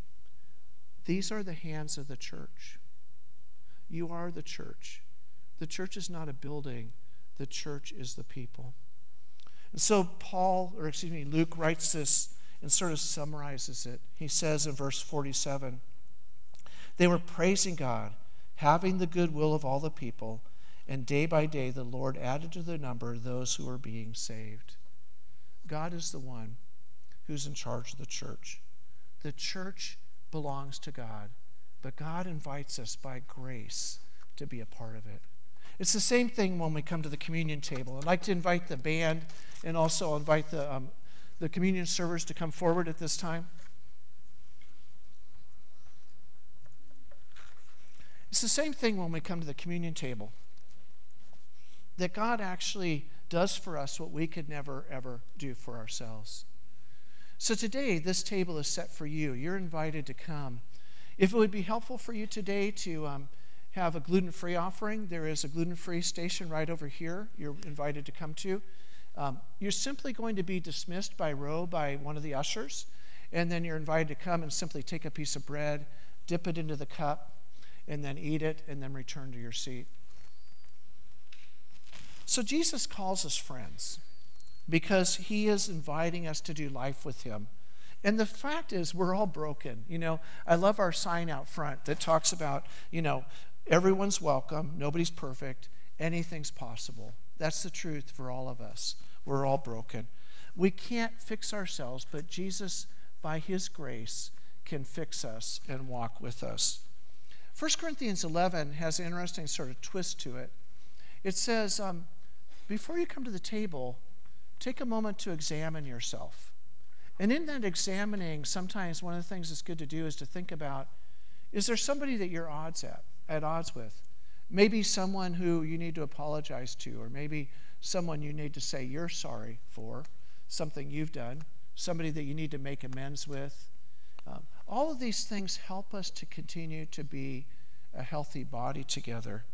these 1.05 1.31
are 1.31 1.41
the 1.41 1.53
hands 1.53 1.97
of 1.97 2.07
the 2.07 2.15
church 2.17 2.79
you 3.89 4.09
are 4.09 4.29
the 4.29 4.43
church 4.43 5.01
the 5.59 5.67
church 5.67 5.95
is 5.95 6.09
not 6.09 6.29
a 6.29 6.33
building, 6.33 6.91
the 7.37 7.45
church 7.45 7.93
is 7.97 8.15
the 8.15 8.23
people. 8.23 8.73
And 9.71 9.81
so 9.81 10.09
Paul, 10.19 10.73
or 10.77 10.87
excuse 10.87 11.11
me, 11.11 11.25
Luke 11.25 11.57
writes 11.57 11.91
this 11.91 12.35
and 12.61 12.71
sort 12.71 12.91
of 12.91 12.99
summarizes 12.99 13.85
it. 13.85 14.01
He 14.17 14.27
says 14.27 14.67
in 14.67 14.73
verse 14.73 15.01
47 15.01 15.81
They 16.97 17.07
were 17.07 17.19
praising 17.19 17.75
God, 17.75 18.13
having 18.55 18.97
the 18.97 19.07
goodwill 19.07 19.53
of 19.53 19.63
all 19.63 19.79
the 19.79 19.89
people, 19.89 20.41
and 20.87 21.05
day 21.05 21.25
by 21.25 21.45
day 21.45 21.69
the 21.69 21.83
Lord 21.83 22.17
added 22.17 22.51
to 22.53 22.61
their 22.61 22.77
number 22.77 23.17
those 23.17 23.55
who 23.55 23.65
were 23.65 23.77
being 23.77 24.13
saved. 24.13 24.75
God 25.67 25.93
is 25.93 26.11
the 26.11 26.19
one 26.19 26.57
who's 27.27 27.47
in 27.47 27.53
charge 27.53 27.93
of 27.93 27.99
the 27.99 28.05
church. 28.05 28.61
The 29.23 29.31
church 29.31 29.97
belongs 30.31 30.77
to 30.79 30.91
God, 30.91 31.31
but 31.81 31.95
God 31.95 32.27
invites 32.27 32.77
us 32.77 32.95
by 32.95 33.21
grace 33.27 33.99
to 34.35 34.45
be 34.45 34.59
a 34.59 34.65
part 34.65 34.95
of 34.95 35.05
it. 35.07 35.21
It's 35.79 35.93
the 35.93 35.99
same 35.99 36.29
thing 36.29 36.59
when 36.59 36.73
we 36.73 36.81
come 36.81 37.01
to 37.01 37.09
the 37.09 37.17
communion 37.17 37.61
table. 37.61 37.97
I'd 37.97 38.05
like 38.05 38.21
to 38.23 38.31
invite 38.31 38.67
the 38.67 38.77
band 38.77 39.21
and 39.63 39.75
also 39.75 40.15
invite 40.15 40.51
the, 40.51 40.71
um, 40.73 40.89
the 41.39 41.49
communion 41.49 41.85
servers 41.85 42.23
to 42.25 42.33
come 42.33 42.51
forward 42.51 42.87
at 42.87 42.99
this 42.99 43.17
time. 43.17 43.47
It's 48.29 48.41
the 48.41 48.47
same 48.49 48.73
thing 48.73 48.97
when 48.97 49.11
we 49.11 49.19
come 49.19 49.39
to 49.39 49.47
the 49.47 49.53
communion 49.53 49.93
table. 49.93 50.31
That 51.97 52.13
God 52.13 52.41
actually 52.41 53.05
does 53.29 53.55
for 53.55 53.77
us 53.77 53.99
what 53.99 54.11
we 54.11 54.27
could 54.27 54.49
never, 54.49 54.85
ever 54.89 55.21
do 55.37 55.53
for 55.53 55.77
ourselves. 55.77 56.45
So 57.37 57.55
today, 57.55 57.99
this 57.99 58.23
table 58.23 58.57
is 58.57 58.67
set 58.67 58.91
for 58.91 59.05
you. 59.05 59.33
You're 59.33 59.57
invited 59.57 60.05
to 60.07 60.13
come. 60.13 60.61
If 61.17 61.33
it 61.33 61.37
would 61.37 61.51
be 61.51 61.61
helpful 61.61 61.97
for 61.97 62.13
you 62.13 62.27
today 62.27 62.71
to 62.71 63.07
um, 63.07 63.29
have 63.71 63.95
a 63.95 63.99
gluten 63.99 64.31
free 64.31 64.55
offering, 64.55 65.07
there 65.07 65.27
is 65.27 65.43
a 65.43 65.47
gluten 65.47 65.75
free 65.75 66.01
station 66.01 66.49
right 66.49 66.69
over 66.69 66.87
here 66.87 67.29
you're 67.37 67.55
invited 67.65 68.05
to 68.05 68.11
come 68.11 68.33
to. 68.35 68.61
Um, 69.17 69.39
you're 69.59 69.71
simply 69.71 70.11
going 70.13 70.35
to 70.35 70.43
be 70.43 70.59
dismissed 70.59 71.17
by 71.17 71.31
row 71.33 71.65
by 71.65 71.95
one 71.95 72.17
of 72.17 72.23
the 72.23 72.33
ushers, 72.33 72.85
and 73.31 73.51
then 73.51 73.63
you're 73.63 73.77
invited 73.77 74.07
to 74.09 74.15
come 74.15 74.43
and 74.43 74.51
simply 74.51 74.83
take 74.83 75.05
a 75.05 75.11
piece 75.11 75.35
of 75.35 75.45
bread, 75.45 75.85
dip 76.27 76.47
it 76.47 76.57
into 76.57 76.75
the 76.75 76.85
cup, 76.85 77.31
and 77.87 78.03
then 78.03 78.17
eat 78.17 78.41
it, 78.41 78.61
and 78.67 78.81
then 78.81 78.93
return 78.93 79.31
to 79.31 79.39
your 79.39 79.51
seat. 79.51 79.87
So 82.25 82.41
Jesus 82.41 82.87
calls 82.87 83.25
us 83.25 83.37
friends 83.37 83.99
because 84.67 85.15
he 85.15 85.47
is 85.47 85.69
inviting 85.69 86.27
us 86.27 86.41
to 86.41 86.53
do 86.53 86.69
life 86.69 87.05
with 87.05 87.23
him. 87.23 87.47
And 88.03 88.19
the 88.19 88.25
fact 88.25 88.73
is, 88.73 88.93
we're 88.93 89.15
all 89.15 89.27
broken. 89.27 89.83
You 89.87 89.97
know, 89.97 90.19
I 90.45 90.55
love 90.55 90.79
our 90.79 90.91
sign 90.91 91.29
out 91.29 91.47
front 91.47 91.85
that 91.85 91.99
talks 91.99 92.31
about, 92.31 92.65
you 92.91 93.01
know, 93.01 93.25
Everyone's 93.67 94.21
welcome. 94.21 94.73
Nobody's 94.77 95.09
perfect. 95.09 95.69
Anything's 95.99 96.51
possible. 96.51 97.15
That's 97.39 97.63
the 97.63 97.71
truth 97.71 98.11
for 98.11 98.29
all 98.29 98.47
of 98.47 98.61
us. 98.61 98.95
We're 99.25 99.45
all 99.45 99.57
broken. 99.57 100.07
We 100.55 100.69
can't 100.69 101.19
fix 101.19 101.51
ourselves, 101.51 102.05
but 102.09 102.27
Jesus, 102.27 102.85
by 103.23 103.39
his 103.39 103.67
grace, 103.67 104.29
can 104.65 104.83
fix 104.83 105.25
us 105.25 105.59
and 105.67 105.87
walk 105.87 106.21
with 106.21 106.43
us. 106.43 106.81
1 107.57 107.71
Corinthians 107.79 108.23
11 108.23 108.73
has 108.73 108.99
an 108.99 109.07
interesting 109.07 109.47
sort 109.47 109.69
of 109.69 109.81
twist 109.81 110.19
to 110.21 110.37
it. 110.37 110.51
It 111.23 111.35
says, 111.35 111.79
um, 111.79 112.05
before 112.67 112.97
you 112.97 113.05
come 113.05 113.23
to 113.23 113.31
the 113.31 113.39
table, 113.39 113.99
take 114.59 114.81
a 114.81 114.85
moment 114.85 115.17
to 115.19 115.31
examine 115.31 115.85
yourself. 115.85 116.51
And 117.19 117.31
in 117.31 117.45
that 117.45 117.63
examining, 117.63 118.45
sometimes 118.45 119.01
one 119.01 119.13
of 119.13 119.23
the 119.23 119.27
things 119.27 119.49
that's 119.49 119.61
good 119.61 119.79
to 119.79 119.85
do 119.85 120.05
is 120.05 120.15
to 120.17 120.25
think 120.25 120.51
about 120.51 120.87
is 121.51 121.67
there 121.67 121.77
somebody 121.77 122.17
that 122.17 122.27
you're 122.27 122.49
odds 122.49 122.83
at? 122.83 123.03
at 123.27 123.43
odds 123.43 123.75
with. 123.75 124.01
Maybe 124.49 124.83
someone 124.83 125.33
who 125.33 125.63
you 125.63 125.77
need 125.77 125.95
to 125.95 126.03
apologize 126.03 126.75
to, 126.75 127.01
or 127.01 127.09
maybe 127.09 127.49
someone 127.81 128.21
you 128.21 128.33
need 128.33 128.53
to 128.53 128.61
say 128.61 128.83
you're 128.83 129.09
sorry 129.09 129.59
for, 129.69 130.03
something 130.47 130.89
you've 130.89 131.11
done, 131.11 131.43
somebody 131.75 132.11
that 132.11 132.23
you 132.23 132.33
need 132.33 132.51
to 132.51 132.57
make 132.57 132.83
amends 132.83 133.27
with. 133.27 133.69
Um, 134.27 134.43
all 134.67 134.91
of 134.91 134.99
these 134.99 135.23
things 135.23 135.57
help 135.57 135.93
us 135.93 136.09
to 136.11 136.25
continue 136.25 136.85
to 136.87 137.03
be 137.03 137.45
a 137.93 138.03
healthy 138.03 138.43
body 138.43 138.83
together. 138.83 139.45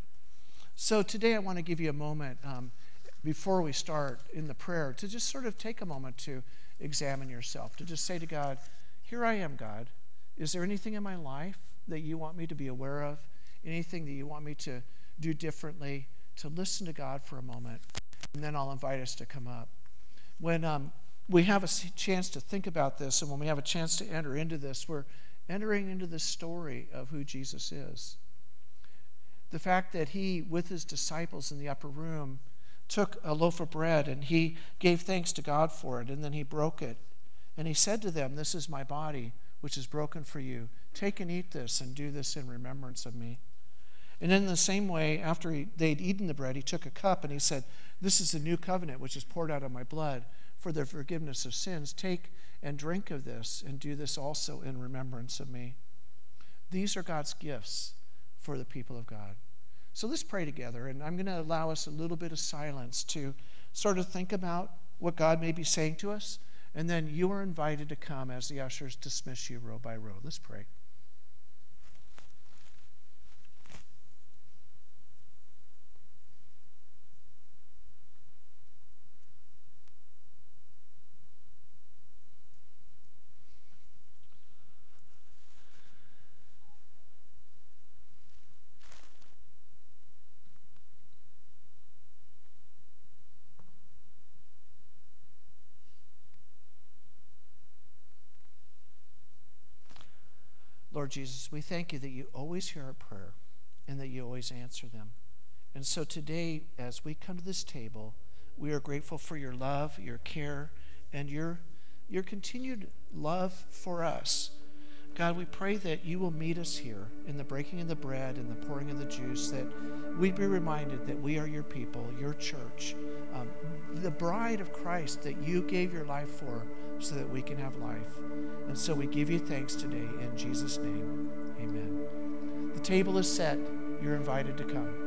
So 0.76 1.02
today 1.02 1.36
I 1.36 1.40
want 1.40 1.58
to 1.58 1.62
give 1.62 1.80
you 1.80 1.90
a 1.90 1.94
moment 1.94 2.40
um, 2.44 2.72
before 3.24 3.62
we 3.62 3.72
start 3.72 4.22
in 4.34 4.48
the 4.48 4.54
prayer 4.54 4.94
to 4.98 5.08
just 5.08 5.30
sort 5.30 5.46
of 5.46 5.58
take 5.58 5.82
a 5.82 5.86
moment 5.86 6.18
to 6.18 6.44
examine 6.80 7.30
yourself, 7.30 7.76
to 7.78 7.86
just 7.86 8.06
say 8.06 8.18
to 8.18 8.26
God, 8.26 8.58
Here 9.02 9.24
I 9.24 9.34
am, 9.36 9.56
God. 9.56 9.90
Is 10.38 10.54
there 10.54 10.64
anything 10.64 10.94
in 10.94 11.04
my 11.04 11.16
life 11.16 11.60
that 11.88 12.00
you 12.00 12.18
want 12.18 12.38
me 12.38 12.48
to 12.48 12.56
be 12.56 12.68
aware 12.68 13.04
of? 13.04 13.20
Anything 13.64 14.06
that 14.06 14.12
you 14.12 14.26
want 14.26 14.44
me 14.44 14.56
to 14.56 14.82
do 15.20 15.34
differently? 15.34 16.08
To 16.38 16.50
listen 16.50 16.88
to 16.88 16.94
God 16.94 17.22
for 17.24 17.38
a 17.38 17.44
moment, 17.44 17.82
and 18.34 18.44
then 18.44 18.56
I'll 18.56 18.72
invite 18.72 19.02
us 19.02 19.14
to 19.16 19.26
come 19.26 19.48
up. 19.48 19.70
When 20.40 20.64
um, 20.64 20.92
we 21.30 21.44
have 21.44 21.64
a 21.64 21.68
chance 21.68 22.30
to 22.30 22.40
think 22.40 22.66
about 22.66 22.98
this, 22.98 23.22
and 23.22 23.30
when 23.30 23.40
we 23.40 23.48
have 23.48 23.60
a 23.60 23.64
chance 23.64 23.98
to 23.98 24.06
enter 24.08 24.36
into 24.36 24.58
this, 24.58 24.88
we're 24.88 25.06
entering 25.50 25.90
into 25.90 26.08
the 26.08 26.20
story 26.20 26.88
of 26.94 27.10
who 27.10 27.24
Jesus 27.24 27.72
is. 27.72 28.18
The 29.52 29.60
fact 29.60 29.94
that 29.94 30.10
he, 30.10 30.42
with 30.42 30.70
his 30.70 30.86
disciples 30.86 31.52
in 31.52 31.60
the 31.60 31.70
upper 31.70 31.90
room, 31.90 32.40
took 32.92 33.18
a 33.24 33.34
loaf 33.34 33.60
of 33.62 33.72
bread 33.72 34.08
and 34.08 34.26
he 34.26 34.58
gave 34.80 35.02
thanks 35.02 35.32
to 35.34 35.42
God 35.42 35.72
for 35.72 36.02
it, 36.02 36.10
and 36.10 36.24
then 36.24 36.34
he 36.34 36.44
broke 36.44 36.82
it. 36.82 36.98
And 37.58 37.68
he 37.68 37.74
said 37.74 38.02
to 38.02 38.12
them, 38.12 38.36
This 38.36 38.54
is 38.54 38.68
my 38.68 38.84
body, 38.84 39.32
which 39.62 39.78
is 39.78 39.88
broken 39.88 40.24
for 40.24 40.40
you. 40.40 40.70
Take 40.94 41.20
and 41.20 41.32
eat 41.32 41.52
this, 41.52 41.80
and 41.80 41.96
do 41.96 42.12
this 42.12 42.36
in 42.36 42.48
remembrance 42.48 43.06
of 43.06 43.16
me. 43.16 43.40
And 44.20 44.32
in 44.32 44.46
the 44.46 44.58
same 44.58 44.88
way, 44.88 45.20
after 45.20 45.52
he, 45.52 45.68
they'd 45.78 46.02
eaten 46.02 46.28
the 46.28 46.34
bread, 46.34 46.56
he 46.56 46.62
took 46.62 46.86
a 46.86 46.92
cup 46.92 47.24
and 47.24 47.32
he 47.32 47.40
said, 47.40 47.64
This 48.02 48.20
is 48.20 48.32
the 48.32 48.40
new 48.40 48.58
covenant, 48.58 49.00
which 49.00 49.16
is 49.16 49.24
poured 49.24 49.52
out 49.52 49.64
of 49.64 49.72
my 49.72 49.84
blood 49.84 50.26
for 50.60 50.72
the 50.72 50.86
forgiveness 50.86 51.46
of 51.46 51.56
sins. 51.56 51.94
Take 51.94 52.32
and 52.62 52.78
drink 52.78 53.10
of 53.10 53.24
this, 53.26 53.64
and 53.66 53.80
do 53.80 53.96
this 53.96 54.18
also 54.18 54.62
in 54.62 54.80
remembrance 54.80 55.40
of 55.40 55.50
me. 55.50 55.76
These 56.70 56.96
are 56.96 57.04
God's 57.04 57.34
gifts 57.34 57.94
for 58.40 58.58
the 58.58 58.66
people 58.66 58.98
of 58.98 59.08
God. 59.08 59.36
So 59.94 60.08
let's 60.08 60.24
pray 60.24 60.46
together, 60.46 60.88
and 60.88 61.04
I'm 61.04 61.16
going 61.16 61.26
to 61.26 61.42
allow 61.42 61.70
us 61.70 61.86
a 61.86 61.92
little 61.92 62.18
bit 62.18 62.32
of 62.32 62.40
silence 62.40 63.04
to 63.06 63.34
sort 63.74 63.98
of 63.98 64.08
think 64.08 64.32
about 64.32 64.72
what 65.00 65.16
God 65.16 65.42
may 65.42 65.52
be 65.52 65.64
saying 65.64 65.96
to 65.98 66.12
us, 66.12 66.40
and 66.74 66.90
then 66.90 67.10
you 67.12 67.32
are 67.32 67.42
invited 67.42 67.90
to 67.90 67.96
come 67.96 68.32
as 68.32 68.48
the 68.48 68.62
ushers 68.62 68.96
dismiss 68.96 69.50
you 69.50 69.60
row 69.60 69.80
by 69.80 69.98
row. 69.98 70.16
Let's 70.24 70.38
pray. 70.38 70.66
Jesus, 101.12 101.52
we 101.52 101.62
thank 101.62 101.92
you 101.92 102.00
that 102.00 102.10
you 102.10 102.28
always 102.34 102.70
hear 102.70 102.84
our 102.84 102.94
prayer 102.94 103.34
and 103.88 104.00
that 104.00 104.08
you 104.08 104.24
always 104.24 104.50
answer 104.50 104.88
them. 104.88 105.12
And 105.76 105.86
so 105.86 106.04
today, 106.04 106.64
as 106.80 107.04
we 107.04 107.14
come 107.14 107.38
to 107.38 107.44
this 107.44 107.64
table, 107.64 108.16
we 108.58 108.72
are 108.72 108.80
grateful 108.80 109.18
for 109.18 109.36
your 109.36 109.54
love, 109.54 110.00
your 110.00 110.20
care, 110.20 110.72
and 111.12 111.30
your, 111.30 111.60
your 112.10 112.24
continued 112.24 112.88
love 113.14 113.66
for 113.70 114.04
us. 114.04 114.52
God, 115.16 115.36
we 115.36 115.46
pray 115.46 115.76
that 115.78 116.06
you 116.06 116.20
will 116.20 116.32
meet 116.32 116.58
us 116.58 116.78
here 116.78 117.08
in 117.28 117.38
the 117.38 117.44
breaking 117.44 117.82
of 117.82 117.88
the 117.88 117.96
bread 117.96 118.38
and 118.38 118.50
the 118.50 118.66
pouring 118.66 118.90
of 118.90 118.98
the 118.98 119.06
juice, 119.06 119.52
that 119.52 119.66
we 120.18 120.32
be 120.32 120.46
reminded 120.46 121.06
that 121.06 121.22
we 121.22 121.38
are 121.38 121.48
your 121.48 121.64
people, 121.64 122.08
your 122.18 122.34
church, 122.36 122.96
um, 123.34 123.50
the 123.96 124.12
bride 124.12 124.62
of 124.62 124.72
Christ 124.72 125.22
that 125.24 125.44
you 125.44 125.64
gave 125.64 125.94
your 125.94 126.06
life 126.06 126.30
for 126.30 126.66
so 127.00 127.16
that 127.16 127.30
we 127.30 127.42
can 127.42 127.58
have 127.58 127.76
life. 127.78 128.20
And 128.68 128.78
so 128.78 128.94
we 128.94 129.06
give 129.06 129.30
you 129.30 129.40
thanks 129.40 129.76
today 129.76 129.98
in 129.98 130.32
Jesus' 130.38 130.78
name. 130.78 131.30
Amen. 131.60 132.72
The 132.74 132.80
table 132.80 133.18
is 133.18 133.32
set. 133.32 133.60
You're 134.02 134.16
invited 134.16 134.58
to 134.58 134.64
come. 134.64 135.01